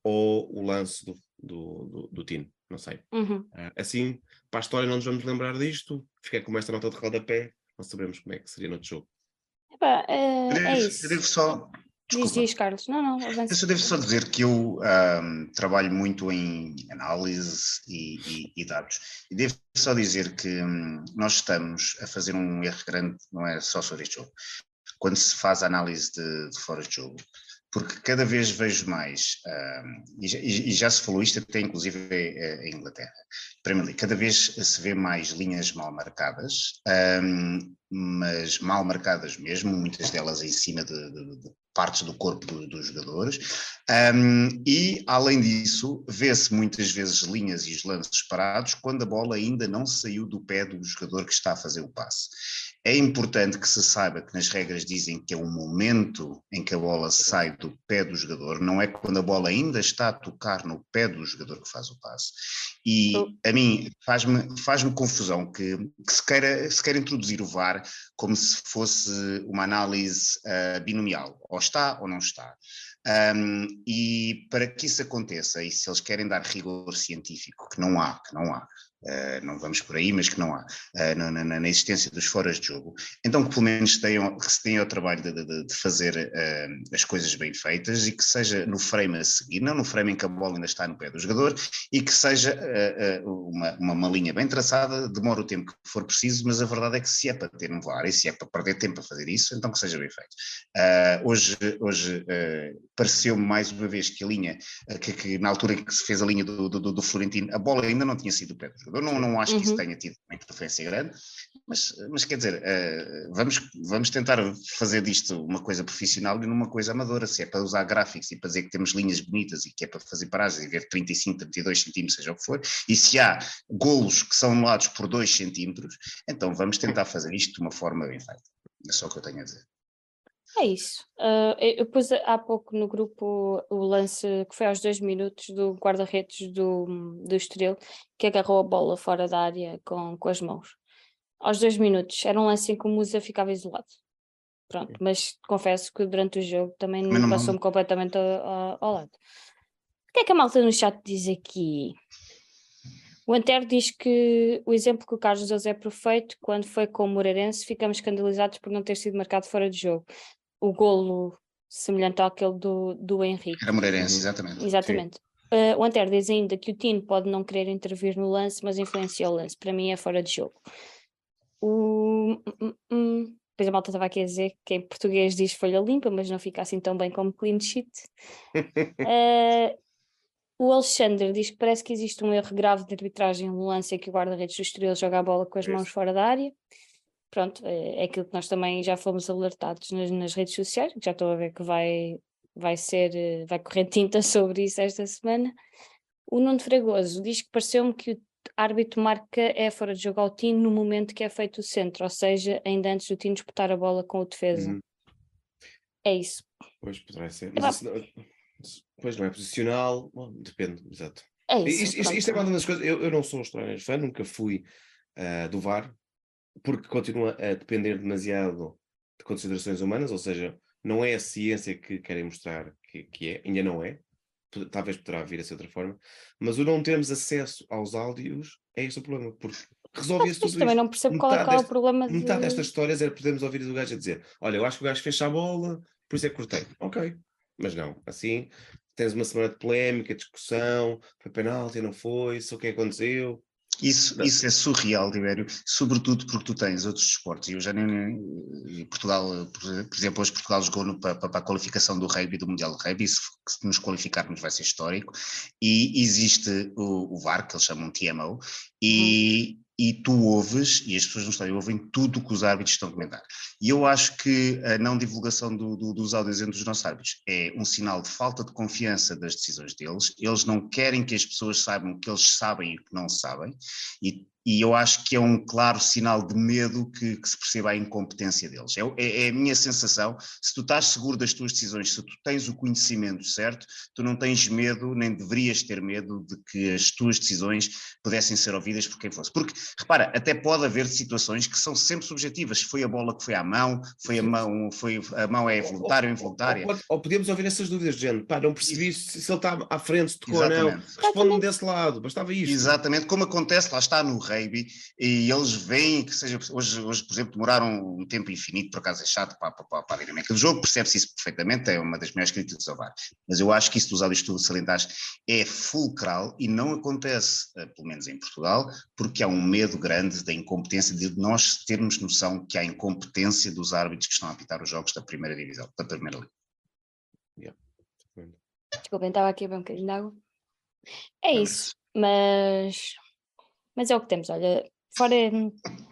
ou 0.02 0.50
o 0.56 0.64
lance 0.64 1.04
do, 1.04 1.14
do, 1.42 1.84
do, 1.86 2.08
do 2.08 2.24
Tino, 2.24 2.50
não 2.70 2.78
sei. 2.78 3.00
Uhum. 3.12 3.40
Uh, 3.40 3.72
assim, 3.76 4.20
para 4.50 4.60
a 4.60 4.62
história 4.62 4.88
não 4.88 4.96
nos 4.96 5.04
vamos 5.04 5.24
lembrar 5.24 5.56
disto, 5.58 6.06
fiquei 6.22 6.40
com 6.40 6.56
esta 6.58 6.72
nota 6.72 6.90
de 6.90 6.96
rodapé, 6.96 7.52
não 7.78 7.84
sabemos 7.84 8.18
como 8.18 8.34
é 8.34 8.38
que 8.38 8.50
seria 8.50 8.68
no 8.68 8.74
outro 8.74 8.88
jogo. 8.88 9.08
Epá, 9.72 10.04
é, 10.08 10.48
é 10.48 10.78
isso. 10.78 11.06
Eu 11.06 11.10
devo 11.10 11.22
só... 11.22 11.70
Diz, 12.10 12.32
diz, 12.32 12.54
Carlos. 12.54 12.88
Não, 12.88 13.02
não, 13.02 13.20
Eu 13.20 13.54
só 13.54 13.66
devo 13.66 13.80
só 13.80 13.96
dizer 13.98 14.30
que 14.30 14.42
eu 14.42 14.80
um, 14.80 15.52
trabalho 15.52 15.92
muito 15.92 16.32
em 16.32 16.74
análise 16.90 17.82
e, 17.86 18.16
e, 18.16 18.52
e, 18.56 18.64
dados. 18.64 18.98
E 19.30 19.34
devo 19.34 19.54
só 19.76 19.92
dizer 19.92 20.34
que 20.34 20.48
um, 20.62 21.04
nós 21.14 21.34
estamos 21.34 21.98
a 22.00 22.06
fazer 22.06 22.34
um 22.34 22.64
erro 22.64 22.82
grande, 22.86 23.18
não 23.30 23.46
é 23.46 23.60
só 23.60 23.82
sobre 23.82 24.04
este 24.04 24.16
jogo. 24.16 24.32
Quando 24.98 25.16
se 25.16 25.36
faz 25.36 25.62
a 25.62 25.66
análise 25.66 26.10
de, 26.12 26.50
de 26.50 26.58
fora 26.60 26.82
de 26.82 26.94
jogo, 26.94 27.16
porque 27.72 28.00
cada 28.00 28.24
vez 28.24 28.50
vejo 28.50 28.88
mais, 28.88 29.36
e, 30.20 30.28
já, 30.28 30.38
e, 30.38 30.72
já, 30.72 30.90
se 30.90 31.02
falou 31.02 31.22
isto 31.22 31.38
até 31.38 31.60
inclusive 31.60 31.98
em 32.62 32.76
Inglaterra, 32.76 33.12
Premier 33.62 33.84
League, 33.84 34.00
cada 34.00 34.14
vez 34.14 34.54
se 34.54 34.80
vê 34.80 34.94
mais 34.94 35.28
linhas 35.30 35.72
mal 35.72 35.92
marcadas, 35.92 36.80
um, 37.22 37.74
mas 37.90 38.58
mal 38.60 38.84
marcadas 38.84 39.36
mesmo, 39.36 39.76
muitas 39.76 40.10
delas 40.10 40.42
em 40.42 40.48
cima 40.48 40.84
de, 40.84 40.94
de, 40.94 41.40
de 41.42 41.50
partes 41.78 42.02
do 42.02 42.12
corpo 42.12 42.44
do, 42.44 42.66
dos 42.66 42.86
jogadores, 42.86 43.38
um, 44.12 44.48
e 44.66 45.04
além 45.06 45.40
disso, 45.40 46.04
vê-se 46.08 46.52
muitas 46.52 46.90
vezes 46.90 47.22
linhas 47.22 47.68
e 47.68 47.72
os 47.72 47.84
lances 47.84 48.26
parados 48.28 48.74
quando 48.74 49.02
a 49.02 49.06
bola 49.06 49.36
ainda 49.36 49.68
não 49.68 49.86
saiu 49.86 50.26
do 50.26 50.40
pé 50.40 50.64
do 50.64 50.82
jogador 50.82 51.24
que 51.24 51.32
está 51.32 51.52
a 51.52 51.56
fazer 51.56 51.82
o 51.82 51.88
passe. 51.88 52.30
É 52.84 52.96
importante 52.96 53.58
que 53.58 53.68
se 53.68 53.82
saiba 53.82 54.22
que 54.22 54.32
nas 54.34 54.48
regras 54.48 54.84
dizem 54.84 55.22
que 55.24 55.34
é 55.34 55.36
o 55.36 55.46
momento 55.46 56.42
em 56.52 56.64
que 56.64 56.74
a 56.74 56.78
bola 56.78 57.10
sai 57.10 57.56
do 57.56 57.78
pé 57.86 58.04
do 58.04 58.16
jogador, 58.16 58.60
não 58.60 58.80
é 58.80 58.86
quando 58.86 59.18
a 59.18 59.22
bola 59.22 59.50
ainda 59.50 59.78
está 59.78 60.08
a 60.08 60.12
tocar 60.12 60.64
no 60.64 60.84
pé 60.92 61.06
do 61.06 61.24
jogador 61.24 61.62
que 61.62 61.70
faz 61.70 61.90
o 61.90 62.00
passe. 62.00 62.32
E 62.86 63.12
a 63.44 63.52
mim 63.52 63.90
faz-me 64.06 64.58
faz 64.60 64.82
confusão 64.94 65.52
que, 65.52 65.76
que, 65.76 66.12
se, 66.12 66.24
queira, 66.24 66.70
se 66.70 66.82
queira 66.82 66.98
introduzir 66.98 67.42
o 67.42 67.46
VAR 67.46 67.82
como 68.16 68.34
se 68.34 68.56
fosse 68.64 69.10
uma 69.46 69.64
análise 69.64 70.38
uh, 70.46 70.82
binomial, 70.82 71.38
ou 71.50 71.58
está 71.68 72.00
ou 72.00 72.08
não 72.08 72.18
está. 72.18 72.54
Um, 73.34 73.66
e 73.86 74.46
para 74.50 74.66
que 74.66 74.86
isso 74.86 75.02
aconteça, 75.02 75.62
e 75.62 75.70
se 75.70 75.88
eles 75.88 76.00
querem 76.00 76.28
dar 76.28 76.42
rigor 76.42 76.94
científico, 76.94 77.68
que 77.70 77.80
não 77.80 78.00
há, 78.00 78.20
que 78.26 78.34
não 78.34 78.52
há, 78.52 78.66
Uh, 79.04 79.44
não 79.46 79.60
vamos 79.60 79.80
por 79.80 79.94
aí, 79.94 80.12
mas 80.12 80.28
que 80.28 80.40
não 80.40 80.52
há, 80.52 80.60
uh, 80.60 81.14
na, 81.16 81.30
na, 81.30 81.44
na, 81.44 81.68
existência 81.68 82.10
dos 82.10 82.24
foras 82.24 82.58
de 82.58 82.66
jogo. 82.66 82.94
Então 83.24 83.44
que 83.44 83.50
pelo 83.50 83.62
menos 83.62 83.98
tenham, 83.98 84.36
que 84.36 84.50
se 84.50 84.78
o 84.80 84.86
trabalho 84.86 85.22
de, 85.22 85.32
de, 85.32 85.66
de 85.66 85.74
fazer 85.74 86.16
uh, 86.16 86.94
as 86.94 87.04
coisas 87.04 87.32
bem 87.36 87.54
feitas 87.54 88.08
e 88.08 88.12
que 88.12 88.24
seja 88.24 88.66
no 88.66 88.76
frame 88.76 89.18
a 89.18 89.24
seguir, 89.24 89.60
não 89.60 89.76
no 89.76 89.84
frame 89.84 90.12
em 90.12 90.16
que 90.16 90.24
a 90.24 90.28
bola 90.28 90.54
ainda 90.54 90.66
está 90.66 90.88
no 90.88 90.98
pé 90.98 91.10
do 91.10 91.18
jogador 91.18 91.54
e 91.92 92.02
que 92.02 92.12
seja 92.12 92.58
uma, 93.24 93.76
uma, 93.78 93.92
uma, 93.92 94.08
linha 94.08 94.32
bem 94.32 94.48
traçada, 94.48 95.08
demora 95.08 95.40
o 95.40 95.46
tempo 95.46 95.70
que 95.70 95.90
for 95.90 96.04
preciso, 96.04 96.44
mas 96.44 96.60
a 96.60 96.66
verdade 96.66 96.96
é 96.96 97.00
que 97.00 97.08
se 97.08 97.28
é 97.28 97.34
para 97.34 97.48
ter 97.48 97.70
um 97.70 97.80
VAR 97.80 98.04
e 98.04 98.12
se 98.12 98.28
é 98.28 98.32
para 98.32 98.48
perder 98.48 98.74
tempo 98.78 99.00
a 99.00 99.02
fazer 99.02 99.28
isso, 99.28 99.54
então 99.56 99.70
que 99.70 99.78
seja 99.78 99.98
bem 99.98 100.08
feito. 100.10 101.24
hoje 101.24 101.56
hoje 101.80 102.24
pareceu-me 102.96 103.44
mais 103.44 103.70
uma 103.70 103.86
vez 103.86 104.10
que 104.10 104.24
a 104.24 104.26
linha, 104.26 104.58
que, 105.00 105.12
que, 105.12 105.38
na 105.38 105.48
altura 105.48 105.74
em 105.74 105.84
que 105.84 105.94
se 105.94 106.04
fez 106.04 106.20
a 106.20 106.26
linha 106.26 106.44
do, 106.44 106.68
do, 106.68 106.80
do 106.92 107.02
Florentino, 107.02 107.54
a 107.54 107.58
bola 107.58 107.86
ainda 107.86 108.04
não 108.04 108.16
tinha 108.16 108.32
sido 108.32 108.48
do 108.48 108.56
pé 108.56 108.68
do 108.68 108.78
jogador 108.78 108.87
eu 108.94 109.02
não, 109.02 109.18
não 109.20 109.40
acho 109.40 109.56
que 109.56 109.62
isso 109.62 109.72
uhum. 109.72 109.76
tenha 109.76 109.96
tido 109.96 110.14
uma 110.28 110.36
interferência 110.36 110.84
grande, 110.84 111.12
mas, 111.66 111.92
mas 112.10 112.24
quer 112.24 112.36
dizer, 112.36 112.54
uh, 112.54 113.34
vamos, 113.34 113.60
vamos 113.88 114.10
tentar 114.10 114.38
fazer 114.76 115.02
disto 115.02 115.44
uma 115.44 115.62
coisa 115.62 115.84
profissional 115.84 116.42
e 116.42 116.46
numa 116.46 116.68
coisa 116.68 116.92
amadora. 116.92 117.26
Se 117.26 117.42
é 117.42 117.46
para 117.46 117.62
usar 117.62 117.84
gráficos 117.84 118.30
e 118.30 118.36
para 118.36 118.48
dizer 118.48 118.62
que 118.62 118.70
temos 118.70 118.92
linhas 118.92 119.20
bonitas 119.20 119.66
e 119.66 119.74
que 119.74 119.84
é 119.84 119.86
para 119.86 120.00
fazer 120.00 120.26
paragens 120.26 120.64
e 120.64 120.68
ver 120.68 120.88
35, 120.88 121.38
32 121.38 121.82
centímetros, 121.82 122.16
seja 122.16 122.32
o 122.32 122.36
que 122.36 122.44
for, 122.44 122.60
e 122.88 122.96
se 122.96 123.18
há 123.18 123.38
golos 123.70 124.22
que 124.22 124.34
são 124.34 124.52
anulados 124.52 124.88
por 124.88 125.06
2 125.08 125.30
centímetros, 125.30 125.96
então 126.28 126.54
vamos 126.54 126.78
tentar 126.78 127.04
fazer 127.04 127.34
isto 127.34 127.54
de 127.54 127.60
uma 127.60 127.72
forma 127.72 128.06
bem 128.06 128.20
feita. 128.20 128.42
É 128.88 128.92
só 128.92 129.06
o 129.06 129.10
que 129.10 129.18
eu 129.18 129.22
tenho 129.22 129.40
a 129.40 129.44
dizer. 129.44 129.62
É 130.56 130.64
isso. 130.64 131.04
Uh, 131.18 131.54
eu 131.60 131.86
pus 131.86 132.10
há 132.10 132.38
pouco 132.38 132.76
no 132.76 132.88
grupo 132.88 133.62
o 133.70 133.76
lance 133.76 134.46
que 134.48 134.56
foi 134.56 134.66
aos 134.66 134.80
dois 134.80 134.98
minutos 135.00 135.50
do 135.50 135.74
guarda-redes 135.74 136.52
do, 136.52 136.86
do 137.26 137.34
Estoril, 137.34 137.76
que 138.16 138.26
agarrou 138.26 138.58
a 138.58 138.62
bola 138.62 138.96
fora 138.96 139.28
da 139.28 139.38
área 139.38 139.80
com, 139.84 140.16
com 140.16 140.28
as 140.28 140.40
mãos. 140.40 140.76
Aos 141.38 141.60
dois 141.60 141.76
minutos. 141.76 142.24
Era 142.24 142.40
um 142.40 142.46
lance 142.46 142.72
em 142.72 142.78
que 142.78 142.86
o 142.86 142.90
Musa 142.90 143.20
ficava 143.20 143.52
isolado. 143.52 143.86
Pronto, 144.68 144.92
mas 145.00 145.38
confesso 145.46 145.92
que 145.94 146.04
durante 146.04 146.38
o 146.38 146.42
jogo 146.42 146.74
também 146.78 147.02
não 147.02 147.30
passou-me 147.30 147.58
completamente 147.58 148.18
ao, 148.18 148.78
ao, 148.80 148.92
lado. 148.92 149.10
O 149.10 150.12
que 150.12 150.20
é 150.20 150.24
que 150.24 150.32
a 150.32 150.34
malta 150.34 150.62
no 150.62 150.72
chat 150.72 151.00
diz 151.04 151.26
aqui? 151.28 151.94
O 153.26 153.32
Antero 153.32 153.64
diz 153.64 153.90
que 153.90 154.62
o 154.66 154.74
exemplo 154.74 155.06
que 155.06 155.14
o 155.14 155.18
Carlos 155.18 155.48
José 155.48 155.70
é 155.70 155.74
perfeito, 155.74 156.36
quando 156.40 156.66
foi 156.66 156.86
com 156.86 157.04
o 157.04 157.08
Moreirense, 157.08 157.64
ficamos 157.64 157.98
escandalizados 157.98 158.58
por 158.58 158.70
não 158.70 158.82
ter 158.82 158.96
sido 158.96 159.16
marcado 159.16 159.46
fora 159.46 159.70
de 159.70 159.78
jogo 159.78 160.04
o 160.60 160.72
golo 160.72 161.38
semelhante 161.68 162.22
àquele 162.22 162.58
do, 162.58 162.94
do 162.94 163.22
Henrique. 163.22 163.62
Era 163.62 163.72
Moreirense, 163.72 164.16
exatamente. 164.16 164.64
Exatamente. 164.64 165.18
Uh, 165.52 165.78
o 165.78 165.84
Antero 165.84 166.10
diz 166.10 166.28
ainda 166.28 166.56
que 166.56 166.72
o 166.72 166.76
Tino 166.76 167.02
pode 167.02 167.28
não 167.30 167.42
querer 167.42 167.68
intervir 167.68 168.16
no 168.16 168.28
lance, 168.28 168.62
mas 168.62 168.78
influencia 168.78 169.28
o 169.30 169.34
lance. 169.34 169.56
Para 169.56 169.72
mim 169.72 169.90
é 169.90 169.96
fora 169.96 170.22
de 170.22 170.32
jogo. 170.32 170.60
O... 171.60 172.40
Hum, 172.62 172.74
hum, 172.90 173.36
depois 173.50 173.68
a 173.68 173.72
malta 173.72 173.90
estava 173.90 174.04
aqui 174.04 174.20
a 174.20 174.24
dizer 174.24 174.52
que 174.64 174.74
em 174.74 174.80
português 174.80 175.34
diz 175.34 175.52
folha 175.52 175.80
limpa, 175.80 176.10
mas 176.10 176.30
não 176.30 176.38
fica 176.38 176.62
assim 176.62 176.78
tão 176.78 176.96
bem 176.96 177.10
como 177.10 177.32
clean 177.32 177.58
sheet. 177.58 177.90
uh, 178.54 179.78
o 180.58 180.72
Alexandre 180.72 181.32
diz 181.32 181.50
que 181.50 181.56
parece 181.56 181.82
que 181.82 181.92
existe 181.92 182.22
um 182.24 182.32
erro 182.32 182.54
grave 182.54 182.84
de 182.84 182.94
arbitragem 182.94 183.48
no 183.48 183.66
lance 183.66 183.94
em 183.94 183.98
que 183.98 184.10
o 184.10 184.12
guarda-redes 184.12 184.56
do 184.56 184.62
Estoril 184.62 184.94
joga 184.94 185.18
a 185.18 185.22
bola 185.22 185.46
com 185.46 185.58
as 185.58 185.66
mãos 185.66 185.88
fora 185.88 186.12
da 186.12 186.24
área 186.24 186.52
pronto, 187.30 187.66
é, 187.66 188.00
é 188.00 188.04
aquilo 188.04 188.26
que 188.26 188.34
nós 188.34 188.48
também 188.48 188.82
já 188.82 188.96
fomos 188.96 189.28
alertados 189.28 189.90
nas, 189.90 190.10
nas 190.10 190.34
redes 190.34 190.54
sociais, 190.54 190.92
já 191.02 191.12
estou 191.12 191.30
a 191.30 191.36
ver 191.36 191.52
que 191.52 191.62
vai, 191.62 192.18
vai 192.54 192.76
ser, 192.76 193.14
eh, 193.14 193.44
vai 193.46 193.58
correr 193.58 193.86
tinta 193.86 194.20
sobre 194.22 194.64
isso 194.64 194.80
esta 194.80 195.06
semana. 195.06 195.54
O 196.30 196.40
Nuno 196.40 196.60
Fregoso 196.60 197.22
diz 197.22 197.42
que 197.42 197.50
pareceu-me 197.50 197.94
que 197.94 198.12
o 198.12 198.20
árbitro 198.56 199.00
marca 199.00 199.40
é 199.40 199.70
fora 199.70 199.94
de 199.94 200.02
jogo 200.02 200.20
ao 200.20 200.34
Tino 200.34 200.60
no 200.60 200.70
momento 200.70 201.14
que 201.14 201.24
é 201.24 201.28
feito 201.28 201.58
o 201.58 201.62
centro, 201.62 202.04
ou 202.04 202.10
seja, 202.10 202.60
ainda 202.64 202.92
antes 202.92 203.08
do 203.08 203.16
Tino 203.16 203.34
disputar 203.34 203.70
a 203.70 203.76
bola 203.76 204.04
com 204.04 204.20
o 204.20 204.24
defesa. 204.24 204.70
Uhum. 204.70 204.80
É 206.04 206.14
isso. 206.14 206.42
Pois 206.80 206.98
poderá 207.00 207.28
ser. 207.30 207.52
Mas 207.60 207.82
não, 207.82 207.92
pois 209.00 209.16
não 209.16 209.26
é 209.26 209.30
posicional, 209.30 210.10
Bom, 210.12 210.32
depende, 210.32 210.82
exato. 210.90 211.22
É 211.50 211.60
isso, 211.60 211.84
isto, 211.84 212.00
isto, 212.00 212.14
isto, 212.14 212.30
é 212.30 212.34
uma 212.34 212.50
das 212.50 212.64
coisas. 212.64 212.84
Eu, 212.84 213.02
eu 213.02 213.10
não 213.10 213.22
sou 213.22 213.38
um 213.38 213.42
estranho 213.42 213.80
fã, 213.80 213.96
nunca 213.96 214.24
fui 214.24 214.64
uh, 215.18 215.48
do 215.48 215.58
VAR, 215.58 215.94
porque 216.62 216.88
continua 216.88 217.36
a 217.38 217.54
depender 217.54 217.98
demasiado 217.98 218.78
de 219.18 219.24
considerações 219.24 219.80
humanas, 219.80 220.10
ou 220.10 220.18
seja, 220.18 220.58
não 220.82 221.04
é 221.04 221.14
a 221.14 221.20
ciência 221.20 221.76
que 221.76 221.98
querem 221.98 222.24
mostrar 222.24 222.72
que, 222.90 223.04
que 223.04 223.28
é, 223.28 223.42
ainda 223.44 223.62
não 223.62 223.82
é, 223.82 223.98
talvez 224.70 224.96
poderá 224.96 225.22
vir 225.24 225.40
a 225.40 225.44
ser 225.44 225.54
outra 225.54 225.68
forma, 225.68 225.98
mas 226.40 226.58
o 226.58 226.64
não 226.64 226.82
termos 226.82 227.10
acesso 227.10 227.66
aos 227.68 227.94
áudios 227.94 228.58
é 228.76 228.84
este 228.84 229.00
o 229.00 229.02
problema, 229.02 229.32
porque 229.32 229.58
resolve-se 229.94 230.40
tudo 230.40 230.58
também 230.58 230.76
não 230.76 230.88
percebo 230.88 231.18
qual 231.18 231.34
é, 231.34 231.44
qual 231.44 231.56
é 231.58 231.60
o 231.60 231.66
problema 231.66 232.06
de... 232.06 232.14
Metade 232.14 232.42
destas 232.42 232.66
histórias 232.66 233.02
é 233.02 233.10
podemos 233.10 233.42
ouvir 233.42 233.62
o 233.62 233.74
gajo 233.74 233.94
a 233.94 233.98
dizer, 233.98 234.24
olha, 234.40 234.56
eu 234.56 234.64
acho 234.64 234.78
que 234.78 234.84
o 234.84 234.86
gajo 234.86 235.02
fecha 235.02 235.26
a 235.26 235.30
bola, 235.30 235.82
por 236.08 236.16
isso 236.16 236.26
é 236.26 236.30
que 236.30 236.36
cortei. 236.36 236.66
Ok, 236.80 237.16
mas 237.58 237.74
não, 237.74 238.00
assim 238.06 238.48
tens 238.98 239.12
uma 239.12 239.24
semana 239.24 239.48
de 239.48 239.58
polémica, 239.60 240.12
discussão, 240.12 241.00
foi 241.20 241.30
penalti, 241.30 241.80
não 241.80 241.92
foi, 241.92 242.40
só 242.40 242.56
o 242.56 242.58
que 242.58 242.66
aconteceu, 242.66 243.40
isso, 243.82 244.20
isso 244.22 244.46
é 244.46 244.50
surreal, 244.50 245.10
Tibério, 245.10 245.46
sobretudo 245.64 246.26
porque 246.26 246.44
tu 246.44 246.54
tens 246.54 246.84
outros 246.84 247.06
esportes, 247.06 247.48
e 247.48 247.52
eu 247.52 247.60
já 247.60 247.72
nem. 247.72 248.18
Portugal, 248.86 249.46
por, 249.46 249.96
exemplo, 249.96 250.22
hoje 250.22 250.32
Portugal 250.32 250.62
jogou 250.62 250.84
no, 250.84 251.00
para, 251.00 251.14
para, 251.14 251.38
a 251.38 251.42
qualificação 251.42 251.98
do 251.98 252.06
rugby, 252.06 252.38
do 252.38 252.46
Mundial 252.46 252.76
de 252.76 252.82
Rugby, 252.82 253.06
se, 253.06 253.20
se 253.48 253.66
nos 253.66 253.78
qualificarmos 253.78 254.40
vai 254.40 254.50
ser 254.50 254.62
histórico, 254.62 255.12
e 255.62 256.02
existe 256.02 256.72
o, 256.76 257.16
o 257.16 257.20
VAR, 257.20 257.46
que 257.46 257.54
eles 257.54 257.64
chamam 257.64 257.90
TMO, 257.90 258.38
e, 258.82 259.56
hum 259.58 259.67
e 259.78 259.92
tu 259.92 260.12
ouves, 260.24 260.82
e 260.86 260.96
as 260.96 261.06
pessoas 261.06 261.24
no 261.24 261.30
estádio 261.30 261.54
ouvem 261.54 261.78
tudo 261.78 262.18
o 262.18 262.24
que 262.24 262.32
os 262.32 262.42
árbitros 262.42 262.74
estão 262.74 262.88
a 262.88 262.92
comentar. 262.92 263.22
E 263.60 263.68
eu 263.68 263.86
acho 263.86 264.16
que 264.16 264.60
a 264.64 264.76
não 264.76 264.98
divulgação 264.98 265.56
do, 265.56 265.76
do, 265.76 265.94
dos 265.94 266.14
áudios 266.14 266.40
entre 266.40 266.58
os 266.58 266.64
nossos 266.64 266.84
árbitros 266.84 267.22
é 267.28 267.52
um 267.56 267.64
sinal 267.64 268.02
de 268.02 268.08
falta 268.08 268.42
de 268.42 268.52
confiança 268.52 269.14
das 269.14 269.36
decisões 269.36 269.74
deles. 269.74 270.14
Eles 270.18 270.44
não 270.44 270.68
querem 270.68 271.04
que 271.04 271.14
as 271.14 271.24
pessoas 271.24 271.62
saibam 271.62 271.98
que 272.00 272.10
eles 272.10 272.36
sabem 272.36 272.72
e 272.72 272.76
o 272.76 272.84
que 272.84 272.92
não 272.92 273.08
sabem, 273.08 273.56
e 274.02 274.26
e 274.48 274.62
eu 274.62 274.74
acho 274.74 275.04
que 275.04 275.14
é 275.14 275.20
um 275.20 275.44
claro 275.44 275.78
sinal 275.78 276.26
de 276.26 276.34
medo 276.34 276.90
que, 276.90 277.16
que 277.16 277.28
se 277.28 277.38
perceba 277.38 277.68
a 277.68 277.76
incompetência 277.76 278.48
deles. 278.48 278.78
É, 278.78 278.80
é, 278.96 279.26
é, 279.26 279.28
a 279.28 279.32
minha 279.32 279.54
sensação. 279.54 280.16
Se 280.40 280.54
tu 280.54 280.62
estás 280.62 280.86
seguro 280.86 281.18
das 281.18 281.34
tuas 281.34 281.52
decisões, 281.52 281.92
se 281.92 282.02
tu 282.02 282.14
tens 282.24 282.48
o 282.48 282.54
conhecimento 282.54 283.22
certo, 283.24 283.66
tu 283.94 284.02
não 284.02 284.16
tens 284.16 284.48
medo, 284.48 284.94
nem 284.94 285.14
deverias 285.14 285.62
ter 285.62 285.82
medo 285.82 286.24
de 286.26 286.34
que 286.50 286.72
as 286.72 286.90
tuas 286.90 287.18
decisões 287.18 287.68
pudessem 288.02 288.38
ser 288.38 288.54
ouvidas 288.54 288.86
por 288.86 288.98
quem 288.98 289.10
fosse. 289.10 289.30
Porque, 289.30 289.52
repara, 289.78 290.10
até 290.16 290.32
pode 290.32 290.64
haver 290.64 290.86
situações 290.86 291.46
que 291.46 291.58
são 291.58 291.76
sempre 291.76 292.06
subjetivas. 292.06 292.62
Foi 292.62 292.82
a 292.82 292.88
bola 292.88 293.18
que 293.18 293.24
foi 293.26 293.34
à 293.34 293.44
mão, 293.44 293.82
foi 294.02 294.18
a 294.18 294.22
mão, 294.22 294.70
foi, 294.72 294.98
a 295.14 295.26
mão 295.26 295.50
é 295.50 295.60
voluntária 295.60 296.08
ou 296.08 296.14
involuntária. 296.14 296.66
Ou, 296.66 296.72
ou, 296.72 296.80
ou, 296.88 297.02
podemos 297.02 297.28
ouvir 297.28 297.44
essas 297.44 297.68
dúvidas, 297.68 297.96
gente. 297.96 298.24
Pá, 298.24 298.40
não 298.40 298.54
percebi 298.54 298.94
se, 298.94 299.20
se 299.20 299.30
ele 299.30 299.36
está 299.36 299.58
à 299.68 299.78
frente, 299.78 300.12
se 300.12 300.18
tocou 300.18 300.42
ou 300.42 300.48
não. 300.48 300.82
Responde-me 301.02 301.38
desse 301.38 301.62
lado, 301.62 302.00
bastava 302.00 302.32
isto. 302.32 302.50
Exatamente, 302.50 303.04
como 303.04 303.24
acontece, 303.24 303.70
lá 303.70 303.78
está 303.78 304.02
no 304.02 304.16
rei 304.16 304.37
rugby 304.38 304.66
e 304.98 305.30
eles 305.30 305.52
veem 305.52 306.04
que 306.04 306.14
seja 306.14 306.38
hoje, 306.52 306.80
hoje 306.80 307.04
por 307.04 307.14
exemplo, 307.14 307.32
demoraram 307.32 307.96
um 307.98 308.06
tempo 308.06 308.30
infinito, 308.30 308.70
por 308.70 308.78
acaso 308.78 309.02
é 309.02 309.06
chato 309.06 309.38
para, 309.38 309.50
para, 309.52 309.82
para 309.82 309.96
a 309.96 309.98
dinâmica 310.00 310.32
do 310.32 310.38
jogo, 310.38 310.60
percebe-se 310.60 310.98
isso 310.98 311.14
perfeitamente, 311.14 311.70
é 311.70 311.80
uma 311.80 311.98
das 311.98 312.12
melhores 312.12 312.30
críticas 312.30 312.66
ao 312.68 312.76
VAR. 312.76 312.92
Mas 313.28 313.40
eu 313.40 313.52
acho 313.52 313.70
que 313.70 313.78
isso 313.78 313.90
dos 313.90 314.02
áudios 314.02 314.20
que 314.20 314.26
tu 314.26 314.38
salientaste 314.38 314.94
é 315.28 315.44
fulcral 315.44 316.36
e 316.38 316.48
não 316.48 316.72
acontece, 316.72 317.46
eh, 317.56 317.66
pelo 317.66 317.88
menos 317.88 318.06
em 318.06 318.18
Portugal, 318.18 318.70
porque 318.96 319.22
há 319.22 319.28
um 319.28 319.42
medo 319.42 319.78
grande 319.78 320.24
da 320.24 320.32
incompetência, 320.32 320.94
de 320.94 321.18
nós 321.18 321.64
termos 321.64 322.00
noção 322.00 322.46
que 322.46 322.58
há 322.58 322.64
incompetência 322.64 323.50
dos 323.50 323.72
árbitros 323.72 324.06
que 324.06 324.14
estão 324.14 324.28
a 324.28 324.32
apitar 324.32 324.62
os 324.62 324.68
jogos 324.68 324.92
da 324.92 325.02
primeira 325.02 325.36
divisão, 325.36 325.68
da 325.76 325.84
primeira 325.84 326.18
liga. 326.18 326.30
Desculpem, 328.70 329.08
estava 329.08 329.28
aqui 329.28 329.44
a 329.44 329.48
beber 329.48 329.58
um 329.58 329.62
bocadinho 329.62 329.86
de 329.86 329.92
água. 329.92 330.14
É 331.22 331.32
isso, 331.32 331.74
mas, 331.94 332.94
mas 333.78 333.90
é 333.90 333.96
o 333.96 334.00
que 334.00 334.08
temos, 334.08 334.28
olha, 334.28 334.68
fora, 334.96 335.14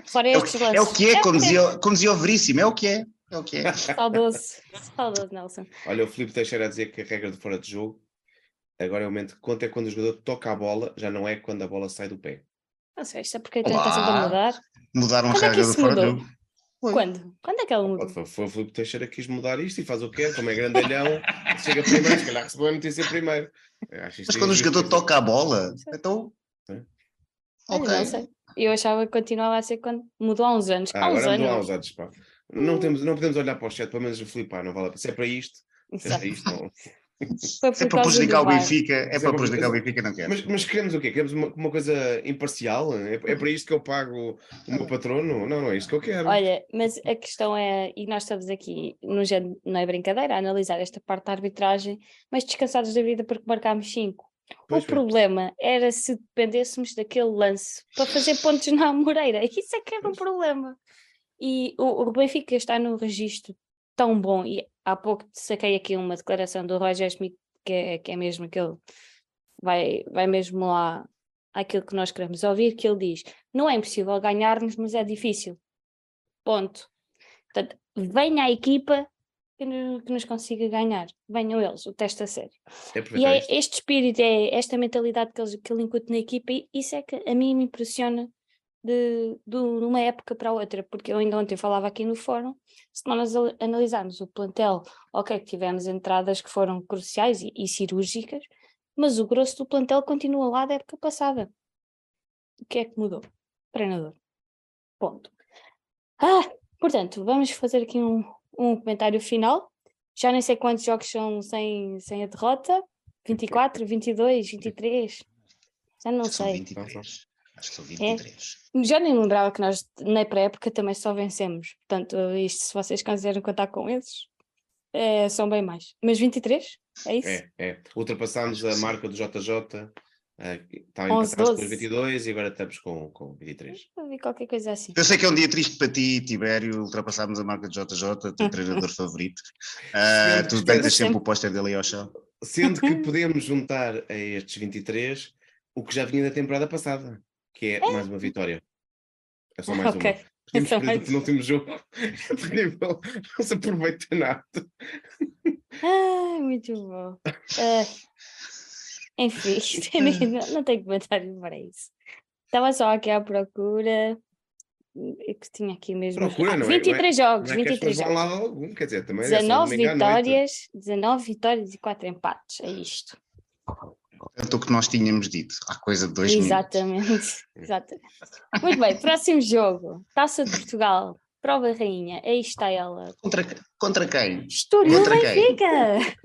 fora 0.07 0.28
É 0.28 0.37
o, 0.37 0.45
estes 0.45 0.59
que- 0.61 0.64
é 0.64 0.70
o 0.70 0.74
lances. 0.74 0.97
que 0.97 1.11
é, 1.11 1.20
como 1.20 1.37
o 1.37 1.41
que 1.41 1.47
dizia, 1.47 1.78
como 1.78 1.95
dizia 1.95 2.12
o 2.12 2.16
Veríssimo, 2.16 2.61
é 2.61 2.66
o 2.66 2.74
que 2.74 2.87
é. 2.89 3.05
É 3.30 3.39
o 3.39 3.45
que 3.45 3.57
é. 3.59 3.72
Saudoso, 3.72 4.39
saudoso, 4.97 5.28
Nelson. 5.32 5.66
Olha, 5.87 6.05
o 6.05 6.07
Filipe 6.09 6.32
Teixeira 6.32 6.66
a 6.66 6.68
dizer 6.68 6.87
que 6.93 7.01
a 7.01 7.05
regra 7.05 7.30
de 7.30 7.37
fora 7.37 7.59
de 7.59 7.70
jogo 7.70 8.01
agora 8.78 9.05
é 9.05 9.07
o 9.07 9.11
momento 9.11 9.34
que 9.37 9.41
conta 9.41 9.64
é 9.66 9.68
quando 9.68 9.87
o 9.87 9.91
jogador 9.91 10.14
toca 10.22 10.51
a 10.53 10.57
bola, 10.57 10.93
já 10.97 11.11
não 11.11 11.26
é 11.26 11.37
quando 11.37 11.62
a 11.62 11.66
bola 11.68 11.89
sai 11.89 12.09
do 12.09 12.18
pé. 12.18 12.43
Não 12.97 13.05
sei, 13.05 13.22
isto 13.22 13.37
é 13.37 13.41
porque 13.41 13.61
então 13.61 13.72
está 13.76 13.91
sempre 13.93 14.11
a 14.11 14.12
Olá. 14.12 14.22
mudar. 14.24 14.61
Mudaram 14.95 15.28
a 15.30 15.32
Quando 15.32 15.45
é 15.45 15.51
que 15.51 15.57
regra 15.57 15.64
do 15.64 15.70
isso 15.70 15.80
fora 15.80 15.95
de 15.95 16.01
jogo. 16.03 16.26
Foi. 16.80 16.93
Quando? 16.93 17.37
Quando 17.43 17.61
é 17.61 17.66
que 17.66 17.72
ela 17.74 17.89
mudou? 17.89 18.09
Foi, 18.09 18.26
foi 18.26 18.45
o 18.45 18.49
Filipe 18.51 18.72
Teixeira 18.72 19.07
que 19.07 19.16
quis 19.16 19.26
mudar 19.26 19.59
isto 19.61 19.80
e 19.80 19.84
faz 19.84 20.03
o 20.03 20.11
quê? 20.11 20.32
Como 20.34 20.51
é 20.51 20.55
grandalhão, 20.55 21.07
chega 21.64 21.82
primeiro, 21.82 22.18
se 22.20 22.26
calhar 22.26 22.45
recebeu 22.45 22.66
a 22.68 22.72
notícia 22.72 23.05
primeiro. 23.07 23.51
Mas 23.91 24.37
quando 24.37 24.51
o 24.51 24.55
jogador 24.55 24.89
toca 24.89 25.16
a 25.16 25.20
bola, 25.20 25.74
então. 25.95 26.32
É. 27.70 27.74
Ok. 27.74 27.88
não 27.88 28.04
sei. 28.04 28.28
Eu 28.56 28.72
achava 28.72 29.04
que 29.04 29.12
continuava 29.12 29.56
a 29.58 29.62
ser 29.62 29.76
quando 29.78 30.02
mudou 30.18 30.46
há 30.46 30.54
uns 30.56 30.70
anos. 30.70 30.90
Ah, 30.94 31.06
há 31.06 31.10
uns 31.12 31.18
agora 31.18 31.32
mudou 31.38 31.46
há 31.48 31.54
anos. 31.54 31.66
uns 31.66 31.70
anos, 31.70 31.90
pá. 31.92 32.10
Não, 32.52 32.78
temos, 32.78 33.04
não 33.04 33.14
podemos 33.14 33.36
olhar 33.36 33.56
para 33.56 33.68
o 33.68 33.70
chat, 33.70 33.90
pelo 33.90 34.02
menos 34.02 34.20
o 34.20 34.26
Filipe, 34.26 34.50
pá, 34.50 34.62
não 34.62 34.72
vale 34.72 34.86
a 34.86 34.90
pena. 34.90 34.98
Se 34.98 35.08
é 35.10 35.12
para 35.12 35.26
isto, 35.26 35.58
se 35.98 36.08
é 36.12 36.16
para 36.16 36.26
isto, 36.26 36.50
não. 36.50 36.70
Se 37.38 37.66
é 37.66 37.70
por 37.72 37.88
para 37.88 38.02
prejudicar 38.02 38.42
o. 38.42 38.44
Benfica, 38.44 38.92
é 38.92 39.16
é 39.16 39.18
para- 39.18 39.32
prejudicar 39.32 39.70
o 39.70 39.72
Benfica, 39.72 40.02
não 40.02 40.14
quero. 40.14 40.28
Mas, 40.28 40.44
mas 40.44 40.64
queremos 40.66 40.92
o 40.92 41.00
quê? 41.00 41.10
Queremos 41.10 41.32
uma, 41.32 41.46
uma 41.54 41.70
coisa 41.70 42.20
imparcial? 42.28 42.92
É, 42.94 43.14
é 43.14 43.34
para 43.34 43.48
isto 43.48 43.66
que 43.68 43.72
eu 43.72 43.80
pago 43.80 44.38
o 44.68 44.70
meu 44.70 44.86
patrono? 44.86 45.46
Não, 45.48 45.62
não 45.62 45.72
é 45.72 45.78
isto 45.78 45.88
que 45.88 45.94
eu 45.94 46.00
quero. 46.02 46.28
Olha, 46.28 46.62
mas 46.74 46.98
a 47.06 47.14
questão 47.16 47.56
é, 47.56 47.90
e 47.96 48.06
nós 48.06 48.24
estamos 48.24 48.50
aqui, 48.50 48.98
no 49.02 49.24
género- 49.24 49.58
não 49.64 49.80
é 49.80 49.86
brincadeira, 49.86 50.34
a 50.34 50.38
analisar 50.38 50.78
esta 50.78 51.00
parte 51.00 51.24
da 51.24 51.32
arbitragem, 51.32 51.98
mas 52.30 52.44
descansados 52.44 52.92
da 52.92 53.00
vida 53.00 53.24
porque 53.24 53.44
marcámos 53.46 53.90
5. 53.90 54.26
Pois 54.68 54.84
o 54.84 54.86
foi. 54.86 54.94
problema 54.94 55.53
era 55.61 55.90
se 55.90 56.16
dependêssemos 56.16 56.94
daquele 56.94 57.30
lance 57.30 57.84
para 57.94 58.07
fazer 58.07 58.36
pontos 58.36 58.66
na 58.68 58.92
Moreira. 58.92 59.42
Isso 59.44 59.76
é 59.76 59.80
que 59.80 59.94
era 59.94 60.09
um 60.09 60.12
problema. 60.12 60.78
E 61.40 61.74
o, 61.78 62.03
o 62.03 62.12
Benfica 62.12 62.55
está 62.55 62.78
num 62.78 62.97
registro 62.97 63.55
tão 63.94 64.20
bom, 64.20 64.44
e 64.44 64.66
há 64.84 64.94
pouco 64.94 65.26
saquei 65.32 65.74
aqui 65.74 65.97
uma 65.97 66.16
declaração 66.16 66.66
do 66.66 66.78
Roger 66.78 67.11
Schmidt, 67.11 67.36
que 67.64 67.72
é, 67.72 67.99
que 67.99 68.12
é 68.12 68.16
mesmo 68.16 68.44
aquele, 68.44 68.76
vai, 69.62 70.05
vai 70.11 70.26
mesmo 70.26 70.66
lá 70.66 71.09
àquilo 71.53 71.84
que 71.84 71.97
nós 71.97 72.12
queremos 72.12 72.44
ouvir, 72.44 72.74
que 72.74 72.86
ele 72.86 73.14
diz, 73.14 73.24
não 73.53 73.68
é 73.68 73.74
impossível 73.74 74.20
ganharmos, 74.20 74.76
mas 74.76 74.94
é 74.94 75.03
difícil. 75.03 75.59
Ponto. 76.44 76.88
Portanto, 77.53 77.76
venha 77.97 78.44
a 78.44 78.51
equipa 78.51 79.09
que 79.59 79.64
nos, 79.64 80.02
que 80.02 80.12
nos 80.12 80.24
consiga 80.24 80.68
ganhar. 80.68 81.07
Venham 81.28 81.61
eles, 81.61 81.86
o 81.86 81.92
teste 81.92 82.22
a 82.22 82.26
sério. 82.26 82.50
É 82.94 83.18
E 83.18 83.24
é 83.24 83.38
este 83.57 83.74
espírito, 83.74 84.20
é 84.20 84.54
esta 84.54 84.76
mentalidade 84.76 85.32
que, 85.32 85.40
eles, 85.40 85.57
que 85.57 85.72
ele 85.72 85.82
incute 85.82 86.11
na 86.11 86.18
equipa, 86.18 86.52
e 86.52 86.68
isso 86.74 86.94
é 86.94 87.02
que 87.02 87.22
a 87.26 87.34
mim 87.34 87.54
me 87.54 87.64
impressiona 87.64 88.28
de, 88.84 89.38
de 89.46 89.57
uma 89.57 90.00
época 90.00 90.34
para 90.34 90.52
outra, 90.52 90.82
porque 90.84 91.12
eu 91.12 91.18
ainda 91.18 91.38
ontem 91.38 91.57
falava 91.57 91.86
aqui 91.86 92.04
no 92.04 92.14
fórum, 92.14 92.54
se 92.92 93.02
nós 93.07 93.34
al- 93.34 93.54
analisarmos 93.59 94.20
o 94.20 94.26
plantel, 94.26 94.82
ok, 95.12 95.40
tivemos 95.40 95.86
entradas 95.86 96.40
que 96.40 96.48
foram 96.50 96.80
cruciais 96.82 97.42
e, 97.42 97.52
e 97.57 97.66
cirúrgicas, 97.66 98.42
mas 98.94 99.18
o 99.18 99.26
grosso 99.26 99.59
do 99.59 99.66
plantel 99.66 100.02
continua 100.02 100.48
lá 100.48 100.66
da 100.66 100.74
época 100.74 100.96
passada. 100.96 101.50
O 102.61 102.64
que 102.66 102.78
é 102.78 102.84
que 102.84 102.98
mudou? 102.98 103.22
Treinador. 103.72 104.14
Ponto. 104.98 105.30
Ah, 106.18 106.50
portanto, 106.80 107.24
vamos 107.24 107.50
fazer 107.50 107.82
aqui 107.82 107.98
um, 107.98 108.24
um 108.59 108.76
comentário 108.76 109.20
final. 109.20 109.70
Já 110.18 110.32
nem 110.32 110.40
sei 110.40 110.57
quantos 110.57 110.84
jogos 110.84 111.11
são 111.11 111.42
sem, 111.42 111.98
sem 112.00 112.24
a 112.24 112.26
derrota. 112.26 112.82
24, 113.26 113.84
22, 113.84 114.50
23. 114.50 115.22
Já 116.04 116.12
não 116.12 116.20
Acho 116.22 116.30
que 116.30 116.36
são 116.36 116.46
sei. 116.46 116.59
23. 116.59 117.26
Acho 117.57 117.70
que 117.70 117.76
são 117.76 117.84
23. 117.84 118.57
Já 118.84 119.00
nem 119.00 119.18
lembrava 119.18 119.50
que 119.50 119.61
nós 119.61 119.88
na 120.00 120.24
pré-época 120.24 120.70
também 120.70 120.94
só 120.94 121.12
vencemos. 121.12 121.76
Portanto, 121.86 122.16
isto, 122.36 122.64
se 122.64 122.74
vocês 122.74 123.02
quiserem 123.02 123.42
contar 123.42 123.66
com 123.68 123.88
esses, 123.88 124.28
é, 124.92 125.28
são 125.28 125.48
bem 125.48 125.62
mais. 125.62 125.94
Mas 126.02 126.18
23? 126.18 126.78
É 127.07 127.16
isso? 127.16 127.28
É, 127.28 127.50
é. 127.59 127.80
Ultrapassámos 127.94 128.64
a 128.64 128.76
marca 128.76 129.09
do 129.09 129.14
JJ, 129.14 129.90
eh, 130.39 130.61
estava 130.70 131.14
11, 131.14 131.37
12. 131.37 131.64
os 131.64 131.70
22 131.70 132.26
e 132.26 132.30
agora 132.30 132.49
estamos 132.49 132.78
com, 132.78 133.11
com 133.11 133.34
23. 133.34 133.89
Eu 133.97 134.09
vi 134.09 134.18
qualquer 134.18 134.47
coisa 134.47 134.72
assim. 134.72 134.93
Eu 134.97 135.05
sei 135.05 135.16
que 135.16 135.24
é 135.24 135.28
um 135.28 135.34
dia 135.34 135.49
triste 135.49 135.76
para 135.78 135.89
ti, 135.89 136.20
Tibério, 136.20 136.82
ultrapassámos 136.82 137.41
a 137.41 137.45
marca 137.45 137.68
de 137.68 137.74
JJ, 137.74 138.32
teu 138.37 138.49
treinador 138.51 138.91
favorito. 138.91 139.41
Ah, 139.95 140.37
Sempre, 140.37 140.49
tu 140.49 140.57
sempre. 140.59 140.72
deitas 140.74 140.95
sempre 140.95 141.16
o 141.16 141.20
póster 141.20 141.51
dele 141.53 141.68
aí 141.68 141.74
ao 141.74 141.82
chão. 141.82 142.12
Sendo 142.45 142.80
que 142.80 142.95
podemos 143.03 143.43
juntar 143.45 143.95
a 144.09 144.14
estes 144.14 144.57
23 144.57 145.34
o 145.74 145.84
que 145.84 145.95
já 145.95 146.05
vinha 146.05 146.24
da 146.24 146.30
temporada 146.30 146.66
passada, 146.66 147.22
que 147.55 147.66
é 147.66 147.80
mais 147.80 148.07
uma 148.07 148.18
vitória. 148.18 148.62
É 149.59 149.62
só 149.62 149.74
mais 149.74 149.95
Ok. 149.95 150.11
uma. 150.11 150.18
Tínhamos 150.49 150.68
Só 150.68 150.78
perdido 150.78 150.87
mais 150.87 151.03
o 151.03 151.07
penúltimo 151.07 151.43
jogo. 151.43 151.80
É 151.93 152.34
terrível. 152.37 153.01
Não 153.37 153.45
se 153.45 153.55
aproveita 153.55 154.07
nada. 154.14 154.45
Ai, 155.82 156.41
muito 156.41 156.72
bom. 156.72 157.18
Ah, 157.24 157.84
enfim, 159.18 159.58
eu 159.94 160.02
nem- 160.02 160.18
não, 160.28 160.46
não 160.52 160.64
tenho 160.64 160.82
comentário 160.84 161.38
para 161.40 161.58
isso. 161.58 161.90
Estava 162.46 162.72
só 162.72 162.90
aqui 162.94 163.10
à 163.10 163.20
procura. 163.20 164.18
é 165.28 165.34
Que 165.34 165.50
tinha 165.52 165.74
aqui 165.74 165.94
mesmo. 165.94 166.20
Procura, 166.26 166.52
Ah, 166.52 166.56
não 166.56 166.64
é- 166.64 166.68
não 166.68 166.74
é- 166.74 166.78
23 166.78 167.16
jogos, 167.16 167.50
Não 167.50 167.60
é 167.60 167.64
que 167.64 167.68
as 167.72 167.74
23 167.78 167.96
pessoas 167.98 168.14
vão 168.14 168.16
jogos. 168.24 168.38
lá 168.40 168.46
algum, 168.46 168.74
quer 168.74 168.84
dizer, 168.86 169.04
também 169.06 169.24
é 169.26 169.28
só 169.28 169.36
19 169.38 169.70
domingo 169.76 169.90
à 169.90 169.94
noite. 169.94 170.16
vitórias, 170.24 170.52
19 170.72 171.24
vitórias 171.24 171.74
e 171.74 171.78
4 171.78 172.06
empates. 172.08 172.60
É 172.62 172.70
isto. 172.70 173.16
Tanto 174.34 174.56
o 174.56 174.60
que 174.60 174.72
nós 174.72 174.88
tínhamos 174.88 175.28
dito 175.28 175.54
há 175.68 175.74
coisa 175.78 176.08
de 176.08 176.14
dois 176.14 176.30
minutos. 176.30 176.46
Exatamente. 176.50 177.44
Exatamente. 177.56 178.06
Muito 178.62 178.80
bem, 178.80 178.96
próximo 178.98 179.40
jogo. 179.42 180.04
Taça 180.14 180.44
de 180.44 180.50
Portugal. 180.50 181.20
Prova 181.42 181.70
rainha. 181.72 182.22
Aí 182.24 182.40
está 182.40 182.70
ela. 182.70 183.14
Contra, 183.22 183.44
contra 183.78 184.08
quem? 184.08 184.46
Estoril 184.46 184.98
Contra 184.98 185.20
quem? 185.20 185.34
Benfica. 185.34 186.16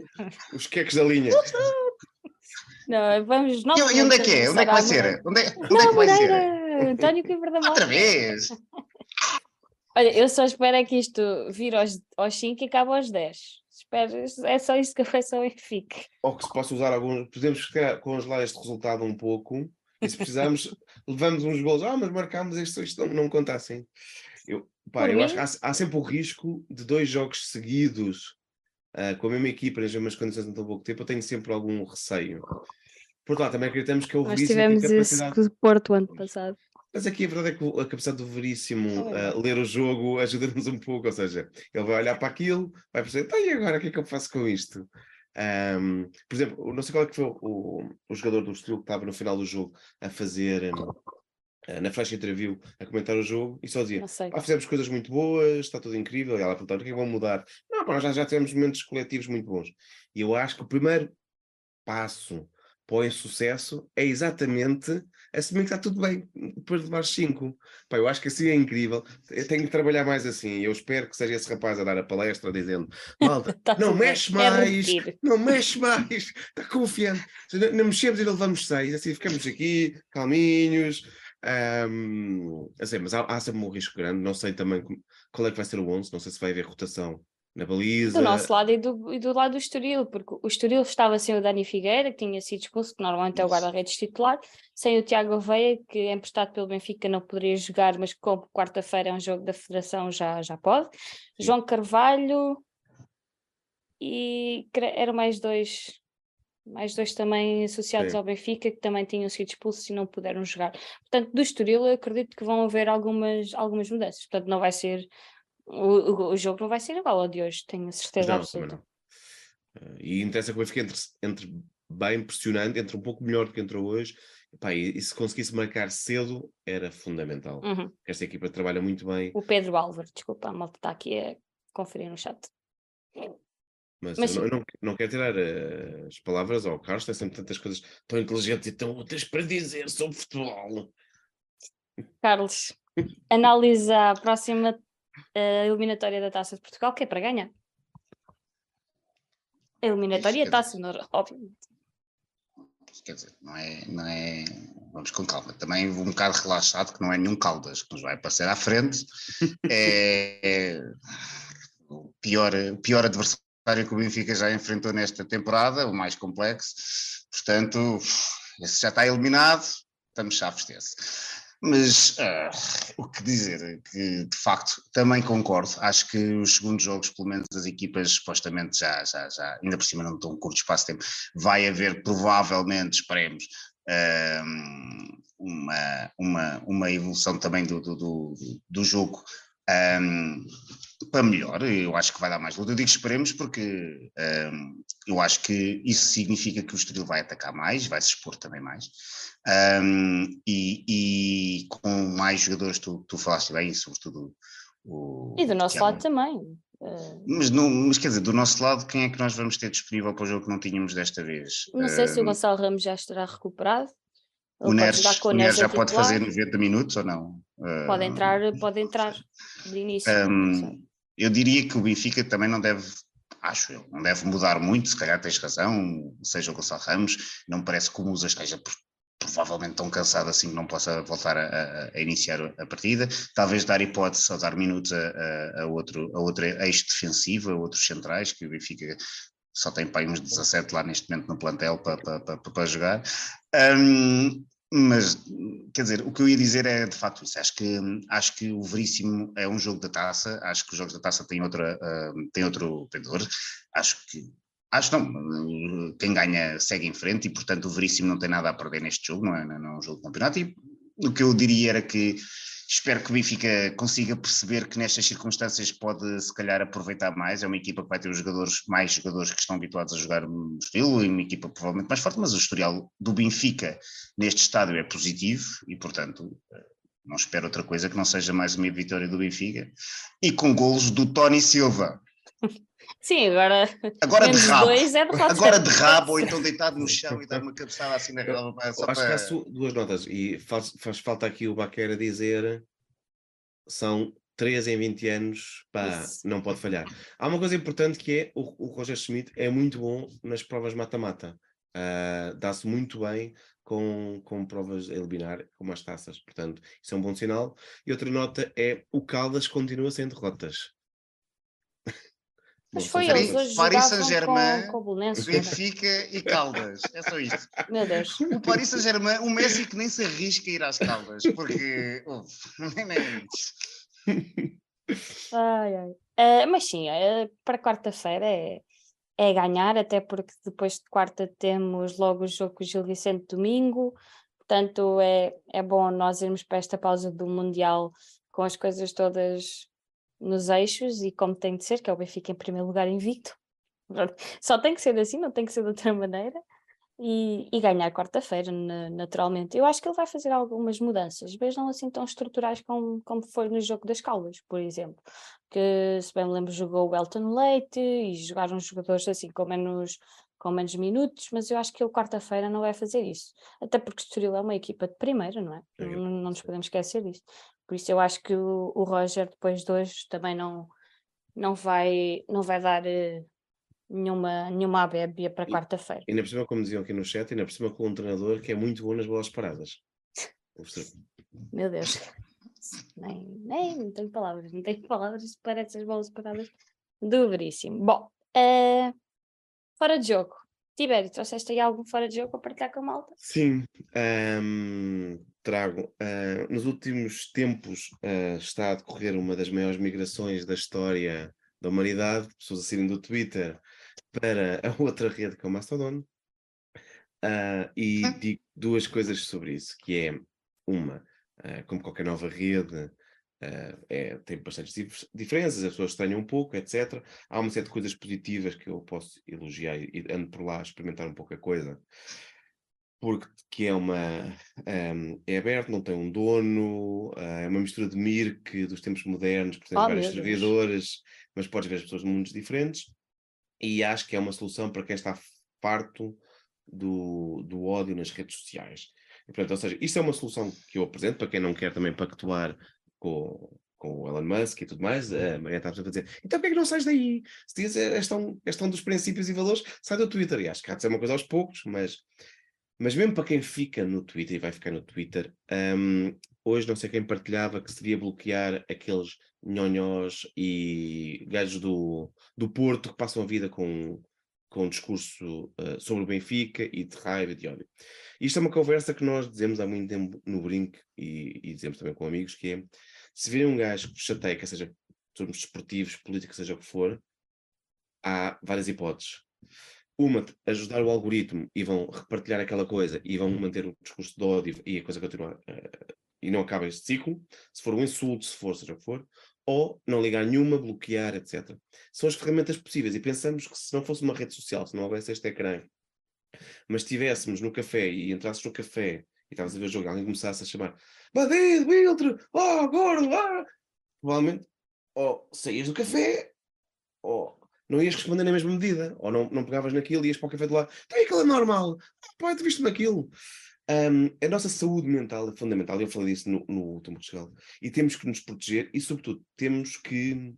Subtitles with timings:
[0.53, 1.29] Os queques da linha.
[2.91, 4.49] Não, vamos E, e onde é que é?
[4.49, 5.21] Onde é que vai ser?
[5.25, 6.31] Onde é, onde é que vai ser?
[6.89, 7.69] António Coimbra da Mota.
[7.69, 8.49] Outra vez?
[9.95, 11.21] Olha, eu só espero é que isto
[11.51, 13.37] vire aos, aos 5 e acabe aos 10.
[13.69, 14.13] Espero,
[14.45, 15.97] é só isso que peço ao Benfica.
[16.21, 17.29] Ou que se possa usar alguns.
[17.29, 17.65] Podemos
[18.01, 19.69] congelar este resultado um pouco
[20.01, 20.75] e se precisarmos,
[21.07, 21.83] levamos uns gols.
[21.83, 23.85] Ah, mas marcámos isto, isto não, não conta assim.
[24.47, 28.35] Eu, pá, eu mim- acho que há, há sempre o risco de dois jogos seguidos
[28.93, 31.01] ah, com a mesma equipa, nas mesmas condições em tão pouco tempo.
[31.01, 32.43] Eu tenho sempre algum receio.
[33.25, 35.35] Por outro lado, também acreditamos que é o Nós Veríssimo tem tivemos esse capacidade.
[35.35, 36.57] com o Porto ano passado.
[36.93, 40.67] Mas aqui a verdade é que a capacidade do Veríssimo a ler o jogo ajuda-nos
[40.67, 43.79] um pouco, ou seja, ele vai olhar para aquilo, vai perceber, então e agora o
[43.79, 44.87] que é que eu faço com isto?
[45.35, 48.83] Ahm, por exemplo, não sei qual é que foi o, o jogador do Estoril que
[48.83, 50.91] estava no final do jogo a fazer hum,
[51.67, 55.09] eh, na flash interview, a comentar o jogo e só dizia, ah, fizemos coisas muito
[55.11, 57.45] boas, está tudo incrível, e ela perguntou, o que é que vão mudar?
[57.69, 59.71] Não, pá, nós já, já tivemos momentos coletivos muito bons.
[60.13, 61.09] E eu acho que o primeiro
[61.85, 62.49] passo
[62.91, 65.01] para o insucesso é exatamente
[65.33, 67.57] assumir que está tudo bem depois de levar cinco.
[67.87, 69.01] Pá, eu acho que assim é incrível.
[69.29, 70.59] Eu tenho que trabalhar mais assim.
[70.59, 72.89] Eu espero que seja esse rapaz a dar a palestra dizendo:
[73.21, 74.87] Malta, Tá não bem, mexe é mais,
[75.23, 77.25] não mexe mais, está confiante.
[77.53, 78.93] Não, não mexemos e ainda levamos seis.
[78.93, 81.03] Assim ficamos aqui, calminhos.
[81.43, 84.21] ahm, assim, mas há, há sempre um risco grande.
[84.21, 84.83] Não sei também
[85.31, 86.11] qual é que vai ser o 11.
[86.11, 87.21] Não sei se vai haver rotação
[87.53, 88.19] na baliza.
[88.19, 91.35] Do nosso lado e do, e do lado do Estoril, porque o Estoril estava sem
[91.35, 93.53] o Dani Figueira, que tinha sido expulso, que normalmente é o Isso.
[93.53, 94.39] guarda-redes titular,
[94.73, 99.09] sem o Tiago Veia, que é emprestado pelo Benfica, não poderia jogar, mas como quarta-feira
[99.09, 100.89] é um jogo da Federação, já, já pode.
[101.39, 102.57] João Carvalho,
[104.01, 105.99] e eram mais dois,
[106.65, 108.17] mais dois também associados Sim.
[108.17, 110.71] ao Benfica que também tinham sido expulsos e não puderam jogar.
[111.01, 114.25] Portanto, do Estoril eu acredito que vão haver algumas, algumas mudanças.
[114.25, 115.07] Portanto, não vai ser
[115.71, 118.75] o, o, jogo não vai ser igual ao de hoje, tenho certeza Não, absoluta.
[118.75, 118.83] não.
[119.81, 123.53] Eh, E interessa que o Benfica entre, entre bem pressionante, entre um pouco melhor do
[123.53, 124.15] que entrou hoje.
[124.53, 127.61] Epá, e, e se conseguisse marcar cedo, era fundamental.
[127.63, 127.89] Uhum.
[128.05, 131.37] Esta equipa trabalha muito bem, O Pedro Álvares, desculpa, a malta está aqui a
[131.73, 132.37] conferir no chat.
[134.01, 137.13] mas, Mas eu não, eu não, não quero tirar eh, as palavras ao Carlos, tem
[137.15, 140.91] sempre tantas coisas tão inteligentes e tão úteis para dizer sobre futebol.
[142.21, 142.73] Carlos,
[143.29, 144.77] analisa a próxima
[145.33, 147.49] eh, eliminatória da Taça de Portugal, que é para ganhar.
[149.81, 151.55] A eliminatória e a taça, não- obviamente.
[153.03, 154.45] Quer dizer, não é, não é.
[154.93, 155.53] Vamos com calma.
[155.53, 158.55] Também vou um bocado relaxado, que não é nenhum Caldas que nos vai aparecer à
[158.55, 159.05] frente.
[159.71, 160.81] É, é
[161.89, 166.75] o pior, o pior adversário que o Benfica já enfrentou nesta temporada, o mais complexo.
[167.31, 167.97] Portanto,
[168.61, 169.63] esse já está eliminado,
[170.09, 170.95] estamos chaves desse.
[171.61, 172.49] Mas ah,
[172.97, 173.81] o que dizer?
[173.91, 175.75] Que de facto também concordo.
[175.79, 179.85] Acho que os segundos jogos, pelo menos as equipas, supostamente já, já, já ainda por
[179.85, 181.05] cima não estão um curto espaço de tempo,
[181.35, 183.45] vai haver provavelmente, esperemos,
[183.87, 184.43] ah,
[185.39, 188.33] uma, uma, uma evolução também do, do, do,
[188.69, 189.23] do jogo
[189.69, 189.99] ah,
[191.11, 191.61] para melhor.
[191.63, 192.71] Eu acho que vai dar mais luta.
[192.71, 194.51] Eu digo esperemos porque ah,
[195.07, 198.61] eu acho que isso significa que o Estoril vai atacar mais, vai se expor também
[198.61, 198.85] mais.
[199.81, 204.33] Um, e, e com mais jogadores, tu, tu falaste bem, sobretudo
[204.85, 205.35] o.
[205.39, 206.39] E do nosso lado também.
[206.81, 209.71] eh, Mas, não, mas quer dizer, do nosso lado, quem é que nós vamos ter
[209.71, 211.65] disponível para o jogo que não tínhamos desta vez?
[211.73, 213.91] não sei se o Um, Gonçalo Ramos já estará recuperado.
[214.69, 214.73] O
[215.19, 217.41] com o já pode fazer 90 minutos ou não?
[217.87, 219.15] Pode Um, entrar, pode entrar
[219.65, 220.11] de início.
[220.29, 220.83] um,
[221.17, 222.83] eu diria que o Benfica também não deve,
[223.41, 227.59] acho eu, não deve mudar muito, se calhar tens razão, seja o Gonçalo Ramos, não
[227.59, 228.59] me parece que o Musa esteja
[229.19, 233.79] provavelmente tão cansado assim que não possa voltar a, a- iniciar a partida, talvez dar
[233.81, 238.31] hipótese ou dar minutos a, a, a outro, a outro eixo defensivo, a outros centrais,
[238.33, 238.97] que o Benfica
[239.53, 243.03] só tem para uns 17 lá neste momento no plantel para, para, para, para jogar.
[243.53, 245.17] Um, mas,
[245.73, 247.37] quer dizer, o que eu ia dizer é de facto isso.
[247.37, 247.77] Acho que,
[248.09, 250.39] acho que o Veríssimo é um jogo da taça.
[250.43, 253.21] Acho que os jogos da taça têm, outra, ah, têm outro pendor.
[253.75, 254.31] Acho que.
[254.71, 258.53] Acho não, quem ganha segue em frente e, portanto, o Veríssimo não tem nada a
[258.53, 260.39] perder neste jogo, não é, não é um jogo de campeonato.
[260.39, 260.55] E
[261.05, 262.15] o que eu diria era que
[262.71, 267.43] espero que o Benfica consiga perceber que nestas circunstâncias pode, se calhar, aproveitar mais.
[267.43, 270.21] É uma equipa que vai ter os jogadores, mais jogadores que estão habituados a jogar
[270.21, 273.77] no estilo, e uma equipa provavelmente mais forte, mas o historial do Benfica
[274.17, 276.31] neste estádio é positivo e, portanto,
[277.05, 279.69] não espero outra coisa que não seja mais uma vitória do Benfica.
[280.21, 281.99] E com golos do Tony Silva.
[282.99, 283.69] Sim, agora
[284.01, 284.65] Agora de rabo.
[284.65, 285.33] dois é derrota.
[285.33, 288.61] Agora de rabo, ou então deitado no chão e dar uma cabeçada assim na relva.
[288.63, 289.15] Acho que para...
[289.15, 292.63] há su- duas notas, e faz, faz falta aqui o Baquera dizer
[293.67, 296.27] são 3 em 20 anos, pá, Isso.
[296.27, 296.85] não pode falhar.
[297.19, 300.73] Há uma coisa importante que é o, o Roger Schmidt é muito bom nas provas
[300.73, 301.37] mata-mata.
[301.75, 303.33] Ah, Dá-se muito bem
[303.63, 306.19] com, com provas a eliminar, como as taças.
[306.19, 307.55] Portanto, isso é um bom sinal.
[307.85, 310.71] E outra nota é o Caldas continua sem derrotas.
[312.73, 314.71] Mas foi são eles hoje Paris Saint-Germain?
[315.25, 316.81] Benfica e Caldas.
[316.93, 317.47] É só isto.
[317.69, 318.17] Meu Deus.
[318.21, 322.03] O Paris Saint-Germain, o Messi que nem se arrisca a ir às Caldas, porque.
[322.07, 322.29] uf,
[322.75, 323.27] nem- nem-
[325.33, 325.95] Ai, ai.
[326.17, 328.61] Eh, mas sim, eh, para quarta-feira é,
[329.17, 333.25] é ganhar, até porque depois de quarta temos logo o jogo com o Gil Vicente
[333.35, 333.93] domingo,
[334.37, 337.91] portanto é, é bom nós irmos para esta pausa do Mundial
[338.31, 339.67] com as coisas todas
[340.21, 343.35] nos eixos e como tem de ser, que é o Benfica em primeiro lugar invicto.
[344.41, 346.39] Só tem que ser assim, não tem que ser de outra maneira.
[347.03, 349.57] E, e ganhar quarta-feira, na- naturalmente.
[349.57, 353.25] Eu acho que ele vai fazer algumas mudanças, mas não assim tão estruturais como, como
[353.25, 355.01] foi no jogo das Caldas, por exemplo
[355.49, 359.97] que, se bem me lembro, jogou o Elton Leite e jogaram jogadores assim com menos,
[360.39, 363.33] com menos minutos, mas eu acho que ele quarta-feira não vai fazer isso.
[363.61, 365.61] Até porque o Estoril é uma equipa de primeira, não é?
[365.79, 367.21] É, Não, não nos podemos esquecer disso.
[367.71, 370.67] Por isso eu acho que o, o Roger, depois de hoje, também não,
[371.33, 373.23] não, vai, não vai dar eh,
[373.89, 376.03] nenhuma, nenhuma abébia para E- quarta-feira.
[376.05, 378.51] Ainda por cima, como diziam aqui no chat, ainda por cima com um treinador que
[378.51, 379.81] é muito bom nas bolas paradas.
[381.53, 381.97] Meu Deus.
[382.97, 386.49] Nem, nem, não tenho palavras, não tenho palavras para essas bolas paradas
[387.01, 387.85] do Veríssimo.
[387.85, 388.91] Bom, eh,
[389.77, 390.35] fora de jogo.
[390.75, 393.13] Tibério, trouxeste aí algum fora de jogo para partilhar com a malta?
[393.17, 393.63] Sim,
[393.95, 395.93] ahm, trago.
[395.99, 401.69] ah, nos últimos tempos ah, está a decorrer uma das maiores migrações da história da
[401.69, 403.59] humanidade, pessoas a saírem do Twitter
[404.11, 406.03] para a outra rede que é o Mastodon
[407.23, 408.19] uh, e hum.
[408.19, 410.19] digo duas coisas sobre isso, que é
[410.67, 410.97] uma,
[411.39, 412.91] uh, como qualquer nova rede, uh,
[413.89, 417.03] é, tem bastantes dif diferenças, as pessoas estranham um pouco, etc.
[417.29, 420.61] Há uma série de coisas positivas que eu posso elogiar e ando por lá a
[420.63, 421.79] experimentar um pouco a coisa
[423.01, 424.23] porque que é uma
[424.95, 429.03] um, é aberto, não tem um dono, uh, é uma mistura de Mirk dos tempos
[429.03, 431.01] modernos, portanto, oh, vários servidores,
[431.35, 432.93] mas podes ver as pessoas de mundos diferentes,
[433.59, 435.19] e acho que é uma solução para quem está
[435.61, 436.15] farto
[436.71, 438.89] do, do ódio nas redes sociais.
[439.27, 441.73] E, portanto, ou seja, isto é uma solução que eu apresento para quem não quer
[441.73, 442.55] também pactuar
[443.01, 446.47] com, com o Elon Musk e tudo mais, a Maria estava a dizer, então porquê
[446.47, 447.23] é que não sais daí?
[447.47, 450.39] Se diz a questão, questão dos princípios e valores, sai do Twitter.
[450.39, 451.97] E acho que há de ser uma coisa aos poucos, mas
[452.81, 455.31] mas mesmo para quem fica no Twitter e vai ficar no Twitter,
[455.77, 462.49] um, hoje não sei quem partilhava que seria bloquear aqueles nhonhós e gajos do, do
[462.49, 464.01] Porto que passam a vida com,
[464.49, 467.67] com um discurso uh, sobre o Benfica e de raiva e de ódio.
[468.19, 471.77] Isto é uma conversa que nós dizemos há muito tempo no Brinco e, e dizemos
[471.77, 472.63] também com amigos, que é,
[473.13, 474.71] se virem um gajo que vos chateia, que seja
[475.13, 477.01] termos desportivos, políticos, seja o que for,
[478.03, 479.21] há várias hipóteses
[479.97, 484.23] uma, ajudar o algoritmo e vão repartilhar aquela coisa e vão manter o discurso de
[484.23, 487.21] ódio e a coisa continua uh, e não acaba este ciclo,
[487.53, 489.07] se for um insulto, se for seja o que for,
[489.45, 491.57] ou não ligar nenhuma, bloquear, etc.
[491.91, 494.83] São as ferramentas possíveis e pensamos que se não fosse uma rede social, se não
[494.83, 495.63] houvesse este ecrã,
[496.67, 500.03] mas estivéssemos no café e entrasses no café e estavas a ver o jogo, alguém
[500.03, 500.77] começasse a chamar
[501.13, 503.45] Badido, Biltre, oh, gordo, ah!
[504.01, 504.47] provavelmente
[504.93, 506.31] ou saías do café
[507.01, 507.39] ou
[507.69, 510.29] não ias responder na mesma medida, ou não, não pegavas naquilo e ias para o
[510.29, 513.09] café de lá, então aquilo é normal, ah, pá, te viste naquilo.
[513.69, 517.71] Um, a nossa saúde mental é fundamental, eu falei disso no, no último Portugal, e
[517.71, 520.35] temos que nos proteger e, sobretudo, temos que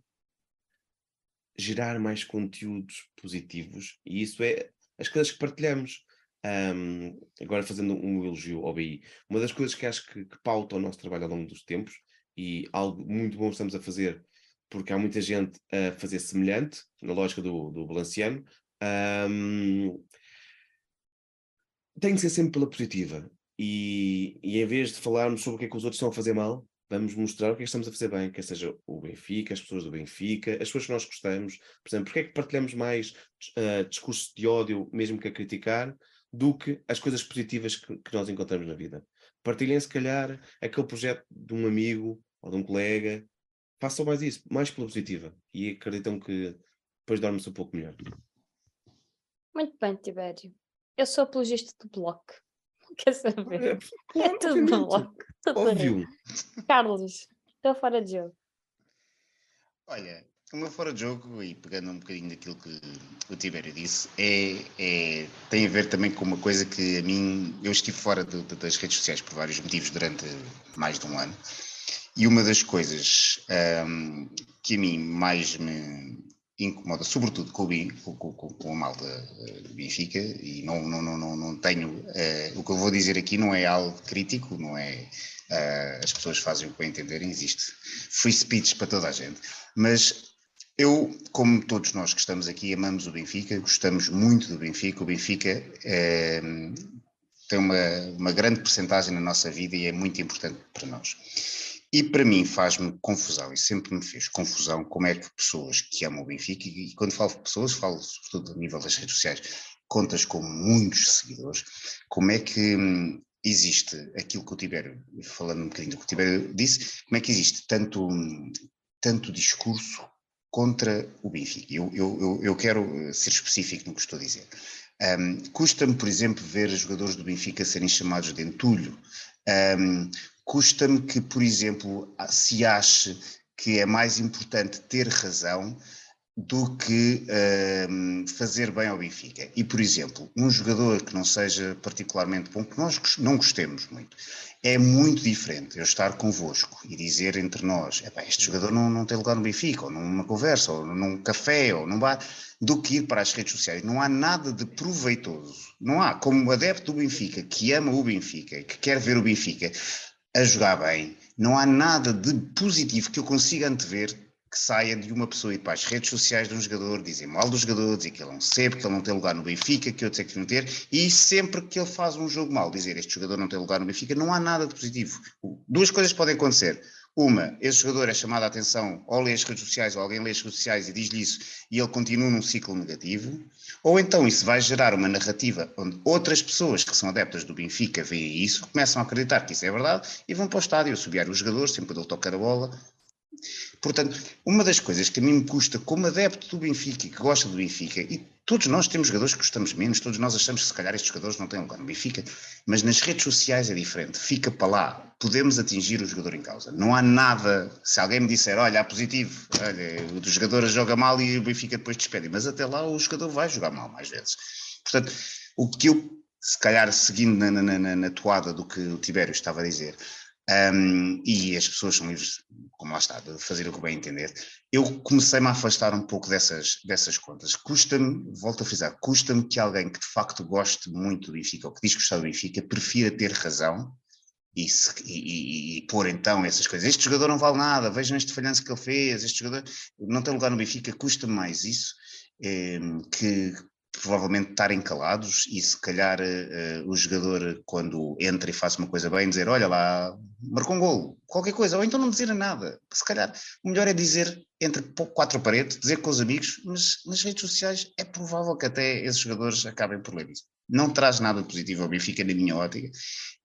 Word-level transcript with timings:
gerar 1.58 1.98
mais 1.98 2.22
conteúdos 2.22 3.10
positivos, 3.20 3.98
e 4.06 4.22
isso 4.22 4.40
é 4.44 4.70
as 4.98 5.08
coisas 5.08 5.32
que 5.32 5.38
partilhamos. 5.38 6.04
Um, 6.44 7.18
agora, 7.40 7.62
fazendo 7.62 7.94
um 7.94 8.24
elogio 8.24 8.64
ao 8.66 8.74
BI, 8.74 9.02
uma 9.30 9.40
das 9.40 9.52
coisas 9.52 9.74
que 9.74 9.86
acho 9.86 10.06
que, 10.06 10.24
que 10.24 10.42
pauta 10.42 10.76
o 10.76 10.80
nosso 10.80 10.98
trabalho 10.98 11.24
ao 11.24 11.30
longo 11.30 11.48
dos 11.48 11.62
tempos, 11.62 11.94
e 12.36 12.68
algo 12.72 13.02
muito 13.04 13.38
bom 13.38 13.48
estamos 13.48 13.74
a 13.74 13.80
fazer 13.80 14.24
porque 14.74 14.92
há 14.92 14.98
muita 14.98 15.20
gente 15.20 15.60
a 15.72 15.92
fazer 15.92 16.18
semelhante, 16.18 16.82
na 17.00 17.12
lógica 17.12 17.40
do, 17.40 17.70
do 17.70 17.86
Balanciano, 17.86 18.44
um, 19.30 20.04
tem 22.00 22.14
que 22.14 22.20
ser 22.20 22.30
sempre 22.30 22.52
pela 22.52 22.68
positiva. 22.68 23.30
E, 23.56 24.38
e 24.42 24.60
em 24.60 24.66
vez 24.66 24.90
de 24.90 25.00
falarmos 25.00 25.42
sobre 25.42 25.56
o 25.56 25.58
que 25.60 25.64
é 25.66 25.68
que 25.68 25.76
os 25.76 25.84
outros 25.84 25.96
estão 25.96 26.08
a 26.08 26.12
fazer 26.12 26.32
mal, 26.32 26.66
vamos 26.90 27.14
mostrar 27.14 27.52
o 27.52 27.56
que 27.56 27.62
é 27.62 27.64
que 27.64 27.68
estamos 27.68 27.86
a 27.86 27.92
fazer 27.92 28.08
bem, 28.08 28.32
quer 28.32 28.42
seja 28.42 28.74
o 28.84 29.00
Benfica, 29.00 29.54
as 29.54 29.60
pessoas 29.60 29.84
do 29.84 29.92
Benfica, 29.92 30.54
as 30.54 30.58
pessoas 30.58 30.86
que 30.86 30.92
nós 30.92 31.04
gostamos. 31.04 31.58
Por 31.58 31.88
exemplo, 31.88 32.06
porque 32.06 32.18
é 32.18 32.24
que 32.24 32.32
partilhamos 32.32 32.74
mais 32.74 33.14
uh, 33.56 33.88
discursos 33.88 34.32
de 34.36 34.46
ódio, 34.46 34.90
mesmo 34.92 35.20
que 35.20 35.28
a 35.28 35.32
criticar, 35.32 35.96
do 36.34 36.56
que 36.56 36.82
as 36.88 36.98
coisas 36.98 37.22
positivas 37.22 37.76
que, 37.76 37.96
que 37.98 38.12
nós 38.12 38.28
encontramos 38.28 38.66
na 38.66 38.74
vida? 38.74 39.06
Partilhem, 39.42 39.78
se 39.78 39.88
calhar, 39.88 40.40
aquele 40.60 40.86
projeto 40.86 41.24
de 41.30 41.54
um 41.54 41.66
amigo 41.66 42.20
ou 42.42 42.50
de 42.50 42.56
um 42.56 42.62
colega 42.62 43.24
façam 43.80 44.04
mais 44.04 44.20
isso, 44.20 44.42
mais 44.50 44.70
pela 44.70 44.86
positiva. 44.86 45.36
E 45.52 45.70
acreditam 45.70 46.18
que 46.18 46.58
depois 47.00 47.20
dorme-se 47.20 47.48
um 47.48 47.52
pouco 47.52 47.76
melhor. 47.76 47.94
Muito 49.54 49.76
bem, 49.78 49.94
Tibério. 49.94 50.52
Eu 50.96 51.06
sou 51.06 51.24
apologista 51.24 51.72
do 51.80 51.88
bloco. 51.88 52.34
Quer 52.98 53.12
saber? 53.12 53.78
É, 54.16 54.18
é 54.18 54.38
tudo 54.38 54.60
no 54.62 54.86
bloco. 54.86 55.14
Óbvio. 55.46 56.06
Carlos, 56.66 57.28
estou 57.56 57.74
fora 57.74 58.02
de 58.02 58.12
jogo. 58.12 58.36
Olha, 59.86 60.26
o 60.54 60.56
meu 60.56 60.70
fora 60.70 60.92
de 60.92 61.00
jogo, 61.00 61.42
e 61.42 61.52
pegando 61.52 61.90
um 61.90 61.98
bocadinho 61.98 62.28
daquilo 62.30 62.54
que 62.54 62.80
o 63.28 63.34
Tibério 63.34 63.72
disse, 63.72 64.08
é, 64.16 64.56
é, 64.78 65.26
tem 65.50 65.66
a 65.66 65.68
ver 65.68 65.88
também 65.88 66.12
com 66.12 66.24
uma 66.24 66.36
coisa 66.36 66.64
que 66.64 66.98
a 66.98 67.02
mim, 67.02 67.58
eu 67.62 67.72
estive 67.72 67.96
fora 67.96 68.22
de, 68.22 68.40
de, 68.42 68.54
das 68.54 68.76
redes 68.76 68.98
sociais 68.98 69.20
por 69.20 69.34
vários 69.34 69.58
motivos 69.58 69.90
durante 69.90 70.24
mais 70.76 70.96
de 70.96 71.06
um 71.06 71.18
ano. 71.18 71.36
E 72.16 72.28
uma 72.28 72.44
das 72.44 72.62
coisas 72.62 73.40
um, 73.84 74.28
que 74.62 74.76
a 74.76 74.78
mim 74.78 74.96
mais 74.96 75.56
me 75.56 76.22
incomoda, 76.56 77.02
sobretudo 77.02 77.50
com 77.50 77.64
o, 77.64 78.16
com, 78.16 78.32
com, 78.32 78.48
com 78.50 78.72
a 78.72 78.76
malta 78.76 79.04
eh, 79.48 79.60
do 79.62 79.74
Benfica, 79.74 80.20
e 80.20 80.62
não, 80.62 80.86
não, 80.88 81.02
não, 81.02 81.36
não 81.36 81.56
tenho. 81.56 81.88
Uh, 81.88 82.60
o 82.60 82.62
que 82.62 82.70
eu 82.70 82.76
vou 82.76 82.92
dizer 82.92 83.18
aqui 83.18 83.36
não 83.36 83.52
é 83.52 83.66
algo 83.66 84.00
crítico, 84.02 84.56
não 84.56 84.78
é. 84.78 85.08
Uh, 85.50 86.04
as 86.04 86.12
pessoas 86.12 86.38
fazem 86.38 86.68
o 86.68 86.72
que 86.72 86.84
entenderem, 86.84 87.28
existe 87.28 87.72
free 88.10 88.32
speech 88.32 88.76
para 88.76 88.86
toda 88.86 89.08
a 89.08 89.12
gente, 89.12 89.40
mas 89.74 90.33
eu, 90.76 91.16
como 91.30 91.64
todos 91.64 91.92
nós 91.92 92.12
que 92.12 92.20
estamos 92.20 92.48
aqui, 92.48 92.72
amamos 92.72 93.06
o 93.06 93.12
Benfica, 93.12 93.58
gostamos 93.58 94.08
muito 94.08 94.48
do 94.48 94.58
Benfica. 94.58 95.02
O 95.02 95.06
Benfica 95.06 95.62
uh, 95.84 96.74
tem 97.48 97.58
uma, 97.58 98.00
uma 98.18 98.32
grande 98.32 98.60
porcentagem 98.60 99.14
na 99.14 99.20
nossa 99.20 99.50
vida 99.50 99.76
e 99.76 99.86
é 99.86 99.92
muito 99.92 100.20
importante 100.20 100.58
para 100.72 100.86
nós. 100.86 101.16
E 101.92 102.02
para 102.02 102.24
mim 102.24 102.44
faz-me 102.44 102.98
confusão, 103.00 103.52
e 103.52 103.56
sempre 103.56 103.94
me 103.94 104.04
fez 104.04 104.26
confusão, 104.26 104.84
como 104.84 105.06
é 105.06 105.14
que 105.14 105.30
pessoas 105.36 105.80
que 105.80 106.04
amam 106.04 106.22
o 106.22 106.26
Benfica, 106.26 106.68
e 106.68 106.92
quando 106.96 107.12
falo 107.12 107.30
de 107.30 107.38
pessoas, 107.38 107.72
falo 107.72 108.02
sobretudo 108.02 108.52
a 108.52 108.56
nível 108.56 108.80
das 108.80 108.96
redes 108.96 109.14
sociais, 109.14 109.42
contas 109.86 110.24
com 110.24 110.42
muitos 110.42 111.18
seguidores, 111.18 111.64
como 112.08 112.32
é 112.32 112.40
que 112.40 112.74
hum, 112.74 113.22
existe 113.44 113.96
aquilo 114.16 114.44
que 114.44 114.52
o 114.52 114.56
Tibério, 114.56 115.00
falando 115.22 115.62
um 115.62 115.68
bocadinho 115.68 115.90
do 115.92 115.98
que 115.98 116.04
o 116.04 116.08
Tibério 116.08 116.52
disse, 116.52 117.04
como 117.04 117.16
é 117.16 117.20
que 117.20 117.30
existe 117.30 117.64
tanto, 117.68 118.08
tanto 119.00 119.30
discurso 119.30 120.04
contra 120.54 121.04
o 121.20 121.28
Benfica. 121.28 121.74
Eu, 121.74 121.90
eu, 121.92 122.38
eu 122.40 122.54
quero 122.54 123.12
ser 123.12 123.30
específico 123.30 123.88
no 123.88 123.94
que 123.96 124.00
estou 124.00 124.16
a 124.16 124.22
dizer. 124.22 124.46
Um, 125.18 125.40
Custa-me, 125.50 125.96
por 125.96 126.06
exemplo, 126.06 126.44
ver 126.44 126.70
jogadores 126.70 127.16
do 127.16 127.24
Benfica 127.24 127.64
serem 127.64 127.88
chamados 127.88 128.32
de 128.32 128.40
entulho. 128.40 128.96
Um, 129.76 130.08
custa-me 130.44 131.02
que, 131.02 131.20
por 131.20 131.42
exemplo, 131.42 132.14
se 132.28 132.64
ache 132.64 133.18
que 133.56 133.80
é 133.80 133.84
mais 133.84 134.20
importante 134.20 134.80
ter 134.82 135.08
razão 135.08 135.76
do 136.36 136.76
que 136.76 137.26
uh, 137.28 138.28
fazer 138.28 138.72
bem 138.72 138.88
ao 138.88 138.98
Benfica. 138.98 139.48
E, 139.54 139.62
por 139.62 139.80
exemplo, 139.80 140.30
um 140.36 140.50
jogador 140.50 141.00
que 141.02 141.14
não 141.14 141.24
seja 141.24 141.76
particularmente 141.80 142.50
bom, 142.50 142.64
que 142.64 142.76
nós 142.76 143.00
não 143.18 143.36
gostemos 143.36 143.86
muito, 143.88 144.16
é 144.62 144.76
muito 144.76 145.22
diferente 145.22 145.78
eu 145.78 145.84
estar 145.84 146.16
convosco 146.16 146.80
e 146.88 146.96
dizer 146.96 147.36
entre 147.36 147.64
nós, 147.64 148.02
este 148.26 148.46
jogador 148.46 148.72
não, 148.72 148.90
não 148.90 149.04
tem 149.04 149.16
lugar 149.16 149.36
no 149.36 149.42
Benfica, 149.42 149.84
ou 149.84 149.90
numa 149.90 150.24
conversa, 150.24 150.72
ou 150.72 150.84
num 150.84 151.22
café, 151.22 151.72
ou 151.74 151.86
num 151.86 151.98
bar, 151.98 152.18
do 152.60 152.82
que 152.82 152.96
ir 152.96 153.02
para 153.02 153.20
as 153.20 153.32
redes 153.32 153.52
sociais. 153.52 153.84
Não 153.84 154.00
há 154.00 154.08
nada 154.08 154.52
de 154.52 154.64
proveitoso. 154.64 155.54
Não 155.80 156.02
há, 156.02 156.14
como 156.14 156.50
adepto 156.50 156.92
do 156.92 156.98
Benfica, 156.98 157.42
que 157.42 157.72
ama 157.72 157.92
o 157.92 158.02
Benfica, 158.02 158.62
que 158.62 158.78
quer 158.78 158.98
ver 158.98 159.18
o 159.18 159.22
Benfica, 159.22 159.70
a 160.34 160.42
jogar 160.42 160.76
bem, 160.76 161.16
não 161.38 161.56
há 161.56 161.64
nada 161.64 162.12
de 162.12 162.34
positivo 162.54 163.10
que 163.10 163.20
eu 163.20 163.24
consiga 163.24 163.68
antever 163.68 164.23
que 164.54 164.60
saia 164.60 164.94
de 164.94 165.12
uma 165.12 165.26
pessoa 165.26 165.52
ir 165.52 165.58
para 165.58 165.72
as 165.72 165.84
redes 165.84 166.10
sociais 166.10 166.46
de 166.46 166.54
um 166.54 166.60
jogador, 166.60 167.02
dizer 167.02 167.26
mal 167.26 167.50
do 167.50 167.56
jogador, 167.56 167.96
dizer 167.96 168.12
que 168.12 168.22
ele 168.22 168.30
não 168.30 168.40
serve, 168.40 168.76
que 168.76 168.86
ele 168.86 168.94
não 168.94 169.00
tem 169.00 169.12
lugar 169.12 169.34
no 169.34 169.42
Benfica, 169.42 169.90
que 169.90 170.04
eu 170.04 170.14
sei 170.14 170.24
que 170.24 170.38
não 170.38 170.46
ter, 170.46 170.70
e 170.92 171.10
sempre 171.10 171.60
que 171.62 171.76
ele 171.76 171.88
faz 171.88 172.14
um 172.14 172.28
jogo 172.28 172.52
mal, 172.52 172.70
dizer 172.70 172.96
este 172.96 173.14
jogador 173.14 173.36
não 173.36 173.48
tem 173.48 173.58
lugar 173.58 173.80
no 173.80 173.86
Benfica, 173.86 174.14
não 174.14 174.32
há 174.32 174.38
nada 174.38 174.64
de 174.64 174.72
positivo. 174.72 175.20
Duas 175.66 175.90
coisas 175.90 176.12
podem 176.12 176.36
acontecer. 176.36 176.80
Uma, 177.16 177.56
esse 177.60 177.82
jogador 177.82 178.08
é 178.08 178.14
chamado 178.14 178.44
a 178.44 178.46
atenção 178.46 179.04
ou 179.08 179.20
lê 179.20 179.32
as 179.32 179.42
redes 179.42 179.64
sociais, 179.64 179.96
ou 179.96 180.02
alguém 180.02 180.20
lê 180.20 180.30
as 180.30 180.40
redes 180.40 180.54
sociais 180.54 180.88
e 180.88 180.92
diz-lhe 180.92 181.20
isso, 181.20 181.40
e 181.68 181.78
ele 181.80 181.88
continua 181.88 182.30
num 182.30 182.42
ciclo 182.42 182.76
negativo. 182.76 183.40
Ou 183.82 183.98
então 183.98 184.26
isso 184.26 184.44
vai 184.44 184.60
gerar 184.60 184.94
uma 184.94 185.08
narrativa 185.08 185.72
onde 185.76 186.00
outras 186.04 186.40
pessoas 186.40 186.84
que 186.84 186.96
são 186.96 187.08
adeptas 187.08 187.42
do 187.42 187.54
Benfica 187.54 188.04
veem 188.04 188.44
isso, 188.44 188.68
começam 188.68 189.02
a 189.02 189.04
acreditar 189.04 189.40
que 189.40 189.52
isso 189.52 189.64
é 189.64 189.70
verdade 189.70 190.08
e 190.28 190.34
vão 190.34 190.46
para 190.46 190.56
o 190.56 190.60
estádio 190.60 190.96
subiar 190.96 191.28
os 191.28 191.38
jogadores 191.38 191.72
sempre 191.72 191.92
que 191.92 192.00
ele 192.00 192.08
toca 192.08 192.28
a 192.28 192.38
bola. 192.38 192.70
Portanto, 193.80 194.18
uma 194.46 194.64
das 194.64 194.80
coisas 194.80 195.08
que 195.08 195.20
a 195.20 195.22
mim 195.22 195.32
me 195.32 195.44
custa, 195.44 195.78
como 195.78 196.06
adepto 196.06 196.48
do 196.48 196.58
Benfica, 196.58 197.08
que 197.08 197.10
gosta 197.10 197.48
do 197.48 197.56
Benfica, 197.56 198.00
e 198.00 198.26
todos 198.46 198.66
nós 198.66 198.88
temos 198.88 199.08
jogadores 199.08 199.34
que 199.34 199.40
gostamos 199.40 199.72
menos, 199.74 200.00
todos 200.00 200.18
nós 200.18 200.34
achamos 200.34 200.62
que 200.62 200.68
se 200.68 200.74
calhar 200.74 200.94
estes 200.94 201.08
jogadores 201.08 201.38
não 201.38 201.46
têm 201.46 201.60
lugar 201.60 201.78
no 201.78 201.84
Benfica, 201.84 202.24
mas 202.66 202.82
nas 202.82 203.00
redes 203.00 203.24
sociais 203.24 203.70
é 203.70 203.74
diferente, 203.74 204.18
fica 204.18 204.50
para 204.50 204.66
lá, 204.66 205.14
podemos 205.18 205.58
atingir 205.58 206.00
o 206.02 206.06
jogador 206.06 206.34
em 206.34 206.42
causa. 206.42 206.72
Não 206.72 206.94
há 206.94 207.02
nada, 207.02 207.70
se 207.82 208.00
alguém 208.00 208.20
me 208.20 208.28
disser, 208.28 208.58
olha, 208.58 208.80
há 208.80 208.84
positivo, 208.84 209.48
olha, 209.60 210.18
o 210.18 210.28
jogador 210.28 210.66
joga 210.66 210.96
mal 210.96 211.20
e 211.20 211.38
o 211.38 211.42
Benfica 211.42 211.78
depois 211.78 211.96
despede, 211.96 212.28
mas 212.28 212.46
até 212.46 212.64
lá 212.66 212.86
o 212.86 212.98
jogador 212.98 213.28
vai 213.28 213.48
jogar 213.48 213.70
mal 213.70 213.88
mais 213.88 214.08
vezes. 214.08 214.36
Portanto, 214.82 215.12
o 215.56 215.68
que 215.70 215.88
eu, 215.88 216.10
se 216.40 216.58
calhar 216.58 216.92
seguindo 216.92 217.38
na, 217.38 217.50
na, 217.50 217.78
na, 217.78 217.96
na 217.96 218.10
toada 218.10 218.52
do 218.52 218.66
que 218.66 218.80
o 218.80 218.98
Tibério 218.98 219.32
estava 219.32 219.60
a 219.60 219.64
dizer, 219.64 219.96
um, 220.50 221.22
e 221.24 221.56
as 221.56 221.66
pessoas 221.66 221.96
são 221.96 222.08
livres, 222.08 222.42
como 222.72 222.92
lá 222.92 222.98
está, 222.98 223.18
de 223.20 223.38
fazer 223.38 223.66
o 223.68 223.72
que 223.72 223.80
bem 223.80 223.96
entender. 223.96 224.32
Eu 224.70 225.00
comecei-me 225.00 225.46
a 225.46 225.50
afastar 225.50 225.94
um 225.94 226.06
pouco 226.06 226.28
dessas, 226.28 226.80
dessas 226.84 227.16
contas. 227.16 227.56
Custa-me, 227.56 228.30
volto 228.40 228.62
a 228.62 228.66
frisar, 228.66 228.96
custa-me 229.00 229.48
que 229.48 229.58
alguém 229.58 229.88
que 229.88 230.00
de 230.00 230.06
facto 230.06 230.44
goste 230.44 230.90
muito 230.90 231.28
do 231.28 231.32
Benfica, 231.32 231.68
ou 231.68 231.74
que 231.74 231.80
diz 231.82 231.94
gostar 231.94 232.16
do 232.16 232.22
Benfica, 232.24 232.62
prefira 232.62 233.10
ter 233.10 233.32
razão 233.32 233.90
e, 234.54 234.68
se, 234.68 234.92
e, 235.04 235.12
e, 235.12 235.78
e, 235.78 235.86
pôr 235.86 236.06
então 236.08 236.44
essas 236.44 236.66
coisas. 236.66 236.88
Este 236.88 237.04
jogador 237.04 237.28
não 237.28 237.38
vale 237.38 237.56
nada, 237.56 237.90
vejam 237.90 238.16
este 238.16 238.32
falhanço 238.32 238.62
que 238.62 238.70
ele 238.70 238.80
fez, 238.80 239.24
este 239.24 239.42
jogador 239.42 239.64
não 239.98 240.22
tem 240.22 240.34
lugar 240.34 240.50
no 240.50 240.56
Benfica, 240.56 240.92
custa-me 240.92 241.32
mais 241.32 241.64
isso. 241.64 241.94
Eh, 242.42 242.80
que 243.12 243.54
provavelmente 244.00 244.50
estarem 244.50 244.80
calados 244.80 245.46
e 245.46 245.60
se 245.60 245.80
calhar 245.80 246.20
uh, 246.20 246.88
o 246.88 246.96
jogador 246.96 247.62
quando 247.64 248.16
entra 248.20 248.50
e 248.50 248.52
faz 248.52 248.76
uma 248.76 248.86
coisa 248.86 249.08
bem 249.08 249.28
dizer 249.28 249.48
olha 249.48 249.68
lá, 249.68 250.16
marcou 250.42 250.76
um 250.76 250.80
gol, 250.80 251.18
qualquer 251.26 251.52
coisa, 251.52 251.76
ou 251.76 251.84
então 251.84 251.98
não 251.98 252.10
dizer 252.10 252.32
nada, 252.34 252.78
se 252.92 253.04
calhar 253.04 253.32
o 253.62 253.68
melhor 253.68 253.88
é 253.88 253.92
dizer 253.92 254.36
entre 254.64 254.82
quatro 255.14 255.40
paredes, 255.40 255.78
dizer 255.78 255.98
com 255.98 256.10
os 256.10 256.20
amigos, 256.20 256.60
mas 256.64 256.98
nas 257.06 257.22
redes 257.22 257.40
sociais 257.40 257.92
é 257.98 258.04
provável 258.04 258.56
que 258.56 258.66
até 258.66 259.04
esses 259.04 259.18
jogadores 259.18 259.64
acabem 259.66 260.00
por 260.00 260.14
ler 260.14 260.30
isso. 260.30 260.44
Não 260.68 260.90
traz 260.90 261.20
nada 261.20 261.42
positivo 261.42 261.82
ao 261.82 261.88
Benfica 261.88 262.24
na 262.24 262.34
minha 262.34 262.56
ótica 262.56 262.90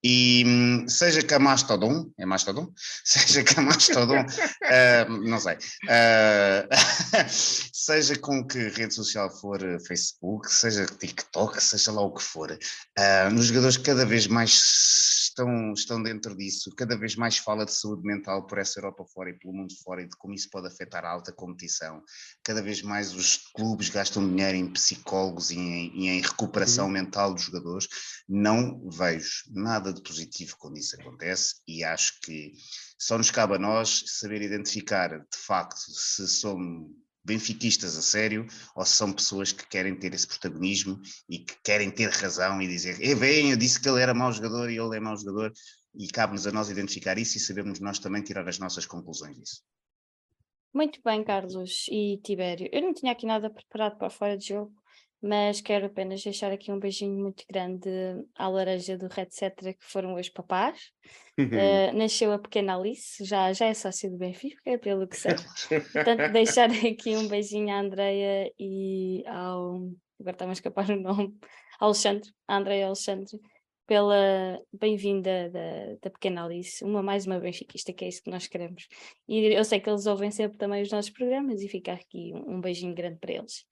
e 0.04 0.44
hum, 0.48 0.88
seja 0.88 1.22
que 1.22 1.34
a 1.34 1.40
Mastodon, 1.40 2.10
é 2.18 2.26
Mastodon? 2.26 2.72
Seja 3.04 3.44
que 3.44 3.60
a 3.60 3.62
Mastodon, 3.62 4.22
uh, 4.22 5.10
não 5.28 5.40
sei, 5.40 5.56
uh, 5.56 6.70
seja 7.74 8.18
com 8.18 8.48
que 8.48 8.70
rede 8.70 8.94
social 8.94 9.30
for, 9.30 9.62
eh, 9.62 9.78
Facebook, 9.86 10.50
seja 10.50 10.86
TikTok, 10.86 11.62
seja 11.62 11.92
lá 11.92 12.02
o 12.02 12.14
que 12.14 12.24
for, 12.24 12.52
uh, 12.52 13.36
os 13.36 13.48
jogadores 13.48 13.78
cada 13.78 14.06
vez 14.06 14.28
mais 14.28 14.52
estão, 15.40 15.74
estão 15.74 16.02
dentro 16.02 16.36
disso, 16.36 16.72
cada 16.76 16.98
vez 16.98 17.16
mais 17.16 17.38
fala 17.38 17.66
de 17.66 17.74
saúde 17.74 18.04
mental 18.04 18.46
por 18.46 18.58
essa 18.58 18.80
Europa 18.80 19.06
fora 19.14 19.30
e 19.30 19.34
pelo 19.34 19.54
mundo 19.54 19.74
fora 19.84 20.02
e 20.02 20.06
de 20.06 20.16
como 20.18 20.34
isso 20.34 20.50
pode 20.50 20.68
afetar 20.68 21.06
alta 21.10 21.32
competição. 21.32 22.02
Cada 22.44 22.62
vez 22.62 22.82
mais 22.82 23.14
os 23.14 23.38
clubes 23.54 23.90
gastam 23.90 24.28
dinheiro 24.28 24.58
em 24.58 24.72
psicólogos 24.72 25.52
e 25.52 25.58
em, 25.58 25.92
e 25.96 26.08
em 26.08 26.22
recuperação 26.22 26.86
uhum. 26.86 26.92
mental 26.92 27.34
dos 27.34 27.44
jogadores. 27.44 27.88
Não 28.28 28.90
vejo 28.90 29.44
nada 29.52 29.94
de 29.94 30.02
positivo 30.02 30.56
quando 30.58 30.78
isso 30.78 30.96
acontece 31.00 31.56
e 31.68 31.84
acho 31.84 32.20
que 32.22 32.54
só 32.98 33.18
nos 33.18 33.32
cabe 33.32 33.56
a 33.56 33.60
nós 33.60 34.04
saber 34.08 34.42
identificar 34.42 35.10
de 35.10 35.38
facto 35.38 35.80
se 35.80 36.28
somos 36.28 36.90
benfiquistas 37.24 37.98
a 37.98 38.02
sério 38.02 38.48
ou 38.76 38.86
se 38.86 38.94
são 38.94 39.14
pessoas 39.14 39.52
que 39.52 39.68
querem 39.68 39.96
ter 39.96 40.14
esse 40.14 40.28
protagonismo 40.28 41.00
e 41.30 41.40
que 41.40 41.56
querem 41.64 41.92
ter 41.92 42.10
razão 42.10 42.62
e 42.62 42.68
dizer, 42.68 43.02
e 43.02 43.14
bem, 43.14 43.52
eu 43.52 43.58
disse 43.58 43.80
que 43.80 43.88
ele 43.88 44.02
era 44.02 44.14
mau 44.14 44.32
jogador 44.32 44.70
e 44.70 44.78
ele 44.78 44.98
é 44.98 45.00
mau 45.00 45.16
jogador 45.16 45.52
e 45.96 46.08
cabe-nos 46.08 46.48
a 46.48 46.52
nós 46.52 46.70
identificar 46.70 47.18
isso 47.18 47.38
e 47.38 47.40
sabermos 47.40 47.80
nós 47.80 48.00
também 48.00 48.24
tirar 48.24 48.48
as 48.48 48.60
nossas 48.60 48.86
conclusões 48.86 49.36
disso. 49.38 49.62
Muito 50.74 51.00
bem, 51.04 51.24
Carlos 51.24 51.88
e 51.90 52.20
Tibério. 52.24 52.70
Eu 52.72 52.82
não 52.82 52.94
tinha 52.94 53.12
aqui 53.12 53.26
nada 53.26 53.50
preparado 53.50 53.98
para 53.98 54.10
fora 54.10 54.38
de 54.38 54.50
jogo, 54.50 54.72
mas 55.22 55.60
quero 55.60 55.88
apenas 55.88 56.24
deixar 56.24 56.52
aqui 56.52 56.72
um 56.72 56.80
beijinho 56.80 57.18
muito 57.18 57.44
grande 57.50 57.90
à 58.36 58.48
laranja 58.48 58.98
do 58.98 59.08
Red 59.08 59.28
Cetra, 59.32 59.74
que 59.74 59.84
foram 59.84 60.16
os 60.16 60.30
papás. 60.30 60.80
Uh, 61.38 61.92
nasceu 61.98 62.32
a 62.32 62.40
pequena 62.40 62.76
Alice, 62.78 63.24
já, 63.26 63.52
já 63.52 63.66
é 63.66 63.74
sócia 63.74 64.10
do 64.10 64.18
Benfica, 64.18 64.78
pelo 64.80 65.08
que 65.08 65.18
sei. 65.18 65.36
Portanto, 65.92 66.32
deixar 66.32 66.70
aqui 66.70 67.18
um 67.18 67.28
beijinho 67.28 67.74
à 67.74 67.80
Andreia 67.80 68.52
e 68.58 69.24
ao. 69.28 69.90
Agora 70.20 70.36
está-me 70.36 70.52
a 70.52 70.54
escapar 70.54 70.90
o 70.90 71.00
nome. 71.00 71.34
Alexandre, 71.80 72.30
Andreia 72.48 72.88
Alexandre, 72.88 73.40
pela 73.90 74.62
bem-vinda 74.72 75.50
da, 75.50 75.96
da 76.00 76.10
pequena 76.12 76.46
Alice, 76.46 76.84
uma 76.84 77.02
mais 77.02 77.26
uma 77.26 77.40
benfiquista, 77.40 77.92
que 77.92 78.06
é 78.06 78.08
isso 78.08 78.22
que 78.22 78.30
nós 78.30 78.46
queremos. 78.46 78.88
E 79.28 79.52
eu 79.52 79.66
sei 79.66 79.80
que 79.80 79.90
eles 79.90 80.06
ouvem 80.06 80.30
sempre 80.30 80.60
também 80.60 80.84
os 80.84 80.92
nossos 80.92 81.10
programas 81.10 81.64
e 81.64 81.68
fica 81.68 81.94
aqui 81.94 82.32
um, 82.36 82.58
um 82.58 82.62
beijinho 82.62 82.94
grande 82.94 83.18
para 83.18 83.34
eles. 83.34 83.66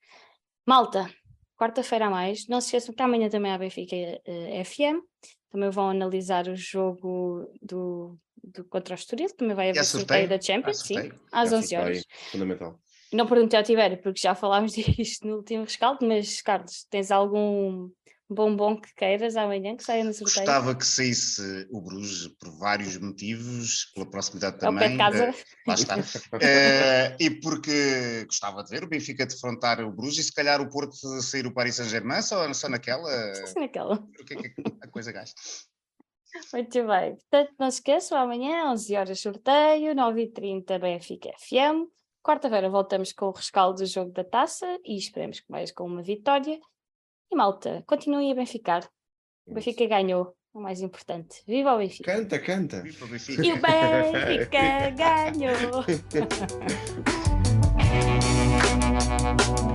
Malta, 0.65 1.07
quarta-feira 1.55 2.07
a 2.07 2.09
mais. 2.09 2.47
Não 2.47 2.59
se 2.59 2.69
esqueçam 2.69 2.95
que 2.95 3.03
amanhã 3.03 3.29
também 3.29 3.51
há 3.51 3.59
Benfica 3.59 3.95
uh, 3.95 4.19
eh, 4.25 4.63
FM. 4.63 5.05
Também 5.51 5.69
vão 5.69 5.87
analisar 5.87 6.47
o 6.47 6.55
jogo 6.55 7.47
do, 7.61 8.17
do 8.43 8.65
contra 8.65 8.95
o 8.95 8.97
Estoril. 8.97 9.29
Também 9.37 9.55
vai 9.55 9.69
haver 9.69 9.85
sorteio 9.85 10.27
da 10.27 10.41
Champions, 10.41 10.79
sim, 10.79 11.11
às 11.31 11.53
11 11.53 11.75
horas. 11.75 12.03
Fundamental. 12.31 12.79
Não 13.13 13.27
perguntei 13.27 13.59
ao 13.59 13.63
Tibério, 13.63 14.01
porque 14.01 14.19
já 14.19 14.33
falámos 14.33 14.73
disto 14.97 15.27
no 15.27 15.35
último 15.35 15.63
rescaldo, 15.63 16.07
mas 16.07 16.41
Carlos, 16.41 16.87
tens 16.89 17.11
algum 17.11 17.87
bombom 18.29 18.79
que 18.79 18.93
queiras 18.93 19.35
amanhã 19.35 19.75
que 19.75 19.83
saia 19.83 20.03
no 20.03 20.13
sorteio? 20.13 20.45
Gostava 20.45 20.75
que 20.75 20.85
saísse 20.85 21.67
o 21.71 21.81
Bruges 21.81 22.27
por 22.39 22.57
vários 22.57 22.97
motivos, 22.97 23.91
pela 23.93 24.09
proximidade 24.09 24.59
também. 24.59 24.93
É 24.93 24.97
casa. 24.97 25.29
Uh, 25.29 25.33
lá 25.67 25.73
está. 25.73 25.97
uh, 25.97 26.01
e 27.19 27.29
porque 27.41 28.25
gostava 28.25 28.63
de 28.63 28.69
ver 28.69 28.83
o 28.83 28.89
Benfica 28.89 29.25
defrontar 29.25 29.79
o 29.81 29.91
Bruges 29.91 30.19
e 30.19 30.23
se 30.23 30.33
calhar 30.33 30.61
o 30.61 30.69
Porto 30.69 30.95
sair 31.21 31.45
o 31.47 31.53
Paris 31.53 31.75
Saint-Germain 31.75 32.21
só, 32.21 32.51
só 32.53 32.69
naquela. 32.69 33.35
Só 33.45 33.59
naquela. 33.59 33.97
Porque 34.15 34.33
é 34.33 34.37
que 34.37 34.53
a 34.81 34.87
coisa 34.87 35.11
gasta. 35.11 35.41
Muito 36.53 36.85
bem. 36.85 37.15
Portanto, 37.15 37.53
não 37.59 37.71
se 37.71 37.77
esqueçam, 37.77 38.17
amanhã, 38.17 38.69
11 38.71 38.95
horas 38.95 39.19
sorteio, 39.19 39.95
9h30 39.95 40.79
Benfica 40.79 41.29
FM. 41.39 41.89
Quarta-feira 42.23 42.69
voltamos 42.69 43.13
com 43.13 43.27
o 43.27 43.31
rescaldo 43.31 43.79
do 43.79 43.85
jogo 43.85 44.11
da 44.11 44.23
taça 44.23 44.67
e 44.83 44.97
esperemos 44.97 45.39
que 45.39 45.49
mais 45.49 45.71
com 45.71 45.85
uma 45.85 46.03
vitória. 46.03 46.59
E 47.31 47.35
malta, 47.35 47.83
continuem 47.85 48.31
a 48.31 48.35
Benficar. 48.35 48.89
O 49.45 49.53
Benfica 49.53 49.85
ganhou, 49.85 50.35
o 50.53 50.59
mais 50.59 50.81
importante. 50.81 51.43
Viva 51.45 51.73
o 51.73 51.77
Benfica! 51.77 52.11
Canta, 52.11 52.39
canta! 52.39 52.81
Viva 52.81 53.05
o 53.05 53.07
Benfica! 53.07 53.43
E 53.45 53.53
o 53.53 53.61
Benfica 53.61 54.91
ganhou! 54.95 55.83